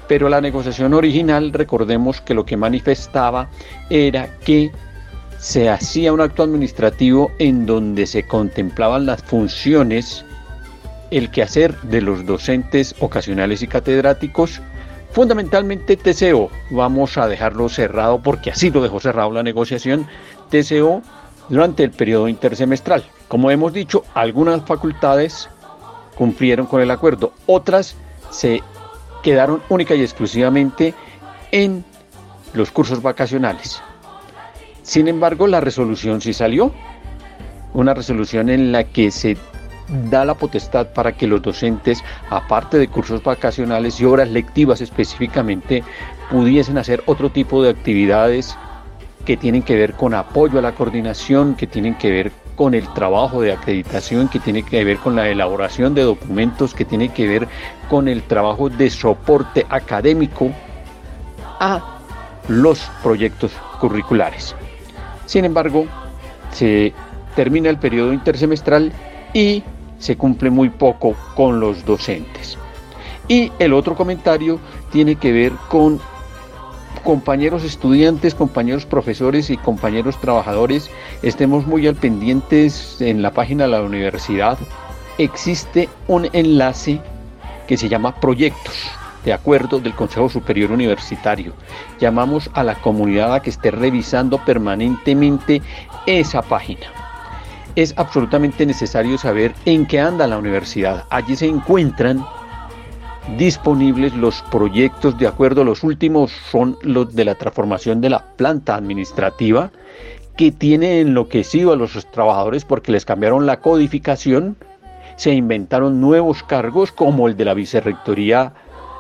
Pero 0.09 0.29
la 0.29 0.41
negociación 0.41 0.95
original, 0.95 1.53
recordemos 1.53 2.21
que 2.21 2.35
lo 2.35 2.47
que 2.47 2.57
manifestaba 2.57 3.49
era 3.91 4.39
que 4.39 4.71
se 5.39 5.69
hacía 5.69 6.13
un 6.13 6.21
acto 6.21 6.43
administrativo 6.43 7.31
en 7.39 7.67
donde 7.67 8.07
se 8.07 8.27
contemplaban 8.27 9.05
las 9.05 9.23
funciones, 9.23 10.25
el 11.11 11.31
quehacer 11.31 11.79
de 11.83 12.01
los 12.01 12.25
docentes 12.25 12.95
ocasionales 13.01 13.63
y 13.63 13.67
catedráticos, 13.67 14.63
fundamentalmente 15.13 15.97
TCO. 15.97 16.51
Vamos 16.71 17.19
a 17.19 17.29
dejarlo 17.29 17.69
cerrado 17.69 18.23
porque 18.23 18.51
así 18.51 18.71
lo 18.71 18.83
dejó 18.83 18.99
cerrado 19.01 19.31
la 19.33 19.43
negociación 19.43 20.07
TCO 20.51 21.03
durante 21.49 21.85
el 21.85 21.91
periodo 21.91 22.29
intersemestral. 22.29 23.05
Como 23.29 23.51
hemos 23.51 23.73
dicho, 23.73 24.05
algunas 24.15 24.65
facultades 24.65 25.49
cumplieron 26.17 26.67
con 26.67 26.81
el 26.81 26.91
acuerdo. 26.91 27.33
Otras 27.47 27.95
se 28.31 28.63
quedaron 29.23 29.63
única 29.69 29.95
y 29.95 30.03
exclusivamente 30.03 30.95
en 31.53 31.85
los 32.55 32.71
cursos 32.71 33.03
vacacionales. 33.03 33.83
Sin 34.83 35.09
embargo, 35.09 35.47
la 35.47 35.61
resolución 35.61 36.21
sí 36.21 36.33
salió. 36.33 36.73
Una 37.75 37.93
resolución 37.93 38.49
en 38.49 38.73
la 38.73 38.85
que 38.85 39.11
se 39.11 39.37
da 40.11 40.25
la 40.25 40.35
potestad 40.35 40.89
para 40.93 41.13
que 41.13 41.27
los 41.27 41.43
docentes, 41.43 42.03
aparte 42.31 42.79
de 42.79 42.89
cursos 42.89 43.23
vacacionales 43.23 44.01
y 44.01 44.05
horas 44.05 44.31
lectivas 44.31 44.81
específicamente, 44.81 45.85
pudiesen 46.31 46.79
hacer 46.79 47.03
otro 47.07 47.31
tipo 47.31 47.63
de 47.63 47.71
actividades 47.71 48.57
que 49.25 49.37
tienen 49.37 49.63
que 49.63 49.77
ver 49.77 49.95
con 49.95 50.15
apoyo 50.15 50.59
a 50.59 50.63
la 50.63 50.73
coordinación, 50.73 51.55
que 51.55 51.67
tienen 51.67 51.95
que 51.97 52.11
ver 52.11 52.33
con 52.57 52.75
el 52.75 52.93
trabajo 52.95 53.43
de 53.43 53.53
acreditación, 53.53 54.29
que 54.29 54.41
tiene 54.41 54.63
que 54.63 54.83
ver 54.83 54.97
con 54.97 55.15
la 55.15 55.29
elaboración 55.29 55.95
de 55.95 56.03
documentos, 56.03 56.75
que 56.75 56.85
tiene 56.85 57.13
que 57.13 57.29
ver 57.29 57.49
con 57.89 58.09
el 58.09 58.23
trabajo 58.23 58.69
de 58.69 58.91
soporte 58.91 59.67
académico 59.69 60.51
a 61.61 61.99
los 62.49 62.81
proyectos 63.03 63.53
curriculares. 63.81 64.57
Sin 65.27 65.45
embargo, 65.45 65.87
se 66.53 66.93
termina 67.35 67.69
el 67.69 67.79
periodo 67.79 68.13
intersemestral 68.13 68.93
y 69.35 69.63
se 69.99 70.17
cumple 70.17 70.51
muy 70.51 70.71
poco 70.71 71.15
con 71.35 71.61
los 71.61 71.85
docentes. 71.85 72.57
Y 73.29 73.53
el 73.59 73.73
otro 73.73 73.95
comentario 73.95 74.59
tiene 74.91 75.17
que 75.17 75.33
ver 75.33 75.53
con 75.69 76.01
compañeros 77.07 77.63
estudiantes, 77.63 78.35
compañeros 78.35 78.85
profesores 78.85 79.49
y 79.49 79.57
compañeros 79.57 80.21
trabajadores. 80.21 80.91
Estemos 81.23 81.65
muy 81.65 81.87
al 81.87 81.95
pendientes 81.95 83.01
en 83.01 83.23
la 83.23 83.31
página 83.31 83.65
de 83.65 83.71
la 83.71 83.83
universidad. 83.83 84.59
Existe 85.17 85.89
un 86.09 86.29
enlace 86.33 87.01
que 87.69 87.77
se 87.77 87.89
llama 87.89 88.17
Proyectos 88.17 88.91
de 89.25 89.33
acuerdo 89.33 89.79
del 89.79 89.95
Consejo 89.95 90.29
Superior 90.29 90.73
Universitario. 90.73 91.53
Llamamos 92.01 92.51
a 92.55 92.65
la 92.65 92.75
comunidad 92.75 93.35
a 93.35 93.41
que 93.41 93.51
esté 93.51 93.71
revisando 93.71 94.45
permanentemente 94.45 95.63
esa 96.07 96.43
página. 96.43 96.89
Es 97.77 97.95
absolutamente 97.97 98.67
necesario 98.67 99.17
saber 99.17 99.55
en 99.65 99.87
qué 99.87 100.01
anda 100.01 100.27
la 100.27 100.39
universidad. 100.39 101.05
Allí 101.11 101.37
se 101.37 101.47
encuentran 101.47 102.25
disponibles 103.37 104.15
los 104.15 104.43
proyectos 104.51 105.19
de 105.19 105.27
acuerdo. 105.27 105.65
Los 105.65 105.83
últimos 105.83 106.31
son 106.51 106.77
los 106.83 107.15
de 107.15 107.25
la 107.25 107.35
transformación 107.35 108.01
de 108.01 108.11
la 108.11 108.25
planta 108.37 108.77
administrativa 108.77 109.71
que 110.37 110.53
tiene 110.53 111.01
enloquecido 111.01 111.73
a 111.73 111.77
los 111.77 111.93
trabajadores 112.11 112.65
porque 112.65 112.93
les 112.93 113.05
cambiaron 113.05 113.47
la 113.47 113.61
codificación, 113.61 114.57
se 115.17 115.33
inventaron 115.33 116.01
nuevos 116.01 116.43
cargos 116.43 116.93
como 116.93 117.27
el 117.27 117.37
de 117.37 117.47
la 117.47 117.55
vicerrectoría 117.55 118.53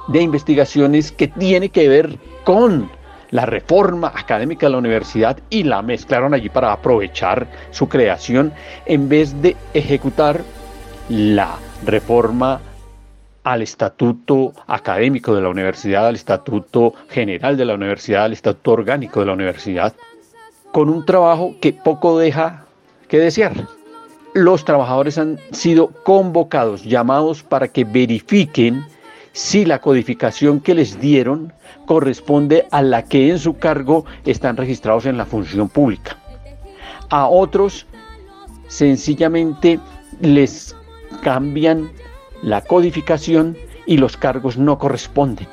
de 0.09 0.22
investigaciones 0.22 1.12
que 1.12 1.29
tiene 1.29 1.68
que 1.68 1.89
ver 1.89 2.18
con 2.45 2.91
la 3.31 3.45
reforma 3.45 4.12
académica 4.14 4.66
de 4.66 4.72
la 4.72 4.79
universidad 4.79 5.39
y 5.51 5.64
la 5.64 5.83
mezclaron 5.83 6.33
allí 6.33 6.49
para 6.49 6.72
aprovechar 6.72 7.49
su 7.70 7.89
creación 7.89 8.53
en 8.87 9.09
vez 9.09 9.41
de 9.43 9.57
ejecutar 9.74 10.41
la 11.09 11.57
reforma 11.85 12.61
al 13.47 13.63
estatuto 13.63 14.55
académico 14.67 15.33
de 15.33 15.41
la 15.41 15.49
universidad, 15.49 16.09
al 16.09 16.17
estatuto 16.17 16.95
general 17.09 17.57
de 17.57 17.65
la 17.65 17.75
universidad, 17.75 18.25
al 18.25 18.33
estatuto 18.33 18.73
orgánico 18.73 19.21
de 19.21 19.27
la 19.27 19.35
universidad, 19.35 19.95
con 20.73 20.89
un 20.89 21.07
trabajo 21.07 21.55
que 21.61 21.73
poco 21.73 22.19
deja 22.19 22.65
que 23.07 23.21
desear. 23.21 23.53
Los 24.35 24.65
trabajadores 24.65 25.17
han 25.17 25.39
sido 25.53 25.93
convocados, 26.03 26.83
llamados 26.83 27.45
para 27.45 27.69
que 27.69 27.85
verifiquen 27.85 28.85
si 29.31 29.65
la 29.65 29.81
codificación 29.81 30.59
que 30.59 30.75
les 30.75 30.99
dieron 30.99 31.53
corresponde 31.87 32.67
a 32.73 32.83
la 32.83 33.05
que 33.05 33.31
en 33.31 33.39
su 33.39 33.59
cargo 33.59 34.07
están 34.25 34.57
registrados 34.57 35.07
en 35.07 35.17
la 35.17 35.25
función 35.25 35.69
pública. 35.69 36.19
A 37.11 37.29
otros 37.29 37.87
sencillamente 38.67 39.79
les 40.21 40.75
cambian 41.23 41.89
la 42.47 42.61
codificación 42.61 43.59
y 43.87 43.97
los 43.97 44.17
cargos 44.17 44.57
no 44.57 44.79
corresponden. 44.79 45.49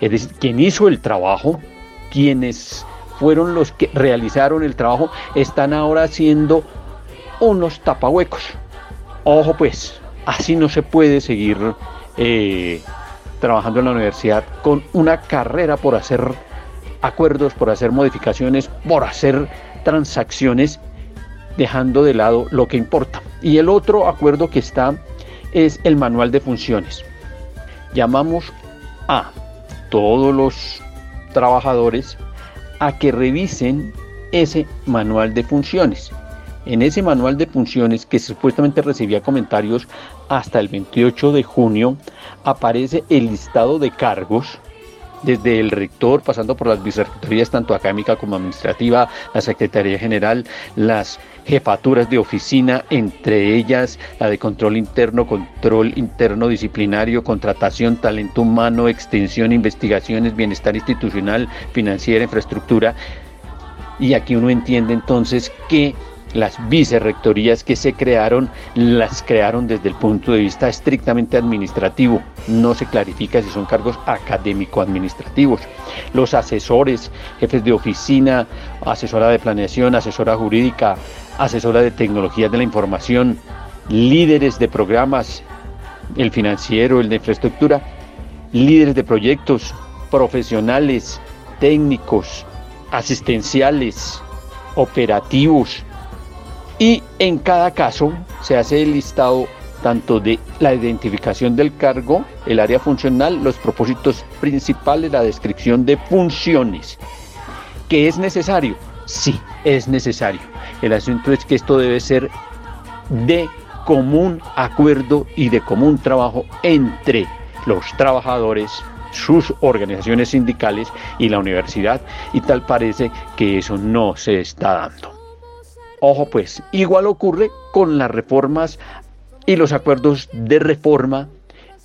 Es 0.00 0.10
decir, 0.10 0.30
quien 0.40 0.58
hizo 0.58 0.88
el 0.88 0.98
trabajo, 0.98 1.60
quienes 2.10 2.86
fueron 3.18 3.54
los 3.54 3.70
que 3.72 3.90
realizaron 3.92 4.62
el 4.62 4.74
trabajo, 4.74 5.10
están 5.34 5.74
ahora 5.74 6.04
haciendo 6.04 6.64
unos 7.40 7.80
tapahuecos. 7.80 8.42
Ojo 9.24 9.54
pues, 9.58 10.00
así 10.24 10.56
no 10.56 10.70
se 10.70 10.82
puede 10.82 11.20
seguir 11.20 11.58
eh, 12.16 12.80
trabajando 13.40 13.80
en 13.80 13.84
la 13.84 13.92
universidad 13.92 14.42
con 14.62 14.82
una 14.94 15.20
carrera 15.20 15.76
por 15.76 15.96
hacer 15.96 16.32
acuerdos, 17.02 17.52
por 17.52 17.68
hacer 17.68 17.92
modificaciones, 17.92 18.70
por 18.88 19.04
hacer 19.04 19.46
transacciones, 19.84 20.80
dejando 21.58 22.02
de 22.04 22.14
lado 22.14 22.46
lo 22.50 22.68
que 22.68 22.78
importa. 22.78 23.20
Y 23.42 23.58
el 23.58 23.68
otro 23.68 24.08
acuerdo 24.08 24.48
que 24.48 24.60
está 24.60 24.94
es 25.52 25.80
el 25.84 25.96
manual 25.96 26.30
de 26.30 26.40
funciones. 26.40 27.04
Llamamos 27.94 28.52
a 29.08 29.30
todos 29.90 30.34
los 30.34 30.82
trabajadores 31.32 32.16
a 32.80 32.98
que 32.98 33.12
revisen 33.12 33.92
ese 34.32 34.66
manual 34.86 35.34
de 35.34 35.42
funciones. 35.42 36.10
En 36.66 36.82
ese 36.82 37.02
manual 37.02 37.38
de 37.38 37.46
funciones 37.46 38.04
que 38.04 38.18
supuestamente 38.18 38.82
recibía 38.82 39.22
comentarios 39.22 39.88
hasta 40.28 40.60
el 40.60 40.68
28 40.68 41.32
de 41.32 41.42
junio, 41.42 41.96
aparece 42.44 43.04
el 43.08 43.28
listado 43.28 43.78
de 43.78 43.90
cargos 43.90 44.58
desde 45.22 45.60
el 45.60 45.70
rector, 45.70 46.22
pasando 46.22 46.56
por 46.56 46.68
las 46.68 46.82
vicerrectorías 46.82 47.50
tanto 47.50 47.74
académica 47.74 48.16
como 48.16 48.36
administrativa, 48.36 49.08
la 49.34 49.40
Secretaría 49.40 49.98
General, 49.98 50.44
las 50.76 51.18
jefaturas 51.44 52.10
de 52.10 52.18
oficina, 52.18 52.84
entre 52.90 53.56
ellas 53.56 53.98
la 54.20 54.28
de 54.28 54.38
control 54.38 54.76
interno, 54.76 55.26
control 55.26 55.92
interno 55.96 56.48
disciplinario, 56.48 57.24
contratación, 57.24 57.96
talento 57.96 58.42
humano, 58.42 58.88
extensión, 58.88 59.52
investigaciones, 59.52 60.36
bienestar 60.36 60.76
institucional, 60.76 61.48
financiera, 61.72 62.24
infraestructura. 62.24 62.94
Y 63.98 64.14
aquí 64.14 64.36
uno 64.36 64.50
entiende 64.50 64.92
entonces 64.92 65.50
que 65.68 65.94
las 66.34 66.56
vicerrectorías 66.68 67.64
que 67.64 67.76
se 67.76 67.92
crearon 67.92 68.50
las 68.74 69.22
crearon 69.22 69.66
desde 69.66 69.88
el 69.88 69.94
punto 69.94 70.32
de 70.32 70.40
vista 70.40 70.68
estrictamente 70.68 71.36
administrativo. 71.36 72.22
No 72.46 72.74
se 72.74 72.86
clarifica 72.86 73.42
si 73.42 73.50
son 73.50 73.66
cargos 73.66 73.98
académico-administrativos. 74.06 75.60
Los 76.12 76.34
asesores, 76.34 77.10
jefes 77.40 77.64
de 77.64 77.72
oficina, 77.72 78.46
asesora 78.84 79.28
de 79.28 79.38
planeación, 79.38 79.94
asesora 79.94 80.36
jurídica, 80.36 80.96
asesora 81.38 81.80
de 81.80 81.90
tecnologías 81.90 82.50
de 82.50 82.58
la 82.58 82.64
información, 82.64 83.38
líderes 83.88 84.58
de 84.58 84.68
programas, 84.68 85.42
el 86.16 86.30
financiero, 86.30 87.00
el 87.00 87.08
de 87.08 87.16
infraestructura, 87.16 87.80
líderes 88.52 88.94
de 88.94 89.04
proyectos, 89.04 89.74
profesionales, 90.10 91.20
técnicos, 91.60 92.46
asistenciales, 92.90 94.22
operativos, 94.74 95.84
y 96.78 97.02
en 97.18 97.38
cada 97.38 97.72
caso 97.72 98.12
se 98.42 98.56
hace 98.56 98.82
el 98.82 98.92
listado 98.92 99.46
tanto 99.82 100.20
de 100.20 100.38
la 100.60 100.74
identificación 100.74 101.56
del 101.56 101.76
cargo, 101.76 102.24
el 102.46 102.60
área 102.60 102.78
funcional, 102.78 103.42
los 103.42 103.56
propósitos 103.56 104.24
principales, 104.40 105.12
la 105.12 105.22
descripción 105.22 105.86
de 105.86 105.96
funciones. 105.96 106.98
¿Qué 107.88 108.08
es 108.08 108.18
necesario? 108.18 108.76
Sí, 109.06 109.40
es 109.64 109.88
necesario. 109.88 110.40
El 110.82 110.92
asunto 110.92 111.32
es 111.32 111.44
que 111.44 111.54
esto 111.54 111.78
debe 111.78 112.00
ser 112.00 112.28
de 113.08 113.48
común 113.86 114.42
acuerdo 114.54 115.26
y 115.34 115.48
de 115.48 115.60
común 115.60 115.98
trabajo 115.98 116.44
entre 116.62 117.26
los 117.66 117.86
trabajadores, 117.96 118.70
sus 119.12 119.54
organizaciones 119.60 120.30
sindicales 120.30 120.88
y 121.18 121.28
la 121.28 121.38
universidad 121.38 122.00
y 122.32 122.40
tal 122.42 122.62
parece 122.66 123.10
que 123.36 123.58
eso 123.58 123.78
no 123.78 124.14
se 124.16 124.40
está 124.40 124.74
dando. 124.74 125.17
Ojo 126.00 126.28
pues, 126.30 126.62
igual 126.72 127.06
ocurre 127.06 127.50
con 127.72 127.98
las 127.98 128.10
reformas 128.10 128.78
y 129.46 129.56
los 129.56 129.72
acuerdos 129.72 130.28
de 130.32 130.58
reforma 130.58 131.28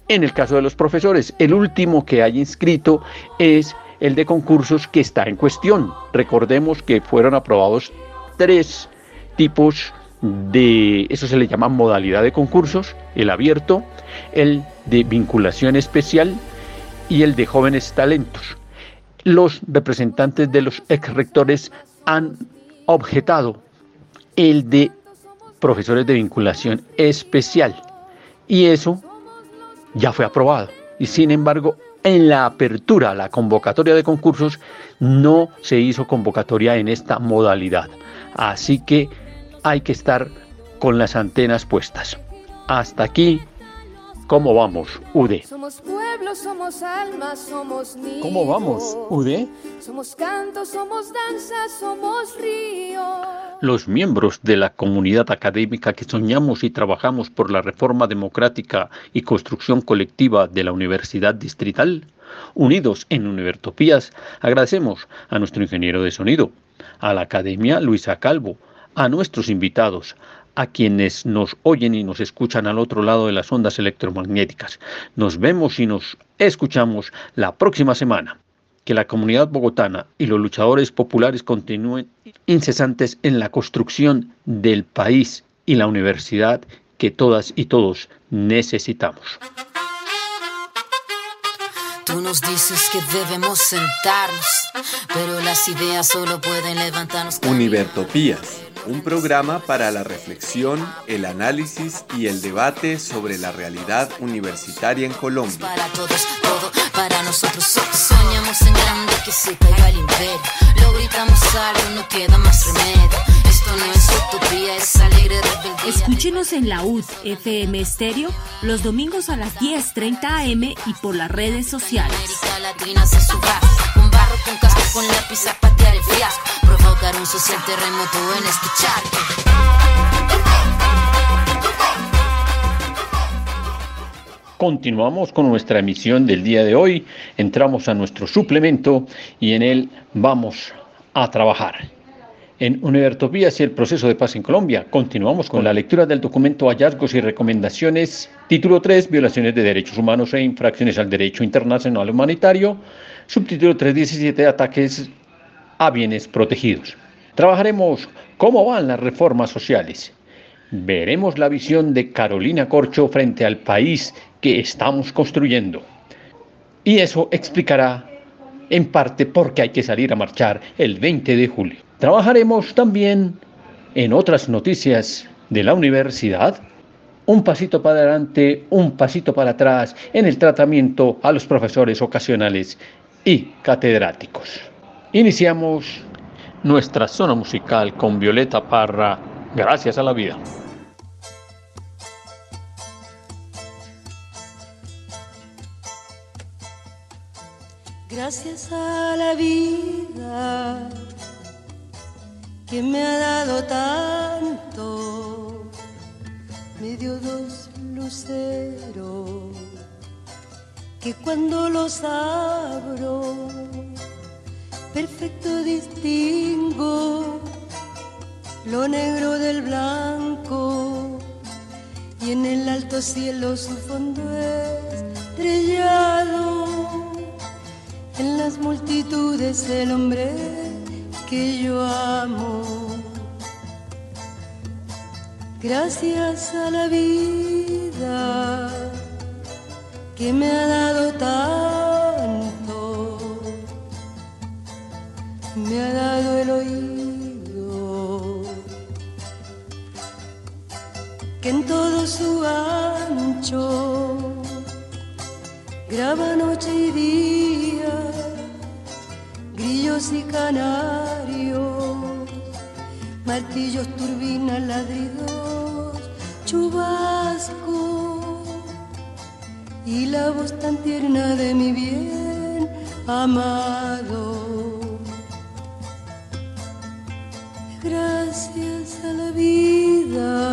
en 0.07 0.23
el 0.23 0.33
caso 0.33 0.55
de 0.55 0.61
los 0.61 0.75
profesores. 0.75 1.33
El 1.39 1.53
último 1.53 2.05
que 2.05 2.21
hay 2.21 2.39
inscrito 2.39 3.01
es 3.39 3.75
el 3.99 4.15
de 4.15 4.25
concursos 4.25 4.87
que 4.87 4.99
está 4.99 5.23
en 5.23 5.37
cuestión. 5.37 5.93
Recordemos 6.11 6.83
que 6.83 7.01
fueron 7.01 7.33
aprobados 7.33 7.91
tres 8.37 8.89
tipos 9.37 9.93
de, 10.21 11.07
eso 11.09 11.27
se 11.27 11.37
le 11.37 11.47
llama 11.47 11.69
modalidad 11.69 12.23
de 12.23 12.31
concursos, 12.31 12.95
el 13.15 13.29
abierto, 13.29 13.83
el 14.33 14.63
de 14.85 15.03
vinculación 15.03 15.75
especial 15.75 16.35
y 17.09 17.23
el 17.23 17.35
de 17.35 17.45
jóvenes 17.45 17.93
talentos. 17.93 18.57
Los 19.23 19.61
representantes 19.67 20.51
de 20.51 20.61
los 20.61 20.83
ex 20.89 21.13
rectores 21.13 21.71
han 22.05 22.37
objetado 22.85 23.61
el 24.35 24.69
de 24.69 24.91
profesores 25.59 26.05
de 26.05 26.13
vinculación 26.13 26.81
especial. 26.97 27.81
Y 28.47 28.65
eso 28.65 29.01
ya 29.93 30.11
fue 30.11 30.25
aprobado. 30.25 30.69
Y 30.99 31.05
sin 31.05 31.31
embargo, 31.31 31.77
en 32.03 32.27
la 32.27 32.45
apertura, 32.45 33.15
la 33.15 33.29
convocatoria 33.29 33.95
de 33.95 34.03
concursos, 34.03 34.59
no 34.99 35.49
se 35.61 35.79
hizo 35.79 36.05
convocatoria 36.07 36.75
en 36.75 36.87
esta 36.87 37.19
modalidad. 37.19 37.89
Así 38.35 38.83
que 38.83 39.09
hay 39.63 39.81
que 39.81 39.93
estar 39.93 40.27
con 40.79 40.97
las 40.97 41.15
antenas 41.15 41.65
puestas. 41.65 42.17
Hasta 42.67 43.03
aquí, 43.03 43.41
¿cómo 44.27 44.53
vamos, 44.53 45.01
UD? 45.13 45.43
Somos 45.47 45.81
pueblo, 45.81 46.35
somos 46.35 46.81
alma, 46.83 47.35
somos 47.35 47.95
niños. 47.95 48.21
¿Cómo 48.21 48.45
vamos, 48.45 48.97
UD? 49.09 49.47
Somos 49.79 50.15
canto, 50.15 50.65
somos 50.65 51.11
danza, 51.13 51.69
somos 51.79 52.37
río. 52.37 53.42
Los 53.63 53.87
miembros 53.87 54.41
de 54.43 54.57
la 54.57 54.71
comunidad 54.71 55.31
académica 55.31 55.93
que 55.93 56.03
soñamos 56.03 56.65
y 56.65 56.69
trabajamos 56.69 57.29
por 57.29 57.49
la 57.49 57.61
reforma 57.61 58.07
democrática 58.07 58.89
y 59.13 59.21
construcción 59.21 59.79
colectiva 59.79 60.49
de 60.49 60.65
la 60.65 60.73
Universidad 60.73 61.33
Distrital, 61.33 62.05
unidos 62.55 63.05
en 63.07 63.25
Univertopías, 63.25 64.11
agradecemos 64.41 65.07
a 65.29 65.39
nuestro 65.39 65.63
ingeniero 65.63 66.03
de 66.03 66.11
sonido, 66.11 66.51
a 66.99 67.13
la 67.13 67.21
Academia 67.21 67.79
Luisa 67.79 68.17
Calvo, 68.17 68.57
a 68.95 69.07
nuestros 69.07 69.47
invitados, 69.47 70.17
a 70.55 70.67
quienes 70.67 71.25
nos 71.25 71.55
oyen 71.63 71.95
y 71.95 72.03
nos 72.03 72.19
escuchan 72.19 72.67
al 72.67 72.77
otro 72.77 73.01
lado 73.01 73.27
de 73.27 73.31
las 73.31 73.49
ondas 73.49 73.79
electromagnéticas. 73.79 74.81
Nos 75.15 75.37
vemos 75.37 75.79
y 75.79 75.85
nos 75.87 76.17
escuchamos 76.37 77.13
la 77.35 77.55
próxima 77.55 77.95
semana 77.95 78.42
que 78.85 78.93
la 78.93 79.07
comunidad 79.07 79.47
bogotana 79.47 80.07
y 80.17 80.25
los 80.25 80.39
luchadores 80.39 80.91
populares 80.91 81.43
continúen 81.43 82.09
incesantes 82.45 83.17
en 83.23 83.39
la 83.39 83.49
construcción 83.49 84.33
del 84.45 84.83
país 84.83 85.43
y 85.65 85.75
la 85.75 85.87
universidad 85.87 86.61
que 86.97 87.11
todas 87.11 87.53
y 87.55 87.65
todos 87.65 88.09
necesitamos. 88.29 89.39
Tú 92.05 92.21
nos 92.21 92.41
dices 92.41 92.89
que 92.91 92.99
debemos 93.17 93.59
sentarnos, 93.59 94.45
pero 95.13 95.39
las 95.39 95.67
ideas 95.67 96.07
solo 96.07 96.39
pueden 96.41 96.77
levantarnos. 96.77 97.39
Univertopías, 97.47 98.61
un 98.85 99.01
programa 99.01 99.59
para 99.59 99.89
la 99.89 100.03
reflexión, 100.03 100.85
el 101.07 101.25
análisis 101.25 102.05
y 102.17 102.27
el 102.27 102.41
debate 102.41 102.99
sobre 102.99 103.37
la 103.37 103.51
realidad 103.51 104.09
universitaria 104.19 105.05
en 105.05 105.13
Colombia. 105.13 105.59
Para 105.59 105.87
todos, 105.87 106.27
todo 106.41 106.71
para 106.93 107.23
nosotros. 107.23 107.63
Soñamos 107.63 108.42
en 108.61 108.73
grande 108.73 109.13
que 109.25 109.31
se 109.31 109.57
caiga 109.57 109.89
el 109.89 109.97
imperio. 109.97 110.39
Lo 110.81 110.93
gritamos 110.93 111.39
algo, 111.55 111.89
no 111.95 112.07
queda 112.07 112.37
más 112.37 112.65
remedio. 112.67 113.09
Esto 113.49 113.75
no 113.75 113.85
es 113.91 114.09
utopía, 114.27 114.77
es 114.77 114.95
alegre 114.97 115.41
rebeldía. 115.41 115.89
Escúchenos 115.89 116.53
en 116.53 116.69
la 116.69 116.83
UD 116.83 117.03
FM 117.23 117.79
Estéreo 117.79 118.29
los 118.61 118.83
domingos 118.83 119.29
a 119.29 119.37
las 119.37 119.55
10:30 119.55 120.51
am 120.51 120.63
y 120.63 120.93
por 121.01 121.15
las 121.15 121.31
redes 121.31 121.67
sociales. 121.67 122.15
América 122.15 122.59
Latina 122.59 123.07
se 123.07 123.19
suba 123.21 123.59
con 123.95 124.11
barro, 124.11 124.35
con 124.45 124.57
casco, 124.57 124.81
con 124.93 125.07
lápiz 125.07 125.47
a 125.47 125.53
patear 125.55 125.95
el 125.95 126.03
fiasco. 126.03 126.43
Provocar 126.61 127.15
un 127.15 127.25
social 127.25 127.63
terremoto 127.65 128.17
en 128.37 128.43
este 128.45 128.67
charco. 128.79 129.62
Continuamos 134.63 135.33
con 135.33 135.49
nuestra 135.49 135.79
emisión 135.79 136.25
del 136.25 136.41
día 136.41 136.63
de 136.63 136.73
hoy, 136.73 137.03
entramos 137.35 137.89
a 137.89 137.93
nuestro 137.93 138.27
suplemento 138.27 139.05
y 139.41 139.51
en 139.51 139.61
él 139.61 139.89
vamos 140.13 140.73
a 141.13 141.29
trabajar. 141.29 141.89
En 142.59 142.79
Univertopías 142.81 143.59
y 143.59 143.63
el 143.63 143.71
proceso 143.71 144.07
de 144.07 144.15
paz 144.15 144.37
en 144.37 144.41
Colombia, 144.41 144.85
continuamos 144.89 145.49
con 145.49 145.65
la 145.65 145.73
lectura 145.73 146.05
del 146.05 146.21
documento 146.21 146.69
Hallazgos 146.69 147.13
y 147.13 147.19
Recomendaciones, 147.19 148.29
título 148.47 148.81
3, 148.81 149.11
Violaciones 149.11 149.53
de 149.53 149.63
Derechos 149.63 149.97
Humanos 149.97 150.33
e 150.33 150.41
Infracciones 150.41 150.97
al 150.97 151.09
Derecho 151.09 151.43
Internacional 151.43 152.09
Humanitario, 152.09 152.77
subtítulo 153.27 153.75
317, 153.75 154.47
Ataques 154.47 155.09
a 155.77 155.91
Bienes 155.91 156.25
Protegidos. 156.29 156.95
Trabajaremos 157.35 158.07
cómo 158.37 158.63
van 158.63 158.87
las 158.87 159.01
reformas 159.01 159.49
sociales. 159.49 160.13
Veremos 160.71 161.37
la 161.37 161.49
visión 161.49 161.93
de 161.93 162.11
Carolina 162.11 162.67
Corcho 162.67 163.07
frente 163.07 163.45
al 163.45 163.57
país 163.57 164.13
que 164.41 164.59
estamos 164.59 165.13
construyendo. 165.13 165.81
Y 166.83 166.99
eso 166.99 167.29
explicará 167.31 168.09
en 168.69 168.85
parte 168.85 169.25
por 169.25 169.53
qué 169.53 169.63
hay 169.63 169.69
que 169.69 169.83
salir 169.83 170.11
a 170.11 170.15
marchar 170.15 170.59
el 170.77 170.99
20 170.99 171.35
de 171.35 171.47
julio. 171.47 171.77
Trabajaremos 171.99 172.73
también 172.73 173.35
en 173.95 174.13
otras 174.13 174.49
noticias 174.49 175.29
de 175.49 175.63
la 175.63 175.73
universidad. 175.73 176.59
Un 177.25 177.43
pasito 177.43 177.81
para 177.81 177.99
adelante, 177.99 178.65
un 178.69 178.97
pasito 178.97 179.33
para 179.33 179.51
atrás 179.51 179.95
en 180.11 180.25
el 180.25 180.37
tratamiento 180.37 181.19
a 181.23 181.31
los 181.31 181.45
profesores 181.45 182.01
ocasionales 182.01 182.77
y 183.23 183.49
catedráticos. 183.61 184.59
Iniciamos 185.13 186.01
nuestra 186.63 187.07
zona 187.07 187.35
musical 187.35 187.93
con 187.93 188.19
Violeta 188.19 188.61
Parra, 188.67 189.19
Gracias 189.55 189.99
a 189.99 190.03
la 190.03 190.13
vida. 190.13 190.35
Gracias 198.09 198.71
a 198.71 199.15
la 199.15 199.35
vida 199.35 200.89
que 202.67 202.81
me 202.81 203.03
ha 203.03 203.19
dado 203.19 203.63
tanto, 203.65 205.69
me 206.81 206.97
dio 206.97 207.19
dos 207.19 207.69
luceros 207.93 209.55
que 210.99 211.13
cuando 211.13 211.69
los 211.69 212.03
abro, 212.03 213.49
perfecto 214.93 215.63
distingo 215.63 217.39
lo 218.65 218.87
negro 218.87 219.37
del 219.37 219.61
blanco 219.61 221.19
y 222.21 222.31
en 222.31 222.45
el 222.45 222.69
alto 222.69 223.01
cielo 223.01 223.57
su 223.57 223.75
fondo 223.75 224.21
estrellado 225.33 226.65
en 228.17 228.37
las 228.37 228.57
multitudes 228.57 229.69
el 229.69 229.91
hombre 229.91 230.31
que 231.29 231.61
yo 231.63 231.81
amo. 231.81 232.61
Gracias 235.61 236.53
a 236.53 236.69
la 236.69 236.87
vida 236.87 238.69
que 240.15 240.31
me 240.31 240.47
ha 240.47 240.67
dado 240.67 241.13
tanto, 241.13 241.52
graba 255.89 256.35
noche 256.35 256.73
y 256.73 256.91
día, 256.91 257.95
grillos 259.55 260.11
y 260.11 260.23
canarios, 260.23 261.97
martillos, 263.25 263.87
turbinas, 263.95 264.61
ladridos, 264.61 265.97
chubasco. 266.45 268.43
Y 269.85 270.05
la 270.07 270.31
voz 270.31 270.57
tan 270.59 270.77
tierna 270.77 271.35
de 271.35 271.53
mi 271.53 271.71
bien 271.73 272.69
amado. 273.05 274.79
Gracias 277.83 279.03
a 279.03 279.13
la 279.13 279.31
vida 279.31 280.52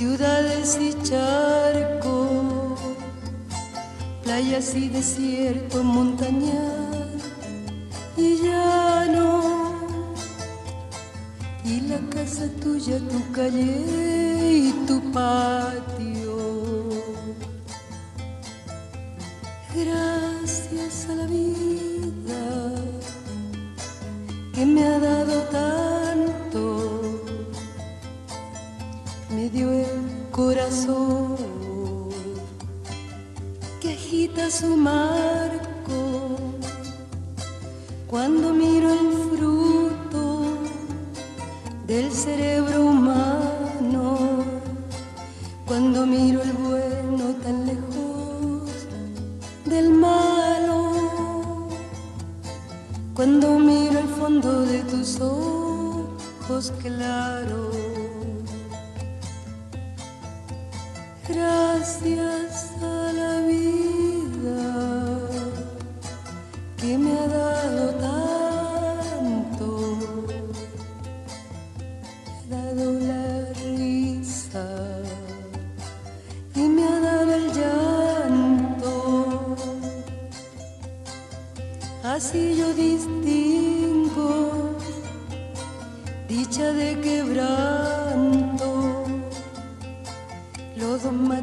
ciudades 0.00 0.78
y 0.80 0.94
charcos 1.02 2.80
playas 4.22 4.74
y 4.74 4.88
desierto, 4.88 5.84
montañas 5.84 7.20
y 8.16 8.36
llano, 8.42 9.42
y 11.66 11.82
la 11.82 11.98
casa 12.08 12.48
tuya, 12.62 12.98
tu 13.10 13.30
calle 13.32 13.84
y 14.68 14.72
tu 14.86 15.02
patio. 15.12 15.89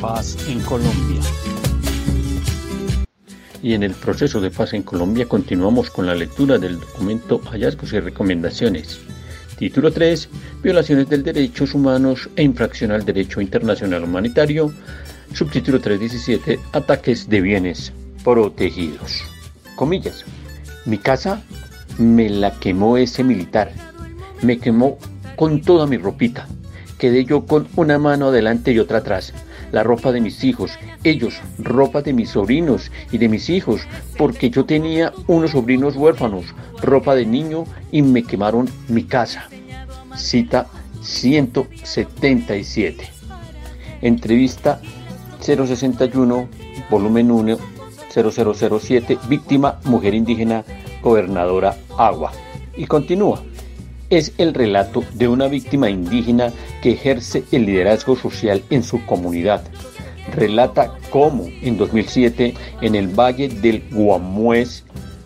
paz 0.00 0.36
en 0.48 0.60
Colombia. 0.60 1.20
Y 3.62 3.74
en 3.74 3.82
el 3.82 3.92
proceso 3.94 4.40
de 4.40 4.50
paz 4.50 4.74
en 4.74 4.82
Colombia 4.82 5.26
continuamos 5.26 5.90
con 5.90 6.06
la 6.06 6.14
lectura 6.14 6.58
del 6.58 6.78
documento 6.78 7.40
Hallazgos 7.50 7.92
y 7.92 8.00
Recomendaciones. 8.00 9.00
Título 9.58 9.90
3. 9.92 10.28
Violaciones 10.62 11.08
de 11.08 11.18
derechos 11.18 11.74
humanos 11.74 12.28
e 12.36 12.42
infracción 12.42 12.92
al 12.92 13.04
derecho 13.04 13.40
internacional 13.40 14.04
humanitario. 14.04 14.72
Subtítulo 15.32 15.80
317. 15.80 16.60
Ataques 16.72 17.28
de 17.28 17.40
bienes 17.40 17.92
protegidos. 18.22 19.22
Comillas. 19.76 20.24
Mi 20.84 20.98
casa 20.98 21.42
me 21.98 22.28
la 22.28 22.52
quemó 22.58 22.98
ese 22.98 23.24
militar. 23.24 23.72
Me 24.42 24.58
quemó 24.58 24.98
con 25.36 25.62
toda 25.62 25.86
mi 25.86 25.96
ropita. 25.96 26.46
Quedé 26.98 27.24
yo 27.24 27.46
con 27.46 27.66
una 27.76 27.98
mano 27.98 28.28
adelante 28.28 28.72
y 28.72 28.78
otra 28.78 28.98
atrás. 28.98 29.32
La 29.72 29.82
ropa 29.82 30.12
de 30.12 30.20
mis 30.20 30.44
hijos, 30.44 30.78
ellos, 31.04 31.40
ropa 31.58 32.02
de 32.02 32.12
mis 32.12 32.30
sobrinos 32.30 32.92
y 33.10 33.18
de 33.18 33.28
mis 33.28 33.50
hijos, 33.50 33.82
porque 34.16 34.50
yo 34.50 34.64
tenía 34.64 35.12
unos 35.26 35.50
sobrinos 35.52 35.96
huérfanos, 35.96 36.46
ropa 36.82 37.14
de 37.14 37.26
niño 37.26 37.64
y 37.90 38.02
me 38.02 38.22
quemaron 38.22 38.68
mi 38.88 39.04
casa. 39.04 39.48
Cita 40.16 40.66
177. 41.02 43.10
Entrevista 44.02 44.80
061, 45.40 46.48
volumen 46.90 47.30
1, 47.30 47.56
0007, 48.12 49.18
víctima, 49.28 49.80
mujer 49.84 50.14
indígena, 50.14 50.64
gobernadora 51.02 51.76
Agua. 51.96 52.32
Y 52.76 52.86
continúa 52.86 53.42
es 54.10 54.32
el 54.38 54.54
relato 54.54 55.04
de 55.14 55.28
una 55.28 55.48
víctima 55.48 55.90
indígena 55.90 56.52
ejerce 56.92 57.44
el 57.52 57.66
liderazgo 57.66 58.16
social 58.16 58.62
en 58.70 58.82
su 58.82 59.04
comunidad. 59.06 59.62
Relata 60.34 60.94
cómo 61.10 61.46
en 61.62 61.76
2007 61.76 62.54
en 62.80 62.94
el 62.94 63.08
valle 63.08 63.48
del 63.48 63.84
Guamués, 63.90 64.84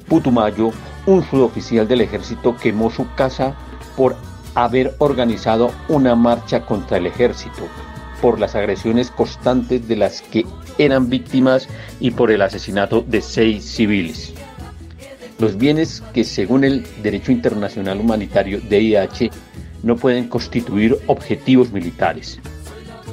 Putumayo, 0.09 0.73
un 1.07 1.25
suboficial 1.25 1.89
del 1.89 2.03
ejército 2.03 2.57
quemó 2.57 2.91
su 2.91 3.07
casa 3.15 3.55
por 3.97 4.17
haber 4.55 4.95
organizado 4.99 5.71
una 5.89 6.15
marcha 6.15 6.67
contra 6.67 6.99
el 6.99 7.07
ejército, 7.07 7.69
por 8.21 8.39
las 8.39 8.55
agresiones 8.55 9.11
constantes 9.11 9.87
de 9.89 9.97
las 9.97 10.23
que 10.23 10.45
eran 10.79 11.09
víctimas 11.09 11.69
y 12.01 12.11
por 12.11 12.31
el 12.31 12.43
asesinato 12.43 13.03
de 13.03 13.23
seis 13.23 13.65
civiles. 13.65 14.35
Los 15.39 15.57
bienes 15.57 16.03
que 16.13 16.25
según 16.25 16.65
el 16.65 16.87
derecho 17.03 17.33
internacional 17.33 17.99
humanitario 17.99 18.61
DIH 18.61 19.31
no 19.83 19.97
pueden 19.97 20.28
constituir 20.28 20.99
objetivos 21.07 21.72
militares, 21.72 22.41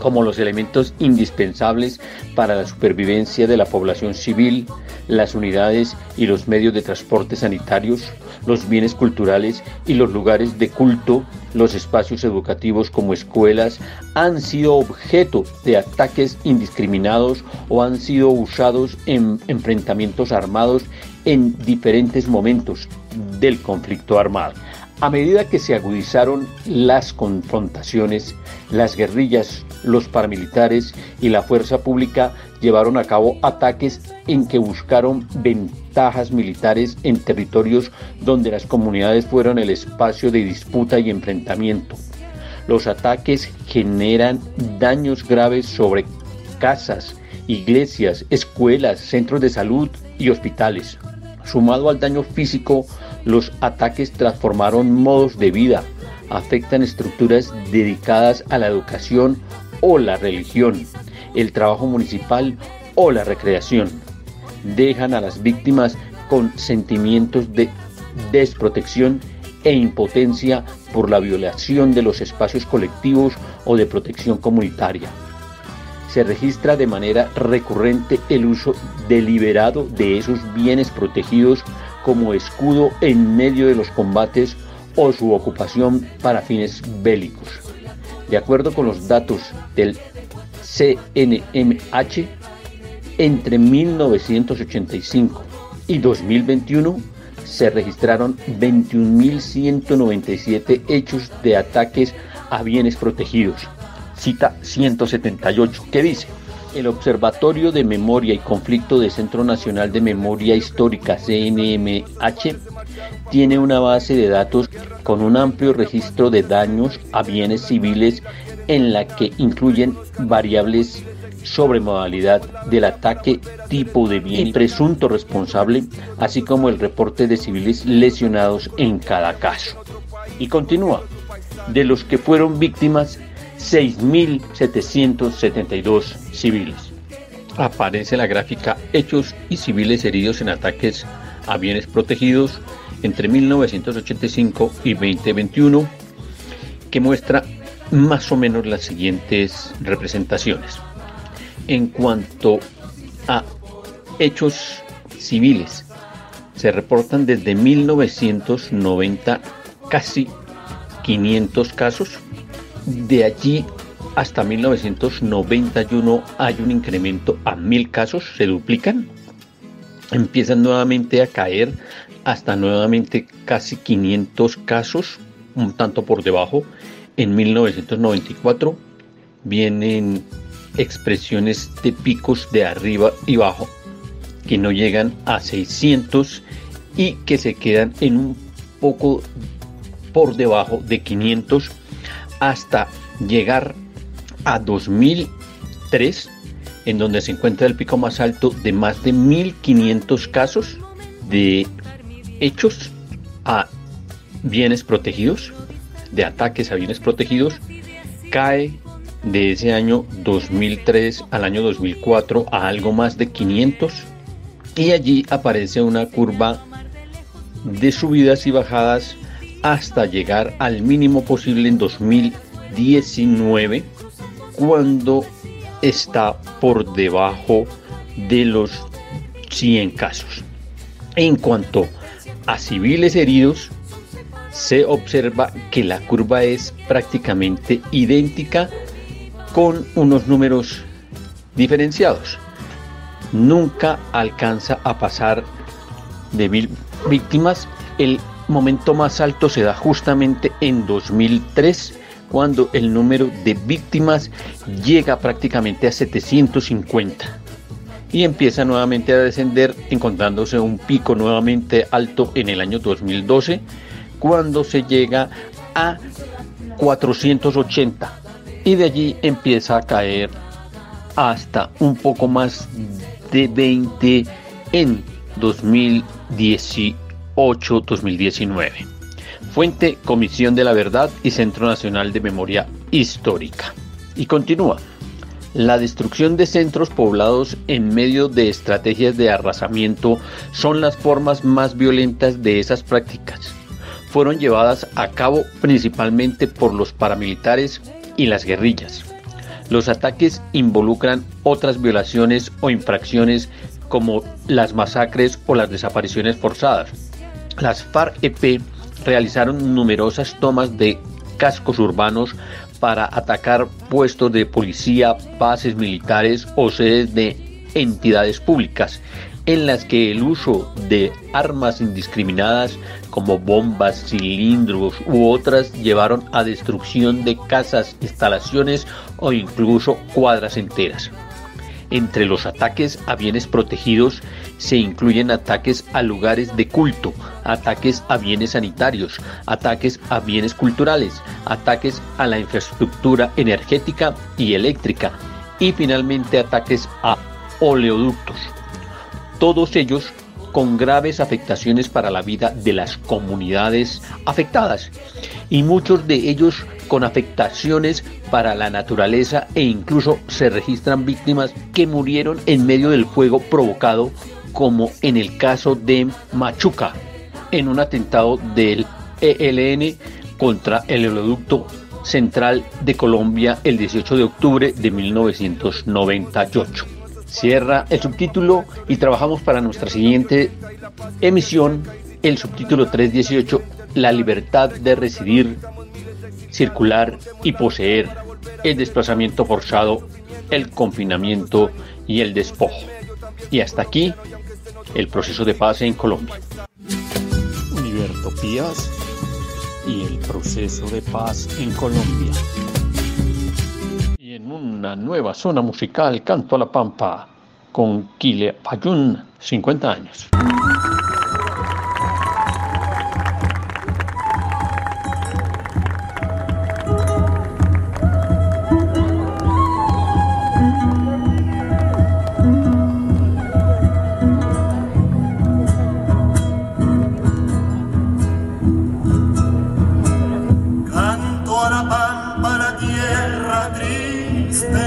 como 0.02 0.24
los 0.24 0.40
elementos 0.40 0.94
indispensables 1.00 2.00
para 2.36 2.56
la 2.56 2.66
supervivencia 2.66 3.48
de 3.48 3.58
la 3.58 3.66
población 3.66 4.14
civil, 4.14 4.68
las 5.08 5.36
unidades 5.36 5.96
y 6.18 6.26
los 6.26 6.48
medios 6.48 6.74
de 6.74 6.82
transporte 6.82 7.36
sanitarios, 7.36 8.12
los 8.46 8.68
bienes 8.70 8.94
culturales 8.94 9.64
y 9.86 9.94
los 9.94 10.12
lugares 10.12 10.58
de 10.60 10.70
culto, 10.70 11.24
los 11.54 11.74
espacios 11.76 12.24
educativos 12.24 12.90
como 12.90 13.14
escuelas, 13.14 13.80
han 14.14 14.42
sido 14.42 14.76
objeto 14.76 15.44
de 15.64 15.78
ataques 15.78 16.38
indiscriminados 16.44 17.44
o 17.70 17.84
han 17.84 18.00
sido 18.00 18.30
usados 18.30 18.98
en 19.06 19.40
enfrentamientos 19.48 20.32
armados 20.32 20.84
en 21.26 21.58
diferentes 21.60 22.28
momentos 22.28 22.88
del 23.40 23.62
conflicto 23.62 24.20
armado. 24.20 24.54
A 25.00 25.12
medida 25.12 25.48
que 25.48 25.60
se 25.60 25.76
agudizaron 25.76 26.48
las 26.66 27.14
confrontaciones, 27.14 28.34
las 28.72 28.96
guerrillas, 28.96 29.64
los 29.84 30.08
paramilitares 30.08 30.96
y 31.22 31.30
la 31.30 31.44
fuerza 31.44 31.84
pública 31.84 32.34
llevaron 32.62 32.98
a 32.98 33.04
cabo 33.04 33.38
ataques 33.44 34.02
en 34.26 34.48
que 34.48 34.58
buscaron 34.58 35.28
ventajas 35.36 36.32
militares 36.32 36.98
en 37.04 37.20
territorios 37.20 37.92
donde 38.22 38.50
las 38.50 38.66
comunidades 38.66 39.28
fueron 39.28 39.60
el 39.60 39.70
espacio 39.70 40.32
de 40.32 40.44
disputa 40.44 40.98
y 40.98 41.12
enfrentamiento. 41.12 41.96
Los 42.68 42.88
ataques 42.88 43.52
generan 43.68 44.40
daños 44.80 45.28
graves 45.28 45.68
sobre 45.68 46.06
casas, 46.60 47.16
iglesias, 47.46 48.26
escuelas, 48.32 49.00
centros 49.00 49.42
de 49.42 49.52
salud 49.52 49.90
y 50.18 50.30
hospitales. 50.30 50.98
Sumado 51.46 51.90
al 51.90 52.00
daño 52.00 52.24
físico, 52.24 52.86
los 53.28 53.52
ataques 53.60 54.14
transformaron 54.14 54.94
modos 54.94 55.38
de 55.38 55.52
vida, 55.52 55.84
afectan 56.30 56.82
estructuras 56.82 57.54
dedicadas 57.74 58.46
a 58.50 58.58
la 58.58 58.68
educación 58.68 59.38
o 59.82 59.98
la 59.98 60.16
religión, 60.16 60.88
el 61.36 61.52
trabajo 61.52 61.88
municipal 61.88 62.58
o 62.96 63.12
la 63.12 63.26
recreación. 63.26 63.90
Dejan 64.78 65.14
a 65.14 65.20
las 65.20 65.44
víctimas 65.44 65.98
con 66.30 66.58
sentimientos 66.58 67.52
de 67.52 67.70
desprotección 68.32 69.20
e 69.66 69.74
impotencia 69.74 70.64
por 70.94 71.10
la 71.10 71.20
violación 71.20 71.94
de 71.94 72.04
los 72.04 72.22
espacios 72.22 72.66
colectivos 72.66 73.34
o 73.66 73.76
de 73.76 73.86
protección 73.86 74.38
comunitaria. 74.38 75.10
se 76.10 76.24
registra 76.24 76.78
de 76.78 76.88
manera 76.88 77.30
recurrente 77.36 78.20
el 78.30 78.46
uso 78.46 78.74
deliberado 79.10 79.86
de 79.86 80.18
esos 80.18 80.40
bienes 80.54 80.90
protegidos 80.90 81.64
como 82.08 82.34
escudo 82.34 82.90
en 83.02 83.36
medio 83.36 83.68
de 83.68 83.76
los 83.76 83.90
combates 83.90 84.56
o 84.96 85.12
su 85.12 85.34
ocupación 85.34 86.08
para 86.22 86.42
fines 86.42 86.82
bélicos. 87.04 87.50
De 88.30 88.38
acuerdo 88.38 88.74
con 88.74 88.86
los 88.86 89.10
datos 89.10 89.42
del 89.76 89.98
CNMH, 90.64 92.26
entre 93.18 93.58
1985 93.58 95.44
y 95.88 95.98
2021 95.98 96.98
se 97.44 97.70
registraron 97.72 98.38
21.197 98.58 100.84
hechos 100.88 101.30
de 101.44 101.58
ataques 101.58 102.16
a 102.50 102.64
bienes 102.64 102.96
protegidos. 102.96 103.68
Cita 104.16 104.56
178, 104.62 105.84
que 105.92 106.04
dice, 106.04 106.30
el 106.76 106.88
Observatorio 106.88 107.72
de 107.72 107.84
Memoria 107.84 108.34
y 108.34 108.40
Conflicto 108.40 109.00
del 109.00 109.12
Centro 109.12 109.44
Nacional 109.44 109.92
de 109.92 110.02
Memoria 110.02 110.56
Histórica, 110.56 111.18
CNMH, 111.18 112.56
tiene 113.30 113.60
una 113.60 113.80
base 113.80 114.16
de 114.16 114.30
datos 114.30 114.70
con 115.04 115.22
un 115.22 115.38
amplio 115.38 115.74
registro 115.74 116.30
de 116.30 116.44
daños 116.44 117.00
a 117.12 117.24
bienes 117.24 117.62
civiles 117.62 118.24
en 118.68 118.94
la 118.94 119.08
que 119.08 119.32
incluyen 119.38 119.98
variables 120.20 121.04
sobre 121.44 121.80
modalidad 121.80 122.42
del 122.66 122.84
ataque, 122.84 123.40
tipo 123.70 124.08
de 124.08 124.20
bien 124.20 124.48
y 124.48 124.54
presunto 124.54 125.08
responsable, 125.08 125.84
así 126.20 126.42
como 126.42 126.70
el 126.70 126.80
reporte 126.80 127.28
de 127.28 127.38
civiles 127.38 127.86
lesionados 127.86 128.70
en 128.78 129.00
cada 129.00 129.36
caso. 129.36 129.78
Y 130.40 130.48
continúa, 130.48 131.04
de 131.68 131.84
los 131.84 132.04
que 132.04 132.18
fueron 132.18 132.60
víctimas, 132.60 133.20
6.772 133.58 136.04
civiles. 136.32 136.94
Aparece 137.58 138.16
la 138.18 138.28
gráfica 138.28 138.78
hechos 138.94 139.34
y 139.50 139.58
civiles 139.58 140.06
heridos 140.06 140.40
en 140.42 140.50
ataques 140.50 141.08
a 141.48 141.58
bienes 141.58 141.88
protegidos 141.88 142.62
entre 143.04 143.28
1985 143.28 144.72
y 144.84 144.94
2021, 144.94 145.88
que 146.92 147.00
muestra 147.00 147.44
más 147.92 148.32
o 148.32 148.38
menos 148.38 148.66
las 148.66 148.82
siguientes 148.82 149.74
representaciones. 149.82 150.80
En 151.68 151.88
cuanto 151.88 152.60
a 153.28 153.44
hechos 154.20 154.84
civiles, 155.18 155.86
se 156.56 156.72
reportan 156.72 157.26
desde 157.26 157.56
1990 157.56 159.42
casi 159.90 160.28
500 161.04 161.74
casos. 161.74 162.20
De 162.88 163.26
allí 163.26 163.66
hasta 164.16 164.46
1991 164.46 166.24
hay 166.38 166.56
un 166.64 166.72
incremento 166.72 167.38
a 167.44 167.58
1000 167.58 167.92
casos, 167.92 168.24
se 168.38 168.46
duplican. 168.46 169.10
Empiezan 170.12 170.64
nuevamente 170.64 171.22
a 171.22 171.28
caer 171.28 171.74
hasta 172.24 172.56
nuevamente 172.56 173.28
casi 173.44 173.76
500 173.76 174.56
casos, 174.58 175.20
un 175.56 175.74
tanto 175.74 176.04
por 176.04 176.24
debajo. 176.24 176.64
En 177.18 177.36
1994 177.36 178.78
vienen 179.44 180.24
expresiones 180.78 181.70
de 181.84 181.92
picos 181.92 182.48
de 182.54 182.66
arriba 182.66 183.12
y 183.26 183.36
abajo 183.36 183.68
que 184.48 184.58
no 184.58 184.72
llegan 184.72 185.14
a 185.26 185.42
600 185.42 186.42
y 186.96 187.16
que 187.26 187.38
se 187.38 187.54
quedan 187.54 187.94
en 188.00 188.16
un 188.16 188.38
poco 188.80 189.22
por 190.14 190.38
debajo 190.38 190.82
de 190.88 191.02
500 191.02 191.72
hasta 192.40 192.88
llegar 193.26 193.76
a 194.46 194.60
2003 194.60 196.30
en 196.86 196.98
donde 196.98 197.22
se 197.22 197.32
encuentra 197.32 197.68
el 197.68 197.76
pico 197.76 197.98
más 197.98 198.20
alto 198.20 198.50
de 198.50 198.72
más 198.72 199.04
de 199.04 199.12
1500 199.12 200.28
casos 200.30 200.78
de 201.30 201.68
hechos 202.40 202.92
a 203.44 203.68
bienes 204.44 204.84
protegidos, 204.84 205.52
de 206.12 206.24
ataques 206.24 206.72
a 206.72 206.76
bienes 206.76 207.00
protegidos, 207.00 207.56
cae 208.32 208.80
de 209.24 209.52
ese 209.52 209.74
año 209.74 210.06
2003 210.24 211.26
al 211.32 211.44
año 211.44 211.62
2004 211.62 212.46
a 212.52 212.68
algo 212.68 212.94
más 212.94 213.18
de 213.18 213.32
500 213.32 213.94
y 214.76 214.92
allí 214.92 215.26
aparece 215.30 215.82
una 215.82 216.06
curva 216.06 216.64
de 217.66 217.92
subidas 217.92 218.48
y 218.48 218.52
bajadas 218.52 219.16
hasta 219.62 220.06
llegar 220.06 220.56
al 220.60 220.82
mínimo 220.82 221.24
posible 221.24 221.70
en 221.70 221.78
2019 221.78 223.84
cuando 224.56 225.26
está 225.82 226.38
por 226.60 226.94
debajo 226.94 227.66
de 228.30 228.46
los 228.46 228.72
100 229.50 229.92
casos. 229.92 230.44
En 231.16 231.36
cuanto 231.36 231.88
a 232.46 232.58
civiles 232.58 233.16
heridos, 233.16 233.70
se 234.52 234.86
observa 234.86 235.52
que 235.72 235.84
la 235.84 236.00
curva 236.00 236.44
es 236.44 236.74
prácticamente 236.88 237.82
idéntica 237.92 238.70
con 239.54 239.86
unos 239.96 240.28
números 240.28 240.84
diferenciados. 241.56 242.38
Nunca 243.32 244.00
alcanza 244.14 244.80
a 244.84 244.98
pasar 244.98 245.44
de 246.32 246.50
mil 246.50 246.70
víctimas. 247.10 247.68
El 247.98 248.20
momento 248.48 248.94
más 248.94 249.22
alto 249.22 249.50
se 249.50 249.62
da 249.62 249.74
justamente 249.74 250.52
en 250.62 250.86
2003 250.86 251.94
cuando 252.30 252.70
el 252.74 252.94
número 252.94 253.30
de 253.44 253.54
víctimas 253.54 254.32
llega 254.84 255.20
prácticamente 255.20 255.88
a 255.88 255.92
750 255.92 257.26
y 258.12 258.24
empieza 258.24 258.66
nuevamente 258.66 259.14
a 259.14 259.18
descender 259.18 259.76
encontrándose 259.90 260.60
un 260.60 260.78
pico 260.78 261.16
nuevamente 261.16 261.88
alto 261.92 262.32
en 262.36 262.50
el 262.50 262.62
año 262.62 262.80
2012 262.80 263.62
cuando 264.20 264.64
se 264.64 264.84
llega 264.84 265.30
a 265.76 265.98
480 266.78 268.12
y 268.64 268.76
de 268.76 268.84
allí 268.84 269.16
empieza 269.22 269.78
a 269.78 269.82
caer 269.82 270.30
hasta 271.16 271.70
un 271.80 271.96
poco 271.96 272.28
más 272.28 272.68
de 273.32 273.48
20 273.48 274.26
en 274.72 275.04
2018-2019. 277.38 278.86
Fuente 279.54 279.98
Comisión 280.04 280.56
de 280.56 280.64
la 280.64 280.74
Verdad 280.74 281.10
y 281.24 281.32
Centro 281.32 281.68
Nacional 281.68 282.12
de 282.12 282.20
Memoria 282.20 282.68
Histórica. 282.92 283.74
Y 284.16 284.26
continúa. 284.26 284.78
La 285.54 285.78
destrucción 285.78 286.36
de 286.38 286.46
centros 286.46 286.90
poblados 286.90 287.58
en 287.68 287.94
medio 287.94 288.28
de 288.28 288.50
estrategias 288.50 289.18
de 289.18 289.32
arrasamiento 289.32 290.20
son 290.52 290.82
las 290.82 290.98
formas 290.98 291.44
más 291.44 291.78
violentas 291.78 292.44
de 292.44 292.60
esas 292.60 292.84
prácticas. 292.84 293.54
Fueron 294.10 294.40
llevadas 294.40 294.88
a 294.96 295.10
cabo 295.10 295.44
principalmente 295.62 296.48
por 296.48 296.74
los 296.74 296.92
paramilitares 296.92 297.82
y 298.18 298.26
las 298.28 298.46
guerrillas. 298.46 299.06
Los 299.70 299.90
ataques 299.90 300.42
involucran 300.54 301.26
otras 301.44 301.82
violaciones 301.82 302.52
o 302.62 302.70
infracciones 302.70 303.50
como 303.90 304.24
las 304.48 304.74
masacres 304.74 305.40
o 305.48 305.56
las 305.56 305.70
desapariciones 305.70 306.38
forzadas. 306.38 307.07
Las 307.60 307.84
FARC-EP 307.84 308.62
realizaron 309.06 309.76
numerosas 309.76 310.36
tomas 310.40 310.78
de 310.78 311.00
cascos 311.38 311.80
urbanos 311.80 312.36
para 312.80 313.06
atacar 313.06 313.68
puestos 313.90 314.32
de 314.32 314.46
policía, 314.46 315.16
bases 315.40 315.76
militares 315.76 316.48
o 316.56 316.70
sedes 316.70 317.14
de 317.14 317.64
entidades 317.74 318.40
públicas 318.40 319.02
en 319.48 319.66
las 319.66 319.86
que 319.86 320.12
el 320.12 320.22
uso 320.22 320.72
de 320.90 321.12
armas 321.34 321.80
indiscriminadas 321.80 322.78
como 323.10 323.40
bombas, 323.40 324.04
cilindros 324.10 324.94
u 325.08 325.30
otras 325.30 325.72
llevaron 325.74 326.26
a 326.34 326.44
destrucción 326.44 327.24
de 327.24 327.38
casas, 327.48 327.96
instalaciones 328.02 328.86
o 329.18 329.32
incluso 329.32 329.98
cuadras 330.14 330.58
enteras. 330.58 331.10
Entre 331.90 332.26
los 332.26 332.46
ataques 332.46 333.00
a 333.08 333.16
bienes 333.16 333.48
protegidos 333.48 334.22
se 334.58 334.78
incluyen 334.78 335.32
ataques 335.32 335.86
a 335.94 336.02
lugares 336.02 336.56
de 336.56 336.68
culto, 336.68 337.14
ataques 337.44 338.04
a 338.08 338.18
bienes 338.18 338.52
sanitarios, 338.52 339.20
ataques 339.46 340.00
a 340.10 340.20
bienes 340.20 340.54
culturales, 340.54 341.22
ataques 341.46 342.02
a 342.18 342.28
la 342.28 342.40
infraestructura 342.40 343.32
energética 343.38 344.16
y 344.38 344.54
eléctrica 344.54 345.12
y 345.60 345.72
finalmente 345.72 346.40
ataques 346.40 346.88
a 347.04 347.18
oleoductos. 347.60 348.38
Todos 349.40 349.76
ellos 349.76 350.12
con 350.52 350.78
graves 350.78 351.20
afectaciones 351.20 351.90
para 351.90 352.10
la 352.10 352.22
vida 352.22 352.50
de 352.50 352.74
las 352.74 352.98
comunidades 352.98 354.02
afectadas 354.26 354.92
y 355.50 355.64
muchos 355.64 356.08
de 356.08 356.16
ellos 356.16 356.66
con 356.88 357.04
afectaciones 357.04 358.04
para 358.32 358.56
la 358.56 358.70
naturaleza 358.70 359.48
e 359.56 359.62
incluso 359.62 360.20
se 360.28 360.50
registran 360.50 361.06
víctimas 361.06 361.54
que 361.74 361.86
murieron 361.86 362.40
en 362.46 362.66
medio 362.66 362.90
del 362.90 363.06
fuego 363.06 363.40
provocado 363.40 364.12
como 364.58 364.90
en 365.04 365.18
el 365.18 365.38
caso 365.38 365.76
de 365.76 366.08
Machuca 366.34 366.94
en 367.52 367.68
un 367.68 367.80
atentado 367.80 368.38
del 368.56 368.88
ELN 369.22 369.96
contra 370.36 370.84
el 370.88 371.08
oleoducto 371.08 371.68
Central 372.04 372.64
de 372.82 372.96
Colombia 372.96 373.60
el 373.64 373.78
18 373.78 374.18
de 374.18 374.24
octubre 374.24 374.74
de 374.74 374.90
1998. 374.90 376.86
Cierra 377.28 377.86
el 377.92 378.02
subtítulo 378.02 378.66
y 378.88 378.98
trabajamos 378.98 379.42
para 379.42 379.62
nuestra 379.62 379.92
siguiente 379.92 380.50
emisión, 381.22 381.84
el 382.24 382.40
subtítulo 382.40 382.88
318, 382.88 383.62
La 383.94 384.12
libertad 384.12 384.72
de 384.72 384.96
residir, 384.96 385.60
circular 386.50 387.20
y 387.44 387.52
poseer, 387.52 388.10
el 388.64 388.76
desplazamiento 388.76 389.46
forzado, 389.46 390.08
el 390.50 390.72
confinamiento 390.72 391.70
y 392.08 392.22
el 392.22 392.34
despojo. 392.34 392.82
Y 393.52 393.60
hasta 393.60 393.84
aquí 393.84 394.14
el 394.96 395.08
proceso 395.08 395.46
de 395.46 395.54
paz 395.54 395.82
en 395.82 395.94
Colombia. 395.94 396.40
Univertopías 397.72 398.92
y 399.88 400.04
el 400.04 400.20
proceso 400.20 400.86
de 400.88 401.02
paz 401.02 401.48
en 401.60 401.72
Colombia. 401.72 402.32
Y 404.18 404.34
en 404.34 404.52
una 404.52 404.96
nueva 404.96 405.34
zona 405.34 405.62
musical, 405.62 406.24
Canto 406.24 406.56
a 406.56 406.60
la 406.60 406.72
Pampa, 406.72 407.28
con 407.72 408.10
Kile 408.18 408.54
Payún, 408.54 409.24
50 409.40 409.92
años. 409.92 410.30
Tienen 434.60 434.87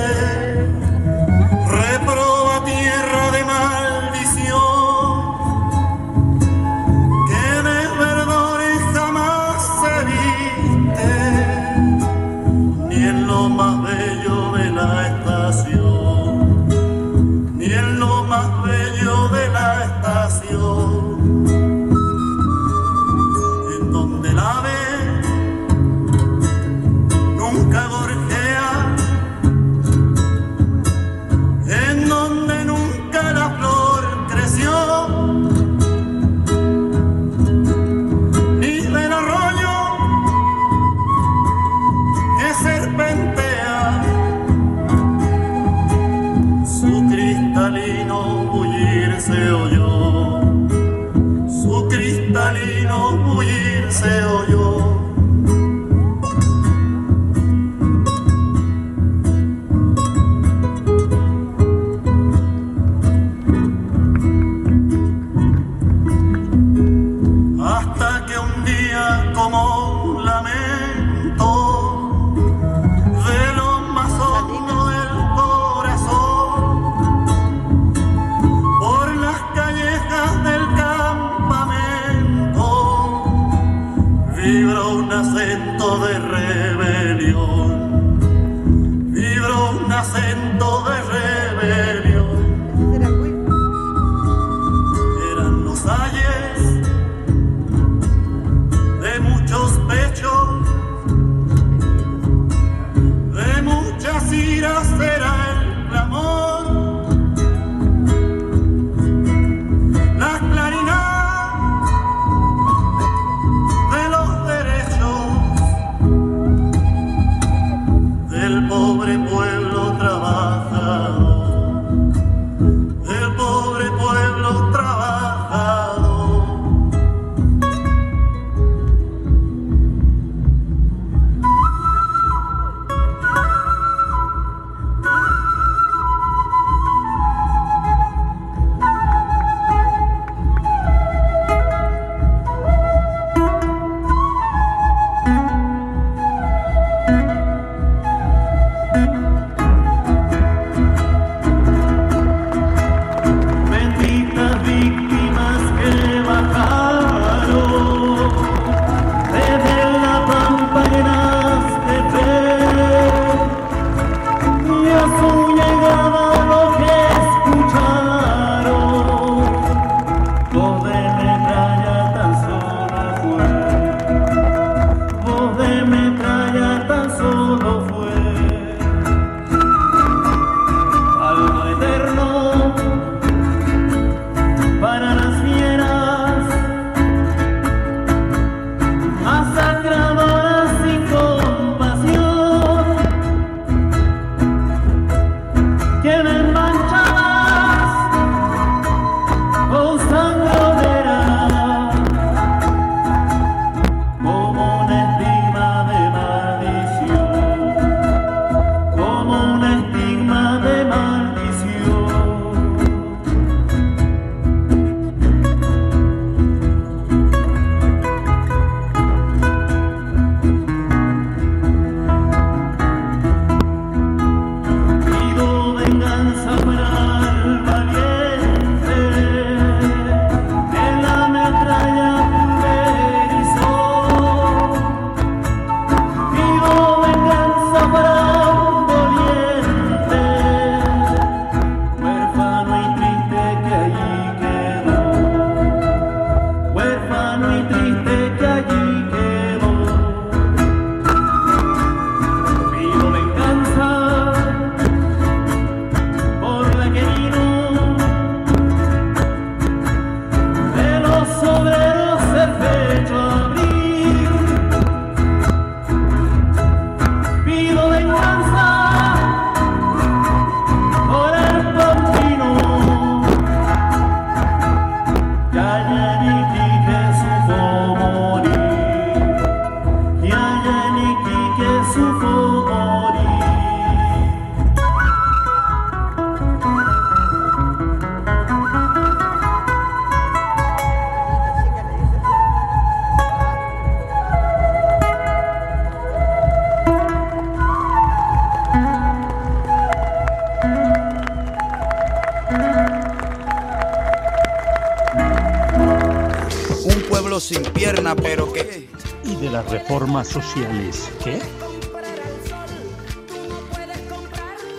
sociales 310.30 311.10
qué? 311.22 311.40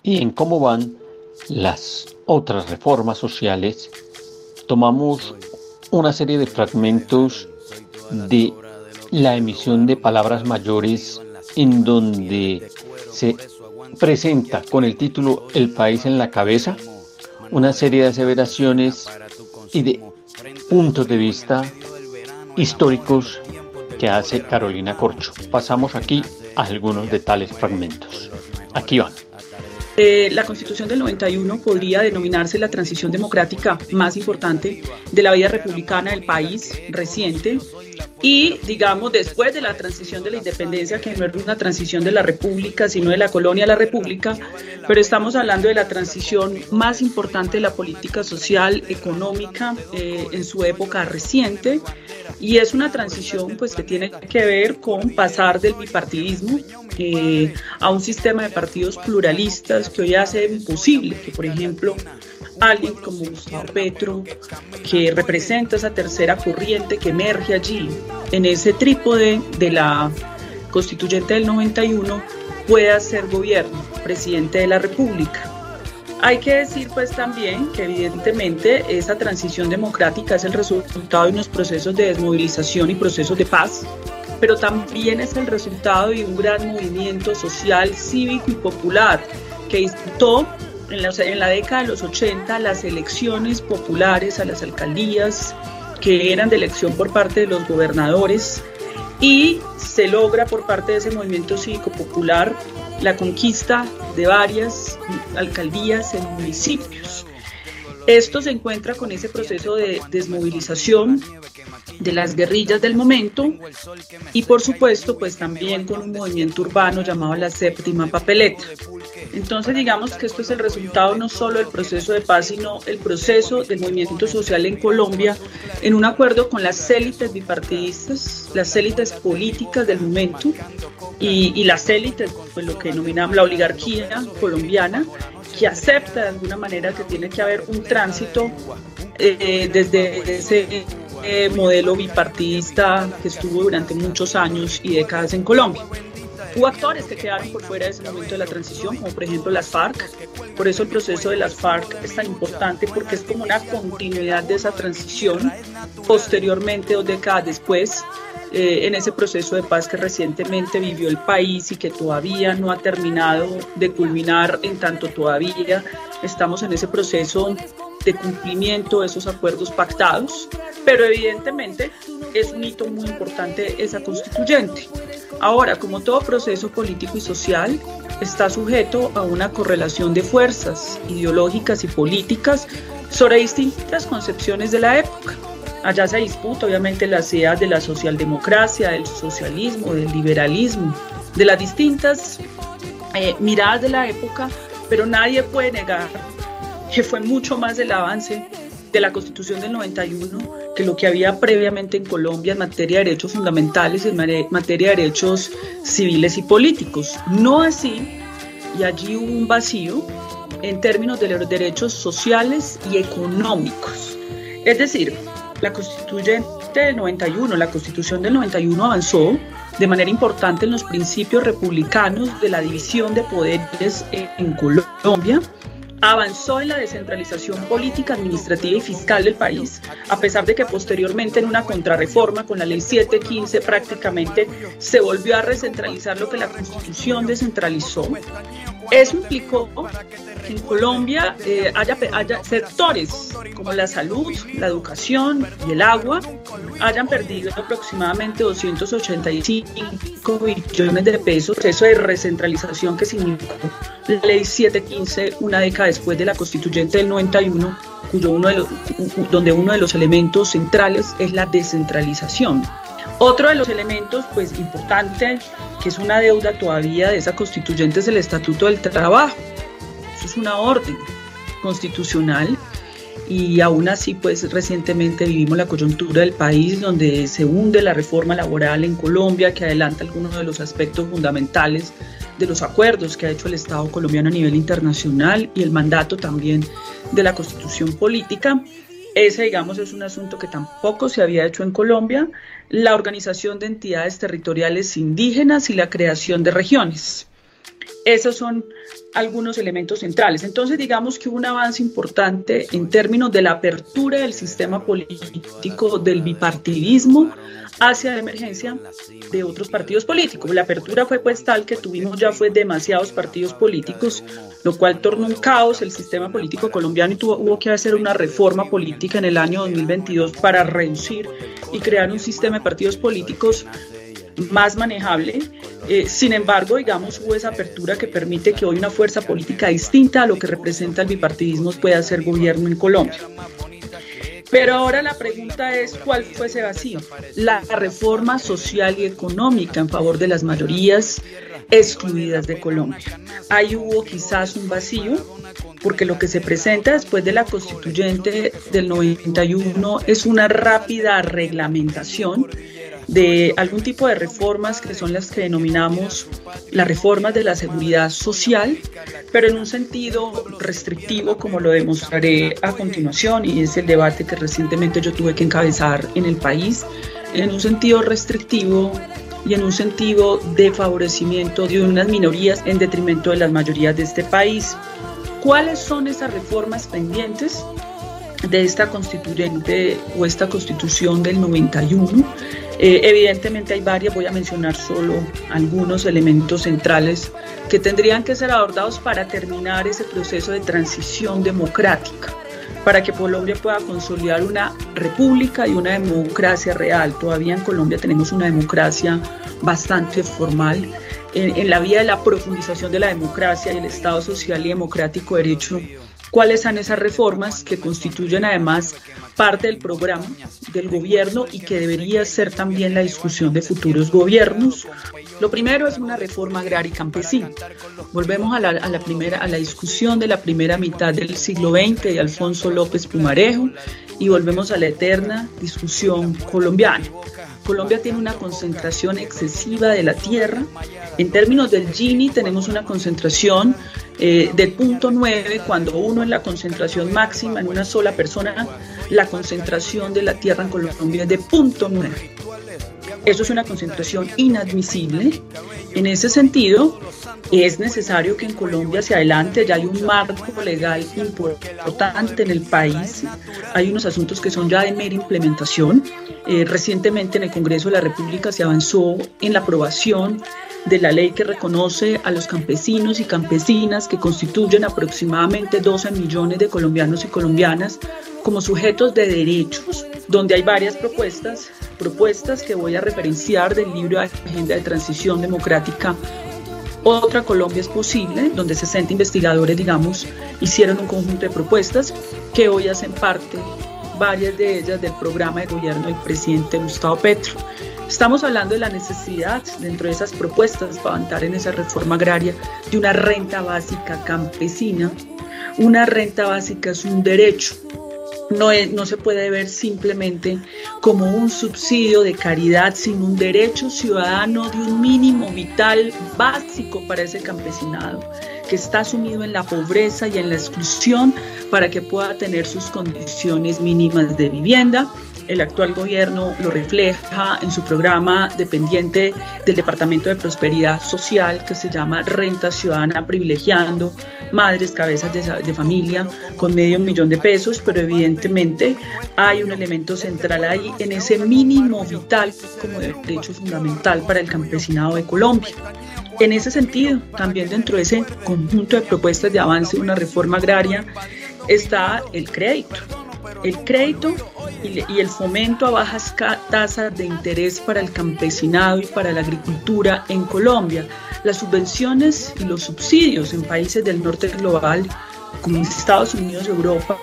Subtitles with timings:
[0.03, 0.97] Y en cómo van
[1.49, 3.91] las otras reformas sociales,
[4.67, 5.35] tomamos
[5.91, 7.49] una serie de fragmentos
[8.09, 8.53] de
[9.11, 11.21] la emisión de palabras mayores
[11.55, 12.71] en donde
[13.11, 13.35] se
[13.99, 16.77] presenta con el título El país en la cabeza
[17.51, 19.09] una serie de aseveraciones
[19.73, 20.01] y de
[20.69, 21.63] puntos de vista
[22.55, 23.39] históricos
[24.01, 25.31] que hace Carolina Corcho.
[25.51, 26.23] Pasamos aquí
[26.55, 28.31] a algunos de tales fragmentos.
[28.73, 29.13] Aquí van.
[29.97, 34.81] Eh, la Constitución del 91 podría denominarse la transición democrática más importante
[35.11, 37.59] de la vida republicana del país reciente
[38.21, 42.11] y, digamos, después de la transición de la independencia, que no es una transición de
[42.11, 44.37] la república, sino de la colonia a la república,
[44.87, 50.43] pero estamos hablando de la transición más importante de la política social, económica, eh, en
[50.43, 51.81] su época reciente,
[52.39, 56.59] y es una transición pues que tiene que ver con pasar del bipartidismo
[56.97, 61.95] eh, a un sistema de partidos pluralistas que hoy hace imposible que, por ejemplo,
[62.59, 64.23] alguien como Gustavo Petro,
[64.89, 67.89] que representa esa tercera corriente que emerge allí
[68.31, 70.11] en ese trípode de la
[70.69, 72.21] constituyente del 91,
[72.67, 75.51] pueda ser gobierno, presidente de la República.
[76.23, 81.47] Hay que decir pues también que evidentemente esa transición democrática es el resultado de unos
[81.47, 83.81] procesos de desmovilización y procesos de paz,
[84.39, 89.19] pero también es el resultado de un gran movimiento social, cívico y popular
[89.71, 90.45] que disputó
[90.89, 91.01] en
[91.39, 95.55] la, década de los 80 las elecciones populares a las alcaldías
[96.01, 98.61] que eran de elección por parte de los gobernadores
[99.21, 102.53] y se logra por parte de ese movimiento cívico popular
[103.01, 103.85] la conquista
[104.17, 104.99] de varias
[105.37, 107.25] alcaldías en municipios.
[108.07, 111.23] Esto se encuentra con ese proceso de desmovilización
[111.99, 113.53] de las guerrillas del momento
[114.33, 118.63] y por supuesto pues también con un movimiento urbano llamado la séptima papeleta.
[119.33, 122.97] Entonces digamos que esto es el resultado no solo del proceso de paz sino el
[122.97, 125.37] proceso del movimiento social en Colombia
[125.81, 130.53] en un acuerdo con las élites bipartidistas, las élites políticas del momento
[131.19, 134.09] y, las élites, pues lo que denominamos la oligarquía
[134.39, 135.05] colombiana
[135.57, 138.49] que acepta de alguna manera que tiene que haber un tránsito
[139.19, 140.83] eh, desde ese
[141.23, 145.83] eh, modelo bipartidista que estuvo durante muchos años y décadas en Colombia.
[146.55, 149.51] Hubo actores que quedaron por fuera de ese momento de la transición, como por ejemplo
[149.51, 150.09] las FARC.
[150.57, 154.43] Por eso el proceso de las FARC es tan importante porque es como una continuidad
[154.43, 155.51] de esa transición.
[156.05, 158.03] Posteriormente, dos décadas después,
[158.51, 162.69] eh, en ese proceso de paz que recientemente vivió el país y que todavía no
[162.69, 165.85] ha terminado de culminar, en tanto todavía
[166.21, 167.55] estamos en ese proceso
[168.05, 170.47] de cumplimiento de esos acuerdos pactados,
[170.85, 171.91] pero evidentemente
[172.33, 174.87] es un hito muy importante esa constituyente.
[175.39, 177.79] Ahora, como todo proceso político y social,
[178.21, 182.67] está sujeto a una correlación de fuerzas ideológicas y políticas
[183.09, 185.35] sobre distintas concepciones de la época.
[185.83, 190.95] Allá se disputa obviamente las ideas de la socialdemocracia, del socialismo, del liberalismo,
[191.35, 192.39] de las distintas
[193.15, 194.49] eh, miradas de la época,
[194.89, 196.07] pero nadie puede negar
[196.93, 198.45] que fue mucho más el avance
[198.91, 203.05] de la Constitución del 91 que lo que había previamente en Colombia en materia de
[203.05, 205.51] derechos fundamentales y en materia de derechos
[205.83, 207.15] civiles y políticos.
[207.29, 208.19] No así,
[208.77, 210.05] y allí hubo un vacío
[210.61, 214.17] en términos de los derechos sociales y económicos.
[214.65, 215.15] Es decir,
[215.61, 219.37] la Constituyente del 91, la Constitución del 91 avanzó
[219.79, 225.41] de manera importante en los principios republicanos de la división de poderes en Colombia
[226.01, 231.39] avanzó en la descentralización política, administrativa y fiscal del país, a pesar de que posteriormente
[231.39, 234.47] en una contrarreforma con la ley 715 prácticamente
[234.79, 238.09] se volvió a recentralizar lo que la constitución descentralizó.
[238.89, 239.69] Eso implicó
[240.45, 246.19] que en Colombia eh, haya, haya, sectores como la salud, la educación y el agua
[246.79, 251.57] hayan perdido aproximadamente 285 billones de pesos.
[251.63, 253.53] Eso de recentralización que significó
[254.07, 257.77] la ley 715 una década después de la constituyente del 91,
[258.11, 258.65] cuyo uno de
[259.29, 262.63] donde uno de los elementos centrales es la descentralización.
[263.19, 265.39] Otro de los elementos pues importante
[265.83, 269.35] que es una deuda todavía de esa constituyente es el Estatuto del Trabajo.
[270.15, 270.97] Eso es una orden
[271.61, 272.57] constitucional
[273.27, 278.35] y aún así pues recientemente vivimos la coyuntura del país donde se hunde la reforma
[278.35, 281.93] laboral en Colombia que adelanta algunos de los aspectos fundamentales
[282.41, 286.17] de los acuerdos que ha hecho el Estado colombiano a nivel internacional y el mandato
[286.17, 286.65] también
[287.11, 288.61] de la constitución política
[289.13, 292.29] Ese, digamos, es un asunto que tampoco se había hecho en Colombia,
[292.69, 297.27] la organización de entidades territoriales indígenas y la creación de regiones.
[298.05, 298.65] Esos son
[299.13, 300.43] algunos elementos centrales.
[300.43, 305.99] Entonces, digamos que hubo un avance importante en términos de la apertura del sistema político
[305.99, 307.31] del bipartidismo
[307.81, 308.77] hacia la emergencia
[309.31, 310.53] de otros partidos políticos.
[310.53, 314.23] La apertura fue pues tal que tuvimos ya fue demasiados partidos políticos,
[314.63, 318.13] lo cual tornó un caos el sistema político colombiano y tuvo, hubo que hacer una
[318.13, 321.27] reforma política en el año 2022 para reducir
[321.73, 323.65] y crear un sistema de partidos políticos
[324.51, 325.39] más manejable.
[325.89, 330.21] Eh, sin embargo, digamos, hubo esa apertura que permite que hoy una fuerza política distinta
[330.21, 333.17] a lo que representa el bipartidismo pueda hacer gobierno en Colombia.
[334.51, 336.99] Pero ahora la pregunta es, ¿cuál fue ese vacío?
[337.35, 341.21] La reforma social y económica en favor de las mayorías
[341.71, 343.19] excluidas de Colombia.
[343.49, 345.15] Ahí hubo quizás un vacío,
[345.81, 352.47] porque lo que se presenta después de la constituyente del 91 es una rápida reglamentación
[353.11, 356.27] de algún tipo de reformas que son las que denominamos
[356.71, 358.77] las reformas de la seguridad social,
[359.33, 364.37] pero en un sentido restrictivo, como lo demostraré a continuación, y es el debate que
[364.37, 366.85] recientemente yo tuve que encabezar en el país,
[367.33, 368.93] en un sentido restrictivo
[369.45, 374.03] y en un sentido de favorecimiento de unas minorías en detrimento de las mayorías de
[374.03, 374.77] este país.
[375.43, 377.61] ¿Cuáles son esas reformas pendientes?
[378.49, 382.25] de esta constituyente o esta constitución del 91
[382.83, 385.13] eh, evidentemente hay varias, voy a mencionar solo
[385.51, 387.31] algunos elementos centrales
[387.69, 392.33] que tendrían que ser abordados para terminar ese proceso de transición democrática,
[392.83, 397.13] para que Colombia pueda consolidar una república y una democracia real.
[397.19, 399.19] Todavía en Colombia tenemos una democracia
[399.61, 400.91] bastante formal.
[401.35, 405.35] En, la vía de la profundización de la democracia y el Estado social y democrático
[405.35, 405.79] de derecho
[406.31, 408.95] cuáles son esas reformas que constituyen además
[409.35, 410.25] parte del programa
[410.73, 414.87] del gobierno y que debería ser también la discusión de futuros gobiernos.
[415.39, 417.49] Lo primero es una reforma agraria y campesina.
[418.13, 422.19] Volvemos a la, primera, a la discusión de la primera mitad del siglo XX de
[422.19, 423.69] Alfonso López Pumarejo
[424.19, 427.05] y volvemos a la eterna discusión colombiana.
[427.65, 430.63] Colombia tiene una concentración excesiva de la tierra.
[431.17, 433.75] En términos del Gini tenemos una concentración
[434.19, 438.67] eh, del punto 9, cuando uno es la concentración máxima en una sola persona,
[439.09, 442.35] la concentración de la tierra en Colombia es de punto 9.
[443.25, 445.41] Eso es una concentración inadmisible.
[445.93, 446.99] En ese sentido,
[447.51, 452.61] es necesario que en Colombia se adelante, ya hay un marco legal importante en el
[452.61, 453.23] país,
[453.73, 456.03] hay unos asuntos que son ya de mera implementación.
[456.47, 460.41] Eh, recientemente en el Congreso de la República se avanzó en la aprobación
[460.85, 466.57] de la ley que reconoce a los campesinos y campesinas que constituyen aproximadamente 12 millones
[466.57, 467.99] de colombianos y colombianas
[468.43, 471.69] como sujetos de derechos, donde hay varias propuestas,
[472.01, 476.15] propuestas que voy a referenciar del libro Agenda de Transición Democrática.
[477.03, 480.25] Otra Colombia es posible, donde 60 investigadores, digamos,
[480.61, 482.11] hicieron un conjunto de propuestas
[482.55, 483.59] que hoy hacen parte,
[484.17, 487.53] varias de ellas, del programa de gobierno del presidente Gustavo Petro.
[488.07, 492.55] Estamos hablando de la necesidad, dentro de esas propuestas para avanzar en esa reforma agraria,
[492.89, 495.11] de una renta básica campesina.
[495.77, 497.75] Una renta básica es un derecho,
[498.51, 500.59] no, no, se puede ver simplemente
[501.01, 507.23] como un subsidio de caridad, sino un derecho ciudadano de un mínimo vital básico para
[507.23, 508.23] ese campesinado
[508.69, 511.33] que está sumido en la pobreza y en la exclusión
[511.69, 515.11] para que pueda tener sus condiciones mínimas de vivienda,
[515.47, 519.33] el actual gobierno lo refleja en su programa dependiente
[519.65, 524.13] del Departamento de Prosperidad Social que se llama Renta Ciudadana Privilegiando
[524.51, 526.27] Madres Cabezas de, Familia
[526.57, 528.95] con medio millón de pesos, pero evidentemente
[529.35, 535.15] hay un elemento central ahí en ese mínimo vital como derecho fundamental para el campesinado
[535.15, 535.73] de Colombia.
[536.39, 540.57] En ese sentido, también dentro de ese conjunto de propuestas de avance de una reforma
[540.57, 541.05] agraria
[541.67, 542.97] está el crédito
[543.63, 544.33] el crédito
[544.83, 546.35] y, el fomento a bajas
[546.69, 551.07] tasas de interés para el campesinado y para la agricultura en Colombia,
[551.43, 555.07] las subvenciones y los subsidios en países del norte global
[555.61, 557.17] como Estados Unidos, Europa,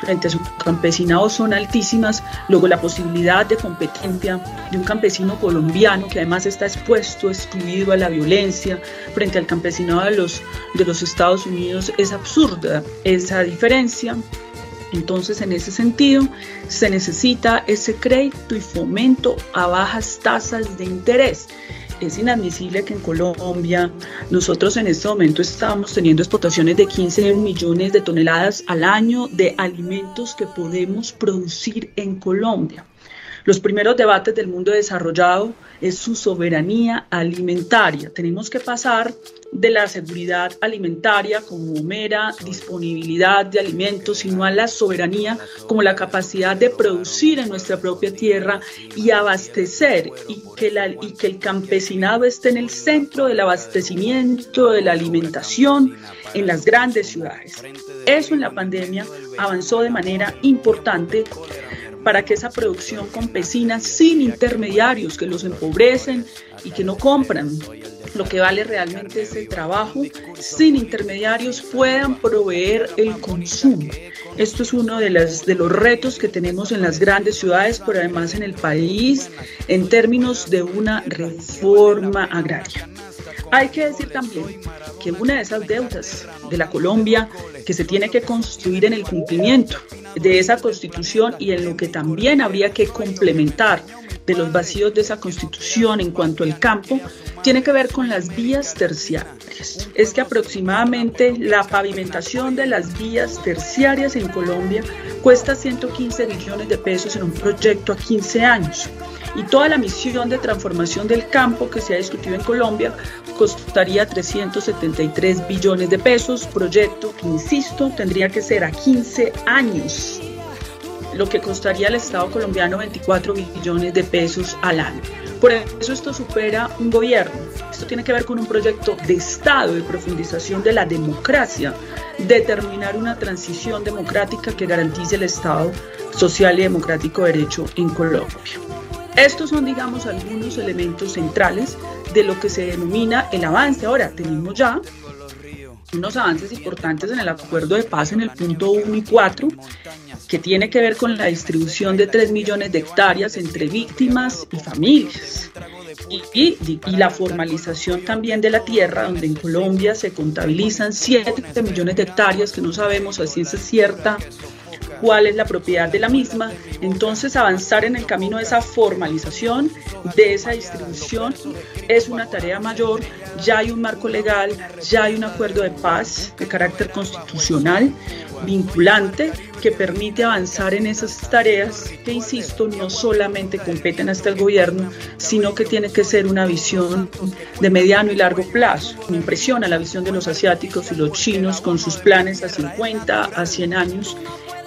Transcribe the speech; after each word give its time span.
frente 0.00 0.28
a 0.28 0.30
su 0.30 0.40
campesinado 0.64 1.28
son 1.28 1.54
altísimas. 1.54 2.22
Luego 2.48 2.68
la 2.68 2.80
posibilidad 2.80 3.46
de 3.46 3.56
competencia 3.56 4.42
de 4.70 4.78
un 4.78 4.84
campesino 4.84 5.36
colombiano 5.36 6.08
que 6.08 6.20
además 6.20 6.46
está 6.46 6.66
expuesto, 6.66 7.28
excluido 7.28 7.92
a 7.92 7.96
la 7.96 8.08
violencia 8.08 8.80
frente 9.14 9.38
al 9.38 9.46
campesinado 9.46 10.02
de 10.02 10.16
los, 10.16 10.42
de 10.74 10.84
los 10.84 11.02
Estados 11.02 11.46
Unidos 11.46 11.92
es 11.96 12.12
absurda. 12.12 12.82
Esa 13.04 13.42
diferencia 13.42 14.16
entonces, 14.92 15.40
en 15.40 15.52
ese 15.52 15.70
sentido, 15.70 16.28
se 16.68 16.90
necesita 16.90 17.64
ese 17.66 17.94
crédito 17.94 18.54
y 18.56 18.60
fomento 18.60 19.36
a 19.52 19.66
bajas 19.66 20.18
tasas 20.22 20.78
de 20.78 20.84
interés. 20.84 21.48
es 22.00 22.18
inadmisible 22.18 22.82
que 22.82 22.94
en 22.94 23.00
Colombia 23.00 23.90
nosotros 24.30 24.76
en 24.78 24.86
este 24.86 25.06
momento 25.06 25.42
estamos 25.42 25.92
teniendo 25.92 26.22
exportaciones 26.22 26.76
de 26.76 26.86
15 26.86 27.34
millones 27.34 27.92
de 27.92 28.00
toneladas 28.00 28.64
al 28.66 28.84
año 28.84 29.28
de 29.28 29.54
alimentos 29.58 30.34
que 30.34 30.46
podemos 30.46 31.12
producir 31.12 31.92
en 31.96 32.18
Colombia. 32.18 32.86
Los 33.44 33.60
primeros 33.60 33.96
debates 33.96 34.34
del 34.34 34.48
mundo 34.48 34.72
desarrollado 34.72 35.54
es 35.80 35.96
su 35.96 36.14
soberanía 36.14 37.06
alimentaria. 37.10 38.10
Tenemos 38.10 38.50
que 38.50 38.60
pasar 38.60 39.14
de 39.52 39.70
la 39.70 39.88
seguridad 39.88 40.52
alimentaria 40.60 41.40
como 41.40 41.82
mera 41.82 42.32
disponibilidad 42.44 43.46
de 43.46 43.60
alimentos, 43.60 44.18
sino 44.18 44.44
a 44.44 44.50
la 44.50 44.68
soberanía 44.68 45.38
como 45.66 45.82
la 45.82 45.96
capacidad 45.96 46.56
de 46.56 46.70
producir 46.70 47.38
en 47.38 47.48
nuestra 47.48 47.78
propia 47.78 48.14
tierra 48.14 48.60
y 48.94 49.10
abastecer 49.10 50.10
y 50.28 50.42
que, 50.56 50.70
la, 50.70 50.88
y 50.88 51.14
que 51.18 51.26
el 51.26 51.38
campesinado 51.38 52.24
esté 52.24 52.50
en 52.50 52.58
el 52.58 52.70
centro 52.70 53.26
del 53.26 53.40
abastecimiento, 53.40 54.70
de 54.70 54.82
la 54.82 54.92
alimentación 54.92 55.96
en 56.34 56.46
las 56.46 56.64
grandes 56.64 57.08
ciudades. 57.08 57.62
Eso 58.06 58.34
en 58.34 58.40
la 58.40 58.50
pandemia 58.50 59.06
avanzó 59.38 59.80
de 59.80 59.90
manera 59.90 60.34
importante 60.42 61.24
para 62.02 62.24
que 62.24 62.34
esa 62.34 62.50
producción 62.50 63.06
campesina 63.08 63.80
sin 63.80 64.22
intermediarios 64.22 65.16
que 65.16 65.26
los 65.26 65.44
empobrecen 65.44 66.24
y 66.64 66.70
que 66.70 66.84
no 66.84 66.96
compran 66.96 67.58
lo 68.14 68.24
que 68.24 68.40
vale 68.40 68.64
realmente 68.64 69.22
ese 69.22 69.46
trabajo, 69.46 70.02
sin 70.38 70.76
intermediarios 70.76 71.62
puedan 71.62 72.16
proveer 72.16 72.90
el 72.96 73.18
consumo. 73.20 73.88
Esto 74.36 74.62
es 74.62 74.72
uno 74.72 74.98
de, 74.98 75.10
las, 75.10 75.46
de 75.46 75.54
los 75.54 75.70
retos 75.70 76.18
que 76.18 76.28
tenemos 76.28 76.72
en 76.72 76.82
las 76.82 76.98
grandes 76.98 77.38
ciudades, 77.38 77.80
pero 77.84 77.98
además 77.98 78.34
en 78.34 78.42
el 78.42 78.54
país, 78.54 79.30
en 79.68 79.88
términos 79.88 80.50
de 80.50 80.62
una 80.62 81.02
reforma 81.06 82.24
agraria. 82.24 82.88
Hay 83.52 83.68
que 83.68 83.86
decir 83.86 84.10
también 84.10 84.60
que 85.02 85.12
una 85.12 85.36
de 85.36 85.42
esas 85.42 85.66
deudas 85.66 86.26
de 86.50 86.56
la 86.56 86.70
Colombia 86.70 87.28
que 87.66 87.72
se 87.72 87.84
tiene 87.84 88.08
que 88.08 88.22
construir 88.22 88.84
en 88.84 88.92
el 88.92 89.02
cumplimiento 89.02 89.78
de 90.14 90.38
esa 90.38 90.56
constitución 90.56 91.34
y 91.38 91.52
en 91.52 91.64
lo 91.64 91.76
que 91.76 91.88
también 91.88 92.40
habría 92.40 92.72
que 92.72 92.86
complementar 92.86 93.82
de 94.26 94.34
los 94.34 94.52
vacíos 94.52 94.94
de 94.94 95.00
esa 95.00 95.18
constitución 95.18 96.00
en 96.00 96.12
cuanto 96.12 96.44
al 96.44 96.58
campo 96.58 97.00
tiene 97.42 97.62
que 97.62 97.72
ver 97.72 97.88
con 97.88 98.08
las 98.08 98.34
vías 98.34 98.74
terciarias. 98.74 99.88
Es 99.94 100.12
que 100.12 100.20
aproximadamente 100.20 101.34
la 101.38 101.64
pavimentación 101.64 102.54
de 102.54 102.66
las 102.66 102.96
vías 102.98 103.42
terciarias 103.42 104.14
en 104.14 104.28
Colombia 104.28 104.84
cuesta 105.22 105.54
115 105.54 106.26
billones 106.26 106.68
de 106.68 106.78
pesos 106.78 107.16
en 107.16 107.24
un 107.24 107.32
proyecto 107.32 107.92
a 107.92 107.96
15 107.96 108.44
años 108.44 108.88
y 109.36 109.42
toda 109.44 109.68
la 109.68 109.78
misión 109.78 110.28
de 110.28 110.38
transformación 110.38 111.06
del 111.06 111.28
campo 111.28 111.70
que 111.70 111.80
se 111.80 111.94
ha 111.94 111.98
discutido 111.98 112.34
en 112.34 112.42
Colombia 112.42 112.92
costaría 113.40 114.06
373 114.06 115.48
billones 115.48 115.88
de 115.88 115.98
pesos, 115.98 116.46
proyecto 116.46 117.16
que, 117.16 117.26
insisto, 117.26 117.90
tendría 117.96 118.28
que 118.28 118.42
ser 118.42 118.64
a 118.64 118.70
15 118.70 119.32
años, 119.46 120.20
lo 121.14 121.26
que 121.26 121.40
costaría 121.40 121.88
al 121.88 121.94
Estado 121.94 122.30
colombiano 122.30 122.76
24 122.76 123.32
billones 123.32 123.94
de 123.94 124.04
pesos 124.04 124.58
al 124.60 124.80
año. 124.80 125.00
Por 125.40 125.52
eso 125.52 125.94
esto 125.94 126.12
supera 126.12 126.68
un 126.78 126.90
gobierno. 126.90 127.32
Esto 127.70 127.86
tiene 127.86 128.04
que 128.04 128.12
ver 128.12 128.26
con 128.26 128.38
un 128.38 128.44
proyecto 128.44 128.94
de 129.06 129.14
Estado, 129.14 129.72
de 129.72 129.80
profundización 129.84 130.62
de 130.62 130.74
la 130.74 130.84
democracia, 130.84 131.72
determinar 132.18 132.94
una 132.94 133.18
transición 133.18 133.82
democrática 133.82 134.54
que 134.54 134.66
garantice 134.66 135.16
el 135.16 135.22
Estado 135.22 135.72
social 136.14 136.58
y 136.58 136.62
democrático 136.64 137.24
de 137.24 137.32
derecho 137.32 137.64
en 137.76 137.88
Colombia. 137.88 138.69
Estos 139.16 139.50
son, 139.50 139.64
digamos, 139.64 140.06
algunos 140.06 140.56
elementos 140.58 141.12
centrales 141.12 141.76
de 142.14 142.24
lo 142.24 142.38
que 142.38 142.48
se 142.48 142.66
denomina 142.66 143.28
el 143.32 143.44
avance. 143.44 143.86
Ahora, 143.86 144.10
tenemos 144.10 144.54
ya 144.54 144.80
unos 145.92 146.16
avances 146.16 146.52
importantes 146.52 147.10
en 147.10 147.20
el 147.20 147.28
acuerdo 147.28 147.74
de 147.74 147.82
paz 147.82 148.12
en 148.12 148.20
el 148.20 148.30
punto 148.30 148.70
1 148.70 148.94
y 148.94 149.02
4, 149.02 149.48
que 150.28 150.38
tiene 150.38 150.70
que 150.70 150.80
ver 150.80 150.96
con 150.96 151.16
la 151.16 151.26
distribución 151.26 151.96
de 151.96 152.06
3 152.06 152.30
millones 152.30 152.70
de 152.70 152.78
hectáreas 152.78 153.36
entre 153.36 153.66
víctimas 153.66 154.46
y 154.52 154.56
familias. 154.58 155.50
Y, 156.32 156.56
la 156.86 157.10
formalización 157.10 158.04
también 158.04 158.40
de 158.40 158.50
la 158.50 158.64
tierra, 158.64 159.04
donde 159.04 159.26
en 159.26 159.34
Colombia 159.34 159.94
se 159.94 160.12
contabilizan 160.12 160.92
7 160.92 161.62
millones 161.62 161.96
de 161.96 162.04
hectáreas 162.04 162.52
que 162.52 162.60
no 162.60 162.72
sabemos 162.72 163.18
a 163.18 163.26
ciencia 163.26 163.58
cierta 163.58 164.16
cuál 165.00 165.26
es 165.26 165.36
la 165.36 165.44
propiedad 165.44 165.88
de 165.88 165.98
la 165.98 166.08
misma, 166.08 166.52
entonces 166.80 167.36
avanzar 167.36 167.84
en 167.84 167.96
el 167.96 168.06
camino 168.06 168.36
de 168.36 168.44
esa 168.44 168.60
formalización, 168.60 169.70
de 170.16 170.34
esa 170.34 170.52
distribución, 170.52 171.34
es 171.88 172.08
una 172.08 172.26
tarea 172.26 172.60
mayor, 172.60 173.00
ya 173.42 173.58
hay 173.58 173.70
un 173.70 173.80
marco 173.80 174.08
legal, 174.08 174.50
ya 174.82 175.04
hay 175.04 175.14
un 175.14 175.24
acuerdo 175.24 175.62
de 175.62 175.70
paz 175.70 176.34
de 176.38 176.46
carácter 176.46 176.90
constitucional 176.90 177.92
vinculante 178.44 179.32
que 179.60 179.70
permite 179.70 180.24
avanzar 180.24 180.74
en 180.74 180.86
esas 180.86 181.28
tareas 181.30 181.90
que, 182.04 182.12
insisto, 182.12 182.68
no 182.68 182.88
solamente 182.88 183.58
competen 183.58 184.08
hasta 184.08 184.30
el 184.30 184.36
gobierno, 184.36 184.90
sino 185.18 185.54
que 185.54 185.64
tiene 185.64 185.90
que 185.90 186.04
ser 186.04 186.26
una 186.26 186.46
visión 186.46 187.10
de 187.60 187.70
mediano 187.70 188.10
y 188.10 188.16
largo 188.16 188.42
plazo. 188.50 188.96
Me 189.08 189.18
impresiona 189.18 189.68
la 189.68 189.78
visión 189.78 190.04
de 190.04 190.12
los 190.12 190.28
asiáticos 190.28 190.90
y 190.92 190.94
los 190.94 191.12
chinos 191.12 191.60
con 191.60 191.78
sus 191.78 191.96
planes 191.96 192.42
a 192.42 192.48
50, 192.48 193.24
a 193.24 193.46
100 193.46 193.74
años 193.74 194.16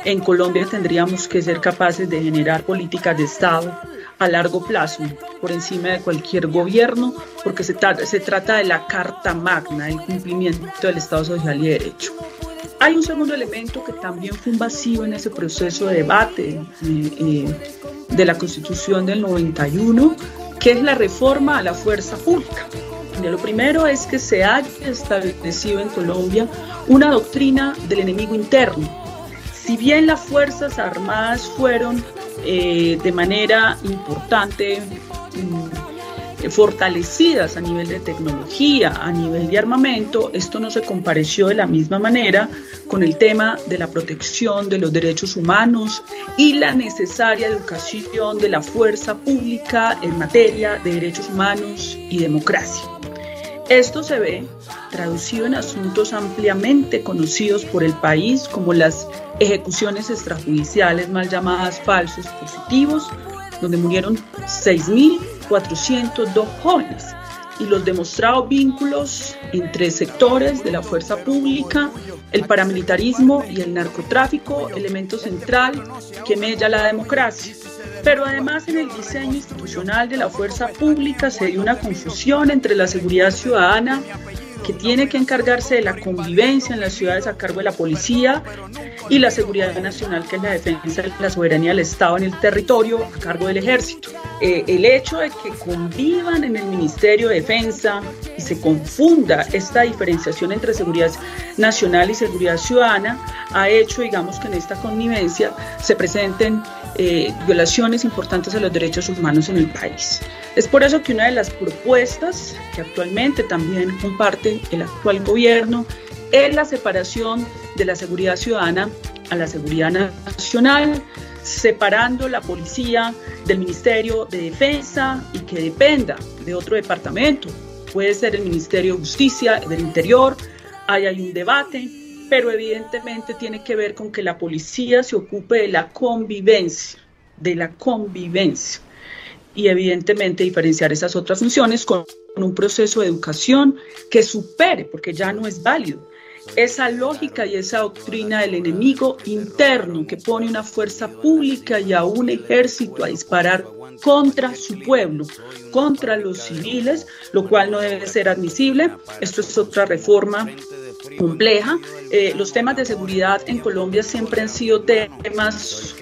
en 0.05 0.19
Colombia 0.19 0.67
tendríamos 0.69 1.27
que 1.27 1.41
ser 1.41 1.61
capaces 1.61 2.09
de 2.09 2.21
generar 2.21 2.63
políticas 2.63 3.17
de 3.17 3.23
Estado 3.23 3.77
a 4.19 4.27
largo 4.27 4.63
plazo, 4.65 5.03
por 5.41 5.51
encima 5.51 5.89
de 5.89 5.99
cualquier 5.99 6.47
gobierno, 6.47 7.13
porque 7.43 7.63
se, 7.63 7.75
se 8.05 8.19
trata 8.19 8.57
de 8.57 8.65
la 8.65 8.87
Carta 8.87 9.33
Magna, 9.33 9.89
el 9.89 9.97
cumplimiento 9.97 10.87
del 10.87 10.97
Estado 10.97 11.25
Social 11.25 11.63
y 11.63 11.69
Derecho. 11.69 12.13
Hay 12.79 12.95
un 12.95 13.03
segundo 13.03 13.33
elemento 13.33 13.83
que 13.83 13.93
también 13.93 14.35
fue 14.35 14.51
un 14.51 14.59
vacío 14.59 15.05
en 15.05 15.13
ese 15.13 15.29
proceso 15.29 15.87
de 15.87 15.95
debate 15.95 16.49
eh, 16.49 17.11
eh, 17.19 17.55
de 18.09 18.25
la 18.25 18.37
Constitución 18.37 19.05
del 19.05 19.21
91, 19.21 20.15
que 20.59 20.71
es 20.71 20.83
la 20.83 20.95
reforma 20.95 21.57
a 21.57 21.61
la 21.61 21.73
fuerza 21.73 22.17
pública. 22.17 22.67
lo 23.21 23.37
primero 23.37 23.87
es 23.87 24.05
que 24.05 24.19
se 24.19 24.43
haya 24.43 24.67
establecido 24.85 25.79
en 25.79 25.89
Colombia 25.89 26.47
una 26.87 27.09
doctrina 27.09 27.73
del 27.87 27.99
enemigo 27.99 28.35
interno, 28.35 29.02
si 29.65 29.77
bien 29.77 30.07
las 30.07 30.21
Fuerzas 30.21 30.77
Armadas 30.77 31.49
fueron 31.57 32.03
eh, 32.45 32.99
de 33.01 33.11
manera 33.11 33.77
importante 33.83 34.81
mm, 34.81 36.49
fortalecidas 36.49 37.55
a 37.55 37.61
nivel 37.61 37.87
de 37.87 38.01
tecnología, 38.01 38.89
a 39.01 39.11
nivel 39.11 39.49
de 39.49 39.57
armamento, 39.57 40.31
esto 40.33 40.59
no 40.59 40.69
se 40.69 40.81
compareció 40.81 41.47
de 41.47 41.55
la 41.55 41.67
misma 41.67 41.99
manera 41.99 42.49
con 42.87 43.01
el 43.01 43.17
tema 43.17 43.57
de 43.67 43.77
la 43.77 43.87
protección 43.87 44.67
de 44.67 44.79
los 44.79 44.91
derechos 44.91 45.37
humanos 45.37 46.03
y 46.37 46.53
la 46.53 46.73
necesaria 46.73 47.47
educación 47.47 48.39
de 48.39 48.49
la 48.49 48.61
fuerza 48.61 49.15
pública 49.15 49.97
en 50.01 50.17
materia 50.17 50.79
de 50.83 50.95
derechos 50.95 51.29
humanos 51.29 51.97
y 51.97 52.17
democracia. 52.19 52.92
Esto 53.73 54.03
se 54.03 54.19
ve 54.19 54.45
traducido 54.91 55.47
en 55.47 55.55
asuntos 55.55 56.13
ampliamente 56.13 57.01
conocidos 57.01 57.65
por 57.65 57.83
el 57.83 57.93
país 57.93 58.47
como 58.47 58.71
las 58.71 59.07
ejecuciones 59.39 60.11
extrajudiciales 60.11 61.09
mal 61.09 61.27
llamadas 61.27 61.81
falsos 61.81 62.27
positivos, 62.27 63.09
donde 63.61 63.77
murieron 63.77 64.15
6.402 64.45 66.45
jóvenes 66.61 67.15
y 67.59 67.63
los 67.63 67.83
demostrados 67.83 68.47
vínculos 68.47 69.35
entre 69.53 69.89
sectores 69.89 70.63
de 70.63 70.71
la 70.71 70.83
fuerza 70.83 71.17
pública, 71.17 71.89
el 72.33 72.45
paramilitarismo 72.45 73.45
y 73.49 73.61
el 73.61 73.73
narcotráfico, 73.73 74.69
elemento 74.69 75.17
central 75.17 75.83
que 76.25 76.35
mella 76.35 76.67
la 76.67 76.83
democracia. 76.87 77.55
Pero 78.03 78.25
además 78.25 78.67
en 78.67 78.79
el 78.79 78.89
diseño 78.89 79.35
institucional 79.35 80.09
de 80.09 80.17
la 80.17 80.29
fuerza 80.29 80.67
pública 80.67 81.31
se 81.31 81.45
dio 81.45 81.61
una 81.61 81.79
confusión 81.79 82.51
entre 82.51 82.75
la 82.75 82.87
seguridad 82.87 83.31
ciudadana 83.31 84.01
que 84.63 84.73
tiene 84.73 85.09
que 85.09 85.17
encargarse 85.17 85.75
de 85.75 85.81
la 85.81 85.95
convivencia 85.95 86.73
en 86.73 86.81
las 86.81 86.93
ciudades 86.93 87.27
a 87.27 87.35
cargo 87.35 87.57
de 87.57 87.65
la 87.65 87.71
policía 87.71 88.41
y 89.09 89.19
la 89.19 89.29
seguridad 89.29 89.77
nacional, 89.79 90.25
que 90.27 90.37
es 90.37 90.41
la 90.41 90.51
defensa 90.51 91.01
de 91.01 91.11
la 91.19 91.29
soberanía 91.29 91.71
del 91.71 91.79
Estado 91.79 92.17
en 92.17 92.23
el 92.23 92.39
territorio 92.39 93.05
a 93.05 93.19
cargo 93.19 93.47
del 93.47 93.57
ejército. 93.57 94.09
Eh, 94.41 94.63
el 94.67 94.85
hecho 94.85 95.19
de 95.19 95.29
que 95.29 95.49
convivan 95.63 96.43
en 96.43 96.55
el 96.57 96.65
Ministerio 96.65 97.29
de 97.29 97.35
Defensa 97.35 98.01
y 98.37 98.41
se 98.41 98.59
confunda 98.59 99.41
esta 99.53 99.81
diferenciación 99.81 100.51
entre 100.51 100.73
seguridad 100.73 101.11
nacional 101.57 102.09
y 102.09 102.15
seguridad 102.15 102.57
ciudadana 102.57 103.19
ha 103.51 103.69
hecho, 103.69 104.01
digamos, 104.01 104.39
que 104.39 104.47
en 104.47 104.55
esta 104.55 104.75
connivencia 104.75 105.53
se 105.81 105.95
presenten 105.95 106.61
eh, 106.95 107.33
violaciones 107.45 108.03
importantes 108.03 108.55
a 108.55 108.59
los 108.59 108.71
derechos 108.71 109.09
humanos 109.09 109.49
en 109.49 109.57
el 109.57 109.67
país. 109.67 110.21
Es 110.55 110.67
por 110.67 110.83
eso 110.83 111.01
que 111.01 111.13
una 111.13 111.25
de 111.25 111.31
las 111.31 111.49
propuestas 111.49 112.55
que 112.75 112.81
actualmente 112.81 113.43
también 113.43 113.97
comparte 113.99 114.52
el 114.71 114.81
actual 114.81 115.23
gobierno 115.23 115.85
es 116.31 116.53
la 116.55 116.65
separación 116.65 117.45
de 117.75 117.85
la 117.85 117.95
seguridad 117.95 118.35
ciudadana 118.35 118.89
a 119.29 119.35
la 119.35 119.47
seguridad 119.47 119.91
nacional, 119.91 121.01
separando 121.43 122.27
la 122.27 122.41
policía 122.41 123.13
del 123.45 123.59
Ministerio 123.59 124.25
de 124.25 124.49
Defensa 124.49 125.23
y 125.33 125.39
que 125.39 125.61
dependa 125.61 126.15
de 126.45 126.55
otro 126.55 126.75
departamento, 126.75 127.49
puede 127.91 128.13
ser 128.13 128.35
el 128.35 128.43
Ministerio 128.43 128.93
de 128.93 128.99
Justicia, 129.01 129.59
del 129.59 129.79
Interior, 129.79 130.35
ahí 130.87 131.05
hay 131.05 131.21
un 131.21 131.33
debate, 131.33 131.87
pero 132.29 132.49
evidentemente 132.51 133.35
tiene 133.35 133.63
que 133.63 133.75
ver 133.75 133.93
con 133.93 134.11
que 134.11 134.23
la 134.23 134.37
policía 134.37 135.03
se 135.03 135.15
ocupe 135.15 135.57
de 135.57 135.67
la 135.67 135.89
convivencia, 135.89 136.99
de 137.37 137.55
la 137.55 137.69
convivencia, 137.69 138.81
y 139.55 139.67
evidentemente 139.67 140.43
diferenciar 140.43 140.91
esas 140.91 141.15
otras 141.15 141.39
funciones 141.39 141.85
con 141.85 142.03
un 142.35 142.55
proceso 142.55 143.01
de 143.01 143.07
educación 143.07 143.77
que 144.09 144.23
supere, 144.23 144.85
porque 144.85 145.13
ya 145.13 145.33
no 145.33 145.45
es 145.45 145.61
válido, 145.61 145.99
esa 146.55 146.89
lógica 146.89 147.45
y 147.45 147.55
esa 147.55 147.79
doctrina 147.79 148.41
del 148.41 148.55
enemigo 148.55 149.17
interno 149.25 150.05
que 150.05 150.17
pone 150.17 150.47
una 150.47 150.63
fuerza 150.63 151.07
pública 151.07 151.79
y 151.79 151.93
a 151.93 152.03
un 152.03 152.29
ejército 152.29 153.03
a 153.03 153.07
disparar 153.07 153.65
contra 154.03 154.53
su 154.55 154.79
pueblo, 154.79 155.25
contra 155.71 156.17
los 156.17 156.39
civiles, 156.39 157.07
lo 157.31 157.47
cual 157.47 157.71
no 157.71 157.79
debe 157.79 158.05
ser 158.07 158.27
admisible. 158.27 158.91
Esto 159.21 159.41
es 159.41 159.57
otra 159.57 159.85
reforma 159.85 160.49
compleja. 161.17 161.79
Eh, 162.11 162.33
los 162.35 162.51
temas 162.51 162.75
de 162.75 162.85
seguridad 162.85 163.41
en 163.47 163.59
Colombia 163.59 164.03
siempre 164.03 164.41
han 164.41 164.49
sido 164.49 164.81
temas 164.81 165.95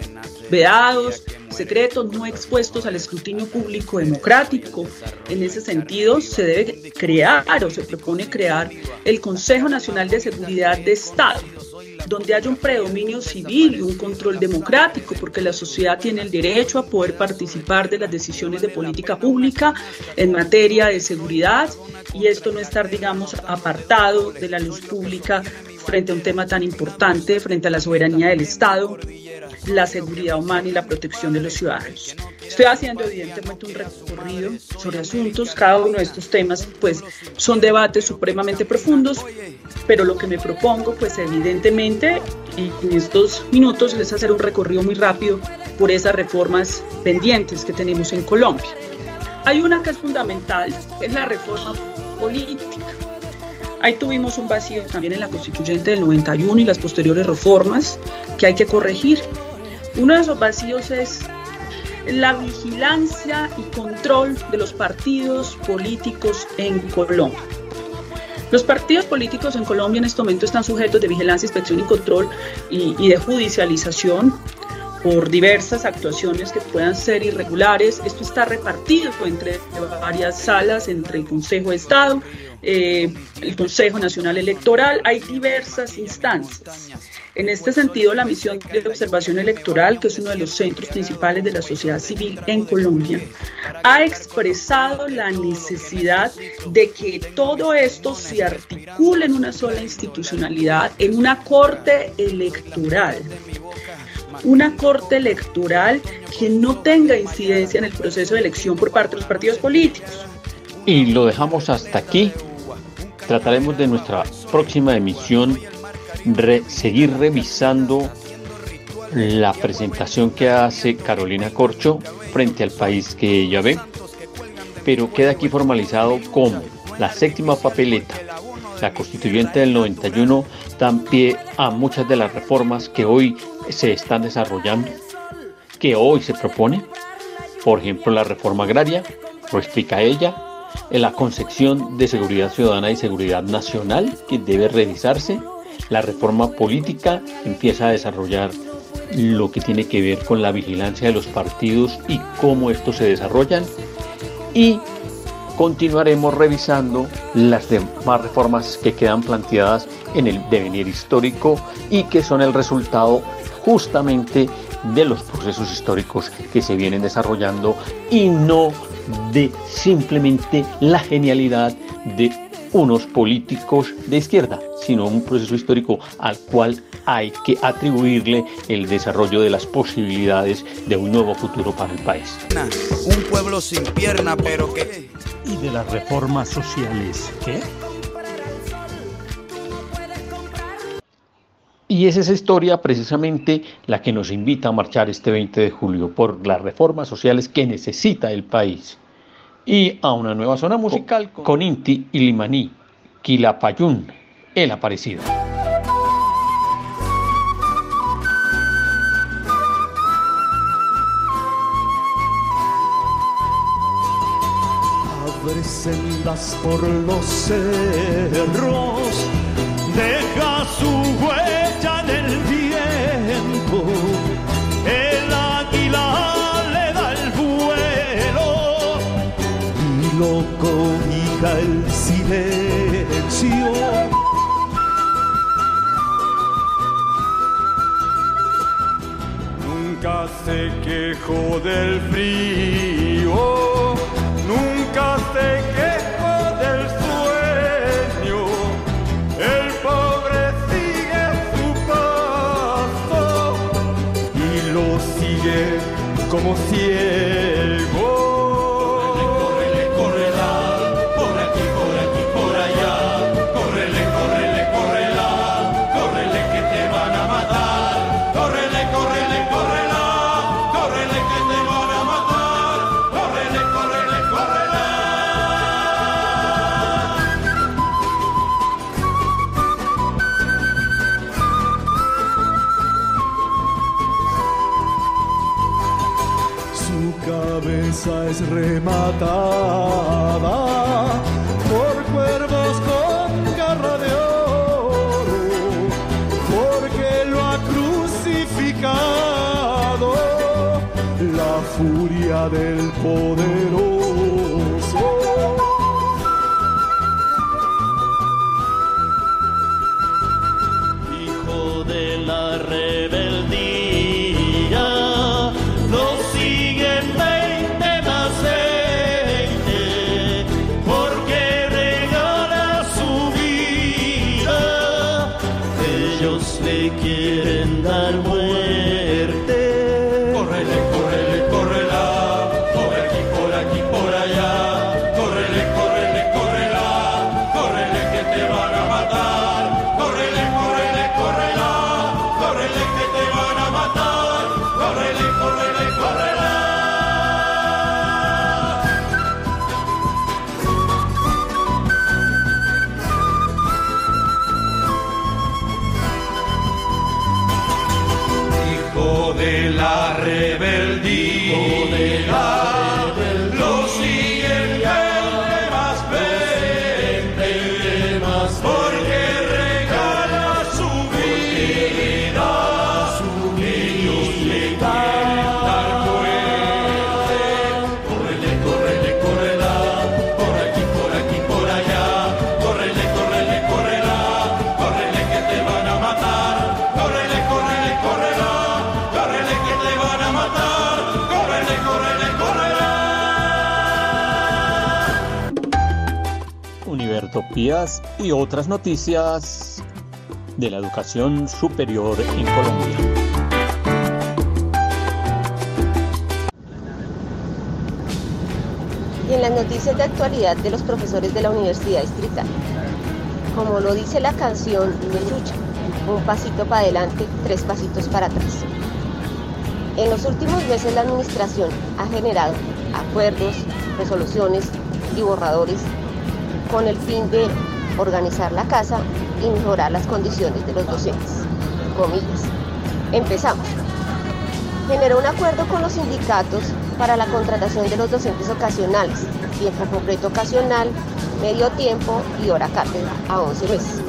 vedados, 0.51 1.23
secretos, 1.49 2.11
no 2.11 2.25
expuestos 2.25 2.85
al 2.85 2.95
escrutinio 2.95 3.47
público 3.47 3.97
democrático. 3.97 4.85
En 5.29 5.41
ese 5.41 5.61
sentido, 5.61 6.21
se 6.21 6.43
debe 6.43 6.91
crear 6.91 7.63
o 7.63 7.69
se 7.69 7.81
propone 7.81 8.29
crear 8.29 8.69
el 9.05 9.19
Consejo 9.21 9.69
Nacional 9.69 10.09
de 10.09 10.19
Seguridad 10.19 10.77
de 10.77 10.91
Estado, 10.91 11.41
donde 12.07 12.35
haya 12.35 12.49
un 12.49 12.57
predominio 12.57 13.21
civil 13.21 13.75
y 13.75 13.81
un 13.81 13.95
control 13.95 14.39
democrático, 14.39 15.15
porque 15.19 15.41
la 15.41 15.53
sociedad 15.53 15.97
tiene 15.97 16.21
el 16.21 16.29
derecho 16.29 16.79
a 16.79 16.85
poder 16.85 17.15
participar 17.15 17.89
de 17.89 17.99
las 17.99 18.11
decisiones 18.11 18.61
de 18.61 18.69
política 18.69 19.17
pública 19.17 19.73
en 20.15 20.31
materia 20.31 20.87
de 20.87 20.99
seguridad 20.99 21.69
y 22.13 22.27
esto 22.27 22.51
no 22.51 22.59
estar, 22.59 22.89
digamos, 22.89 23.35
apartado 23.47 24.31
de 24.31 24.49
la 24.49 24.59
luz 24.59 24.81
pública 24.81 25.41
frente 25.85 26.11
a 26.11 26.15
un 26.15 26.21
tema 26.21 26.45
tan 26.45 26.63
importante, 26.63 27.39
frente 27.39 27.67
a 27.67 27.71
la 27.71 27.79
soberanía 27.79 28.27
del 28.27 28.41
Estado 28.41 28.97
la 29.67 29.87
seguridad 29.87 30.37
humana 30.37 30.67
y 30.67 30.71
la 30.71 30.85
protección 30.85 31.33
de 31.33 31.41
los 31.41 31.53
ciudadanos. 31.53 32.15
Estoy 32.45 32.65
haciendo 32.65 33.03
evidentemente 33.03 33.65
un 33.65 33.73
recorrido 33.73 34.51
sobre 34.77 34.99
asuntos, 34.99 35.53
cada 35.53 35.79
uno 35.79 35.97
de 35.97 36.03
estos 36.03 36.29
temas 36.29 36.67
pues 36.79 37.03
son 37.37 37.61
debates 37.61 38.05
supremamente 38.05 38.65
profundos, 38.65 39.25
pero 39.87 40.03
lo 40.03 40.17
que 40.17 40.27
me 40.27 40.37
propongo 40.37 40.95
pues 40.95 41.17
evidentemente 41.17 42.21
en 42.57 42.93
estos 42.93 43.45
minutos 43.51 43.93
es 43.93 44.11
hacer 44.11 44.31
un 44.31 44.39
recorrido 44.39 44.83
muy 44.83 44.95
rápido 44.95 45.39
por 45.77 45.91
esas 45.91 46.13
reformas 46.13 46.83
pendientes 47.03 47.63
que 47.63 47.73
tenemos 47.73 48.13
en 48.13 48.23
Colombia. 48.23 48.65
Hay 49.45 49.61
una 49.61 49.81
que 49.81 49.91
es 49.91 49.97
fundamental, 49.97 50.73
es 51.01 51.13
la 51.13 51.25
reforma 51.25 51.73
política. 52.19 52.85
Ahí 53.81 53.95
tuvimos 53.95 54.37
un 54.37 54.47
vacío 54.47 54.83
también 54.83 55.13
en 55.13 55.19
la 55.21 55.27
constituyente 55.27 55.91
del 55.91 56.01
91 56.01 56.61
y 56.61 56.65
las 56.65 56.77
posteriores 56.77 57.25
reformas 57.25 57.97
que 58.37 58.45
hay 58.45 58.53
que 58.53 58.67
corregir. 58.67 59.19
Uno 59.95 60.15
de 60.15 60.21
esos 60.21 60.39
vacíos 60.39 60.89
es 60.91 61.19
la 62.07 62.33
vigilancia 62.33 63.49
y 63.57 63.75
control 63.75 64.37
de 64.49 64.57
los 64.57 64.73
partidos 64.73 65.57
políticos 65.67 66.47
en 66.57 66.79
Colombia. 66.89 67.39
Los 68.51 68.63
partidos 68.63 69.05
políticos 69.05 69.55
en 69.55 69.63
Colombia 69.63 69.99
en 69.99 70.05
este 70.05 70.21
momento 70.21 70.45
están 70.45 70.63
sujetos 70.63 70.99
de 70.99 71.07
vigilancia, 71.07 71.45
inspección 71.45 71.79
y 71.79 71.83
control 71.83 72.29
y, 72.69 73.07
de 73.07 73.17
judicialización 73.17 74.37
por 75.03 75.29
diversas 75.29 75.85
actuaciones 75.85 76.51
que 76.51 76.59
puedan 76.59 76.95
ser 76.95 77.23
irregulares. 77.23 78.01
Esto 78.05 78.23
está 78.23 78.45
repartido 78.45 79.11
entre 79.25 79.59
varias 80.01 80.39
salas, 80.39 80.89
entre 80.89 81.19
el 81.19 81.25
Consejo 81.25 81.69
de 81.69 81.77
Estado, 81.77 82.21
eh, 82.61 83.11
el 83.41 83.55
Consejo 83.55 83.99
Nacional 83.99 84.37
Electoral, 84.37 85.01
hay 85.05 85.19
diversas 85.19 85.97
instancias. 85.97 86.61
En 87.33 87.47
este 87.47 87.71
sentido, 87.71 88.13
la 88.13 88.25
misión 88.25 88.59
de 88.59 88.87
observación 88.87 89.39
electoral, 89.39 89.99
que 89.99 90.07
es 90.07 90.19
uno 90.19 90.31
de 90.31 90.37
los 90.37 90.51
centros 90.51 90.89
principales 90.89 91.43
de 91.43 91.53
la 91.53 91.61
sociedad 91.61 91.99
civil 91.99 92.39
en 92.45 92.65
Colombia, 92.65 93.21
ha 93.83 94.03
expresado 94.03 95.07
la 95.07 95.31
necesidad 95.31 96.31
de 96.67 96.91
que 96.91 97.19
todo 97.33 97.73
esto 97.73 98.15
se 98.15 98.43
articule 98.43 99.25
en 99.25 99.33
una 99.33 99.53
sola 99.53 99.81
institucionalidad, 99.81 100.91
en 100.97 101.17
una 101.17 101.43
corte 101.43 102.13
electoral 102.17 103.17
una 104.43 104.75
corte 104.77 105.17
electoral 105.17 106.01
que 106.39 106.49
no 106.49 106.77
tenga 106.79 107.17
incidencia 107.17 107.77
en 107.79 107.85
el 107.85 107.91
proceso 107.91 108.33
de 108.33 108.39
elección 108.39 108.77
por 108.77 108.89
parte 108.89 109.15
de 109.15 109.17
los 109.17 109.25
partidos 109.25 109.57
políticos. 109.57 110.09
Y 110.85 111.07
lo 111.07 111.25
dejamos 111.25 111.69
hasta 111.69 111.99
aquí 111.99 112.31
trataremos 113.27 113.77
de 113.77 113.87
nuestra 113.87 114.23
próxima 114.51 114.95
emisión 114.95 115.57
seguir 116.67 117.17
revisando 117.17 118.09
la 119.13 119.53
presentación 119.53 120.31
que 120.31 120.49
hace 120.49 120.95
Carolina 120.95 121.49
Corcho 121.49 121.99
frente 122.31 122.63
al 122.63 122.71
país 122.71 123.15
que 123.15 123.41
ella 123.41 123.61
ve, 123.61 123.77
pero 124.85 125.11
queda 125.13 125.31
aquí 125.31 125.49
formalizado 125.49 126.19
como 126.31 126.61
la 126.97 127.11
séptima 127.11 127.55
papeleta, 127.55 128.15
la 128.81 128.93
constituyente 128.93 129.59
del 129.59 129.73
91, 129.73 130.45
dan 130.79 131.03
pie 131.03 131.37
a 131.57 131.69
muchas 131.69 132.07
de 132.07 132.15
las 132.15 132.33
reformas 132.33 132.89
que 132.89 133.05
hoy 133.05 133.35
se 133.69 133.91
están 133.91 134.21
desarrollando, 134.21 134.89
que 135.79 135.95
hoy 135.95 136.21
se 136.21 136.33
propone, 136.33 136.83
por 137.63 137.79
ejemplo 137.79 138.11
la 138.11 138.23
reforma 138.23 138.63
agraria, 138.63 139.03
lo 139.51 139.59
explica 139.59 140.01
ella, 140.01 140.35
en 140.89 141.01
la 141.01 141.11
concepción 141.11 141.97
de 141.97 142.07
seguridad 142.07 142.51
ciudadana 142.51 142.91
y 142.91 142.95
seguridad 142.95 143.43
nacional 143.43 144.17
que 144.27 144.39
debe 144.39 144.67
revisarse. 144.67 145.39
La 145.89 146.01
reforma 146.01 146.51
política 146.51 147.21
empieza 147.45 147.87
a 147.87 147.91
desarrollar 147.91 148.51
lo 149.15 149.51
que 149.51 149.61
tiene 149.61 149.87
que 149.87 150.01
ver 150.01 150.23
con 150.23 150.41
la 150.41 150.51
vigilancia 150.51 151.07
de 151.07 151.13
los 151.13 151.27
partidos 151.27 151.99
y 152.07 152.19
cómo 152.39 152.71
estos 152.71 152.97
se 152.97 153.05
desarrollan. 153.05 153.65
Y 154.53 154.79
continuaremos 155.57 156.33
revisando 156.33 157.07
las 157.33 157.69
demás 157.69 158.21
reformas 158.21 158.77
que 158.77 158.93
quedan 158.93 159.21
planteadas 159.21 159.87
en 160.15 160.27
el 160.27 160.49
devenir 160.49 160.87
histórico 160.87 161.59
y 161.89 162.03
que 162.05 162.23
son 162.23 162.41
el 162.41 162.53
resultado 162.53 163.21
justamente 163.63 164.49
de 164.95 165.05
los 165.05 165.21
procesos 165.23 165.71
históricos 165.71 166.31
que 166.51 166.61
se 166.61 166.75
vienen 166.75 167.01
desarrollando 167.01 167.75
y 168.09 168.29
no 168.29 168.71
de 169.31 169.51
simplemente 169.67 170.65
la 170.79 170.99
genialidad 170.99 171.73
de 172.17 172.31
unos 172.71 173.05
políticos 173.05 173.93
de 174.07 174.17
izquierda, 174.17 174.59
sino 174.81 175.07
un 175.07 175.23
proceso 175.23 175.55
histórico 175.55 175.99
al 176.19 176.37
cual 176.37 176.83
hay 177.05 177.31
que 177.45 177.57
atribuirle 177.61 178.45
el 178.67 178.87
desarrollo 178.87 179.41
de 179.41 179.49
las 179.49 179.65
posibilidades 179.65 180.65
de 180.87 180.95
un 180.95 181.11
nuevo 181.11 181.35
futuro 181.35 181.71
para 181.71 181.93
el 181.93 181.99
país. 182.03 182.37
Un 183.05 183.23
pueblo 183.29 183.61
sin 183.61 183.83
pierna, 183.83 184.35
pero 184.35 184.73
que... 184.73 185.09
¿Y 185.45 185.57
de 185.57 185.71
las 185.71 185.89
reformas 185.91 186.49
sociales 186.49 187.31
qué? 187.43 187.61
Y 191.91 192.07
es 192.07 192.15
esa 192.15 192.31
historia 192.31 192.81
precisamente 192.81 193.63
la 193.85 194.01
que 194.01 194.13
nos 194.13 194.31
invita 194.31 194.69
a 194.69 194.71
marchar 194.71 195.09
este 195.09 195.29
20 195.29 195.59
de 195.59 195.71
julio 195.71 196.15
por 196.15 196.47
las 196.47 196.61
reformas 196.61 197.09
sociales 197.09 197.49
que 197.49 197.65
necesita 197.65 198.31
el 198.31 198.45
país. 198.45 198.97
Y 199.65 199.99
a 200.01 200.13
una 200.13 200.33
nueva 200.33 200.55
zona 200.55 200.77
musical 200.77 201.33
con 201.33 201.61
Inti 201.61 202.07
y 202.13 202.19
Limaní, 202.19 202.71
Quilapayún, 203.21 204.07
el 204.55 204.71
aparecido. 204.71 205.21
Abre 215.43 215.63
sendas 215.63 216.55
por 216.63 216.83
los 216.83 217.25
cerros, 217.25 219.25
deja 219.95 220.65
su 220.79 220.91
huella 221.23 222.01
en 222.01 222.09
el 222.09 222.37
viento. 222.43 223.77
El 224.85 225.33
águila 225.33 226.61
le 226.73 226.85
da 226.93 227.13
el 227.13 227.31
vuelo 227.31 228.49
y 229.99 230.01
lo 230.19 230.33
cobija 230.59 231.49
el 231.59 231.73
silencio. 231.91 232.70
Se 240.27 240.71
quejó 240.83 241.59
del 241.61 241.99
frío, 242.11 243.33
nunca 244.47 245.17
se 245.33 245.49
quejó 245.73 246.33
del 246.61 246.81
sueño. 248.21 248.41
El 249.39 249.65
pobre 249.81 250.41
sigue 250.69 251.25
su 251.55 251.67
paso 251.87 253.25
y 254.35 254.71
lo 254.73 254.87
sigue 255.17 255.61
como 256.29 256.55
ciego. 256.69 257.80
Rematada 288.49 289.39
por 291.69 292.03
cuervos 292.13 292.81
con 292.89 293.29
garra 293.55 293.97
de 293.97 294.13
oro, 294.13 295.41
porque 296.49 297.09
lo 297.29 297.39
ha 297.41 297.57
crucificado 297.71 299.01
la 301.19 301.53
furia 301.77 302.49
del 302.49 302.91
poderoso. 303.03 303.90
Y 397.61 398.31
otras 398.31 398.67
noticias 398.67 399.83
de 400.57 400.71
la 400.71 400.77
educación 400.77 401.47
superior 401.47 402.19
en 402.19 402.45
Colombia. 402.45 402.97
y 409.29 409.33
en 409.33 409.41
las 409.43 409.51
noticias 409.51 409.95
de 409.95 410.03
actualidad 410.03 410.57
de 410.57 410.71
los 410.71 410.81
profesores 410.81 411.35
de 411.35 411.41
la 411.43 411.51
Universidad 411.51 412.01
Distrital. 412.01 412.47
Como 413.55 413.79
lo 413.79 413.93
dice 413.93 414.19
la 414.19 414.33
canción 414.33 414.99
de 414.99 415.21
Lucha, 415.21 415.53
un 416.09 416.21
pasito 416.23 416.65
para 416.65 416.81
adelante, 416.81 417.27
tres 417.43 417.61
pasitos 417.61 418.07
para 418.07 418.25
atrás. 418.25 418.65
En 419.97 420.09
los 420.09 420.25
últimos 420.25 420.65
meses 420.65 420.95
la 420.95 421.01
administración 421.01 421.69
ha 421.99 422.07
generado 422.07 422.53
acuerdos, 422.93 423.53
resoluciones 423.99 424.65
y 425.15 425.21
borradores 425.21 425.79
con 426.71 426.87
el 426.87 426.97
fin 426.97 427.29
de 427.29 427.47
organizar 427.97 428.51
la 428.53 428.63
casa 428.63 428.99
y 429.43 429.49
mejorar 429.49 429.91
las 429.91 430.07
condiciones 430.07 430.65
de 430.65 430.73
los 430.73 430.87
docentes. 430.87 431.43
Comillas. 431.97 432.43
Empezamos. 433.11 433.65
Generó 434.87 435.19
un 435.19 435.25
acuerdo 435.25 435.67
con 435.67 435.81
los 435.81 435.91
sindicatos 435.91 436.63
para 436.97 437.17
la 437.17 437.25
contratación 437.27 437.89
de 437.89 437.97
los 437.97 438.09
docentes 438.09 438.49
ocasionales, 438.49 439.19
tiempo 439.59 439.85
completo 439.85 440.27
ocasional, 440.27 440.89
medio 441.41 441.69
tiempo 441.71 442.21
y 442.43 442.49
hora 442.49 442.67
cátedra 442.69 443.11
a 443.27 443.41
11 443.41 443.67
meses. 443.67 444.01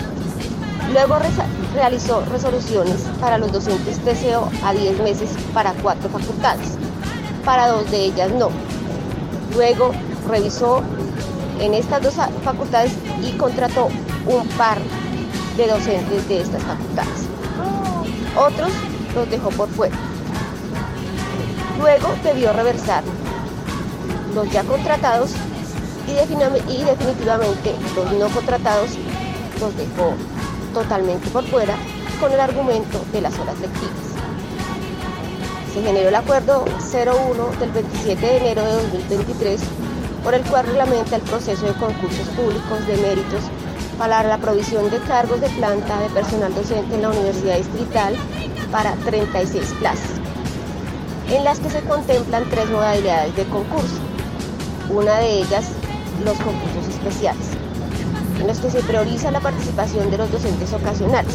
Luego 0.92 1.16
realizó 1.74 2.22
resoluciones 2.26 3.02
para 3.20 3.38
los 3.38 3.52
docentes 3.52 3.98
TCO 3.98 4.48
a 4.64 4.72
10 4.72 5.00
meses 5.00 5.30
para 5.54 5.72
cuatro 5.74 6.08
facultades, 6.10 6.76
para 7.44 7.68
dos 7.68 7.90
de 7.90 8.04
ellas 8.04 8.30
no. 8.32 8.50
Luego 9.54 9.92
revisó 10.28 10.82
en 11.62 11.74
estas 11.74 12.02
dos 12.02 12.14
facultades 12.44 12.92
y 13.22 13.32
contrató 13.32 13.88
un 14.26 14.46
par 14.58 14.78
de 15.56 15.68
docentes 15.68 16.28
de 16.28 16.40
estas 16.40 16.62
facultades. 16.62 17.28
Otros 18.36 18.72
los 19.14 19.30
dejó 19.30 19.50
por 19.50 19.68
fuera. 19.68 19.96
Luego 21.78 22.08
debió 22.24 22.52
reversar 22.52 23.04
los 24.34 24.50
ya 24.50 24.64
contratados 24.64 25.30
y, 26.08 26.14
definitivamente 26.14 27.74
los 27.94 28.12
no 28.12 28.28
contratados 28.28 28.90
los 29.60 29.76
dejó 29.76 30.14
totalmente 30.74 31.30
por 31.30 31.44
fuera 31.46 31.76
con 32.20 32.32
el 32.32 32.40
argumento 32.40 33.04
de 33.12 33.20
las 33.20 33.38
horas 33.38 33.58
lectivas. 33.60 33.92
Se 35.72 35.80
generó 35.80 36.08
el 36.08 36.14
acuerdo 36.14 36.64
01 36.92 37.60
del 37.60 37.70
27 37.70 38.20
de 38.20 38.36
enero 38.38 38.64
de 38.64 38.98
2023 38.98 39.60
por 40.22 40.34
el 40.34 40.42
cual 40.42 40.66
reglamenta 40.66 41.16
el 41.16 41.22
proceso 41.22 41.66
de 41.66 41.72
concursos 41.74 42.28
públicos 42.28 42.86
de 42.86 42.96
méritos 42.96 43.42
para 43.98 44.22
la 44.22 44.38
provisión 44.38 44.90
de 44.90 44.98
cargos 45.00 45.40
de 45.40 45.48
planta 45.50 46.00
de 46.00 46.08
personal 46.10 46.54
docente 46.54 46.94
en 46.94 47.02
la 47.02 47.10
Universidad 47.10 47.56
Distrital 47.56 48.14
para 48.70 48.94
36 48.96 49.74
plazas, 49.78 50.10
en 51.30 51.44
las 51.44 51.58
que 51.60 51.70
se 51.70 51.80
contemplan 51.82 52.48
tres 52.50 52.68
modalidades 52.70 53.34
de 53.36 53.44
concurso. 53.44 53.98
Una 54.90 55.18
de 55.18 55.40
ellas, 55.40 55.66
los 56.24 56.36
concursos 56.38 56.88
especiales, 56.88 57.46
en 58.40 58.46
los 58.46 58.58
que 58.58 58.70
se 58.70 58.82
prioriza 58.82 59.30
la 59.30 59.40
participación 59.40 60.10
de 60.10 60.18
los 60.18 60.30
docentes 60.30 60.72
ocasionales. 60.72 61.34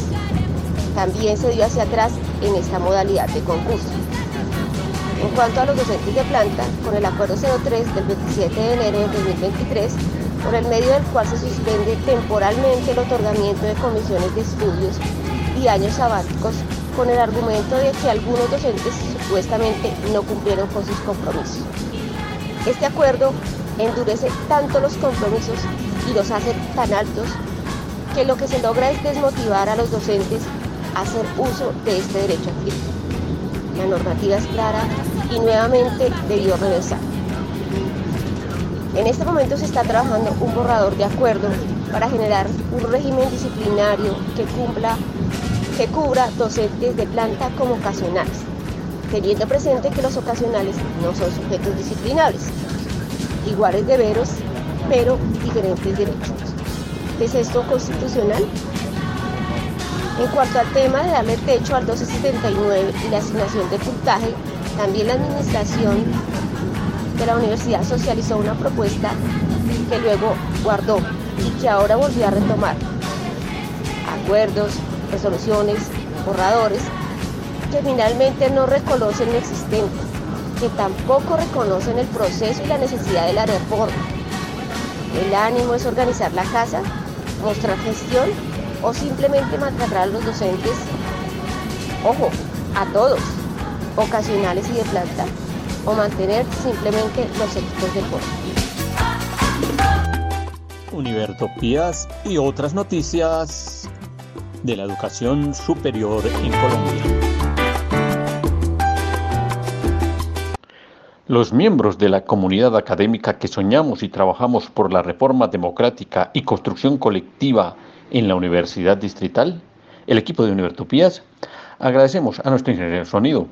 También 0.96 1.38
se 1.38 1.52
dio 1.52 1.66
hacia 1.66 1.84
atrás 1.84 2.12
en 2.42 2.56
esta 2.56 2.80
modalidad 2.80 3.28
de 3.30 3.42
concurso. 3.42 3.88
En 5.22 5.30
cuanto 5.30 5.62
a 5.62 5.66
los 5.66 5.78
docentes 5.78 6.14
de 6.14 6.24
planta, 6.24 6.64
con 6.84 6.96
el 6.96 7.06
Acuerdo 7.06 7.36
03 7.36 7.96
del 7.96 8.04
27 8.04 8.54
de 8.54 8.74
enero 8.74 9.00
de 9.00 9.08
2023, 9.08 9.94
por 10.44 10.54
el 10.54 10.66
medio 10.68 10.92
del 10.92 11.04
cual 11.06 11.28
se 11.28 11.38
suspende 11.38 11.96
temporalmente 12.06 12.92
el 12.92 13.00
otorgamiento 13.00 13.66
de 13.66 13.74
comisiones 13.74 14.36
de 14.36 14.42
estudios 14.42 14.96
y 15.60 15.68
años 15.68 15.94
sabáticos 15.96 16.54
con 16.96 17.10
el 17.10 17.18
argumento 17.18 17.76
de 17.78 17.92
que 17.92 18.10
algunos 18.10 18.50
docentes 18.52 18.94
supuestamente 19.24 19.92
no 20.14 20.22
cumplieron 20.22 20.68
con 20.70 20.86
sus 20.86 20.98
compromisos. 21.00 21.64
Este 22.68 22.86
acuerdo 22.86 23.34
endurece 23.80 24.30
tanto 24.48 24.80
los 24.80 24.94
compromisos 24.98 25.58
y 26.10 26.14
los 26.14 26.30
hace 26.30 26.54
tan 26.76 26.94
altos 26.94 27.28
que 28.14 28.24
lo 28.24 28.38
que 28.38 28.48
se 28.48 28.62
logra 28.62 28.92
es 28.92 29.02
desmotivar 29.04 29.68
a 29.68 29.76
los 29.76 29.90
docentes 29.92 30.42
a 30.96 31.02
hacer 31.02 31.26
uso 31.38 31.74
de 31.86 31.98
este 31.98 32.20
derecho 32.20 32.50
adquirido. 32.50 32.98
La 33.78 33.86
normativa 33.86 34.38
es 34.38 34.48
clara 34.48 34.82
y 35.32 35.40
nuevamente 35.40 36.12
debió 36.28 36.56
reversar. 36.58 37.00
En 38.96 39.06
este 39.06 39.26
momento 39.26 39.58
se 39.58 39.66
está 39.66 39.84
trabajando 39.84 40.36
un 40.40 40.56
borrador 40.56 40.96
de 40.98 41.06
acuerdo 41.06 41.50
para 41.92 42.10
generar 42.10 42.48
un 42.72 42.92
régimen 42.92 43.30
disciplinario 43.30 44.16
que 44.36 44.44
cumpla, 44.44 44.98
que 45.78 45.86
cubra 45.88 46.30
docentes 46.38 46.98
de 46.98 47.06
planta 47.06 47.50
como 47.58 47.76
ocasionales, 47.76 48.40
teniendo 49.12 49.48
presente 49.48 49.90
que 49.90 50.02
los 50.02 50.18
ocasionales 50.18 50.76
no 51.04 51.14
son 51.14 51.32
sujetos 51.32 51.78
disciplinables, 51.78 52.42
iguales 53.48 53.86
deberes, 53.86 54.32
pero 54.90 55.18
diferentes 55.44 55.98
derechos. 55.98 56.36
¿Es 57.20 57.36
esto 57.36 57.64
constitucional? 57.68 58.46
En 60.20 60.28
cuanto 60.32 60.60
al 60.60 60.74
tema 60.74 61.04
de 61.04 61.12
darle 61.12 61.38
techo 61.38 61.76
al 61.76 61.84
1279 61.84 62.94
y 63.06 63.12
la 63.12 63.20
asignación 63.20 63.70
de 63.70 63.78
puntaje, 63.78 64.34
también 64.78 65.08
la 65.08 65.14
administración 65.14 66.04
de 67.18 67.26
la 67.26 67.36
universidad 67.36 67.84
socializó 67.84 68.38
una 68.38 68.54
propuesta 68.54 69.12
que 69.90 70.00
luego 70.00 70.36
guardó 70.64 71.00
y 71.46 71.50
que 71.62 71.68
ahora 71.68 71.96
volvió 71.96 72.28
a 72.28 72.32
retomar. 72.32 72.76
Acuerdos, 74.24 74.74
resoluciones, 75.12 75.80
borradores 76.26 76.82
que 77.72 77.80
finalmente 77.80 78.50
no 78.50 78.66
reconocen 78.66 79.32
lo 79.32 79.38
existente 79.38 80.08
que 80.60 80.70
tampoco 80.70 81.38
reconocen 81.38 82.00
el 82.00 82.08
proceso 82.08 82.64
y 82.64 82.68
la 82.68 82.78
necesidad 82.78 83.28
de 83.28 83.34
la 83.34 83.46
reforma. 83.46 83.94
El 85.16 85.34
ánimo 85.34 85.76
es 85.76 85.86
organizar 85.86 86.34
la 86.34 86.44
casa, 86.46 86.82
mostrar 87.44 87.78
gestión 87.80 88.30
o 88.82 88.94
simplemente 88.94 89.58
maltratar 89.58 89.98
a 89.98 90.06
los 90.08 90.26
docentes, 90.26 90.74
ojo, 92.04 92.30
a 92.76 92.86
todos, 92.92 93.20
ocasionales 93.98 94.70
y 94.70 94.74
de 94.74 94.84
planta, 94.84 95.26
o 95.86 95.94
mantener 95.94 96.46
simplemente 96.64 97.28
los 97.38 97.56
equipos 97.56 97.94
de 97.94 98.02
foro. 98.02 98.24
Univertopías 100.92 102.08
y 102.24 102.38
otras 102.38 102.74
noticias 102.74 103.90
de 104.64 104.76
la 104.76 104.84
educación 104.84 105.54
superior 105.54 106.24
en 106.26 106.52
Colombia. 106.52 107.28
Los 111.28 111.52
miembros 111.52 111.98
de 111.98 112.08
la 112.08 112.24
comunidad 112.24 112.78
académica 112.78 113.38
que 113.38 113.50
soñamos 113.50 114.02
y 114.02 114.10
trabajamos 114.10 114.70
por 114.70 114.94
la 114.94 115.02
reforma 115.02 115.48
democrática 115.48 116.32
y 116.34 116.44
construcción 116.44 116.98
colectiva 116.98 117.76
en 118.12 118.30
la 118.30 118.36
Universidad 118.36 118.96
Distrital, 118.96 119.62
el 120.08 120.18
equipo 120.18 120.46
de 120.46 120.54
Univertopías, 120.54 121.24
agradecemos 121.80 122.40
a 122.40 122.50
nuestro 122.50 122.72
ingeniero 122.72 123.00
de 123.00 123.06
sonido, 123.06 123.48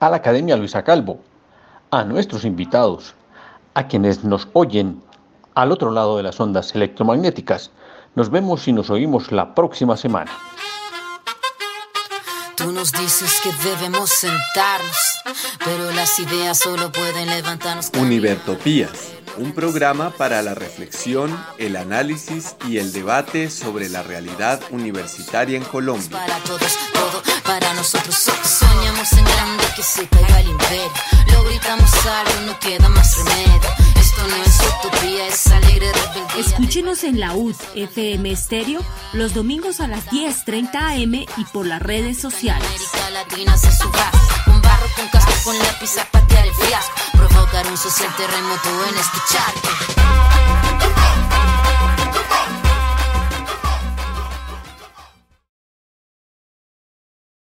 a 0.00 0.10
la 0.10 0.16
Academia 0.16 0.56
Luisa 0.56 0.82
Calvo, 0.84 1.20
a 1.90 2.04
nuestros 2.04 2.44
invitados, 2.44 3.14
a 3.74 3.86
quienes 3.86 4.24
nos 4.24 4.48
oyen 4.52 5.02
al 5.54 5.72
otro 5.72 5.90
lado 5.90 6.16
de 6.16 6.22
las 6.22 6.40
ondas 6.40 6.74
electromagnéticas. 6.74 7.70
Nos 8.14 8.30
vemos 8.30 8.66
y 8.68 8.72
nos 8.72 8.90
oímos 8.90 9.32
la 9.32 9.54
próxima 9.54 9.96
semana. 9.96 10.30
Tú 12.56 12.72
nos 12.72 12.92
dices 12.92 13.40
que 13.42 13.50
debemos 13.68 14.10
sentarnos, 14.10 14.96
pero 15.64 15.90
las 15.90 16.18
ideas 16.18 16.58
solo 16.58 16.92
pueden 16.92 17.28
levantarnos. 17.28 17.90
Univertopías, 17.98 19.12
un 19.36 19.52
programa 19.52 20.10
para 20.10 20.40
la 20.40 20.54
reflexión, 20.54 21.36
el 21.58 21.76
análisis 21.76 22.56
y 22.68 22.78
el 22.78 22.92
debate 22.92 23.50
sobre 23.50 23.88
la 23.88 24.02
realidad 24.02 24.60
universitaria 24.70 25.56
en 25.56 25.64
Colombia. 25.64 26.10
Para 26.16 26.38
todos, 26.38 26.78
todo 26.92 27.33
para 27.44 27.72
nosotros. 27.74 28.14
So- 28.14 28.32
soñamos 28.44 29.12
en 29.12 29.24
grande 29.24 29.64
que 29.76 29.82
se 29.82 30.06
caiga 30.08 30.40
el 30.40 30.48
imperio. 30.48 30.92
Lo 31.32 31.44
gritamos 31.44 31.90
algo, 32.06 32.40
no 32.46 32.58
queda 32.58 32.88
más 32.88 33.16
remedio. 33.18 33.60
Esto 33.96 34.22
no 34.28 34.36
es 34.36 34.60
utopía, 34.84 35.26
es 35.28 35.46
alegre 35.48 35.92
rebeldía. 35.92 36.40
Escúchenos 36.46 37.04
en 37.04 37.20
la 37.20 37.34
UD 37.34 37.54
FM 37.74 38.30
Estéreo 38.30 38.80
los 39.12 39.34
domingos 39.34 39.80
a 39.80 39.86
las 39.88 40.06
10:30 40.10 40.92
am 41.02 41.14
y 41.14 41.44
por 41.52 41.66
las 41.66 41.80
redes 41.82 42.20
sociales. 42.20 42.66
América 42.68 43.10
Latina 43.10 43.52
hace 43.54 43.70
su 43.72 43.88
raza. 43.90 44.42
Con 44.44 44.60
barro, 44.62 44.86
con 44.96 45.08
casco, 45.08 45.32
con 45.44 45.58
lápiz 45.58 45.96
a 45.98 46.04
patear 46.06 46.46
el 46.46 46.54
fiasco. 46.54 46.92
Provocar 47.12 47.66
un 47.66 47.76
social 47.76 48.14
terremoto 48.16 48.68
en 48.88 48.94
este 48.98 49.18
charco. 49.32 50.23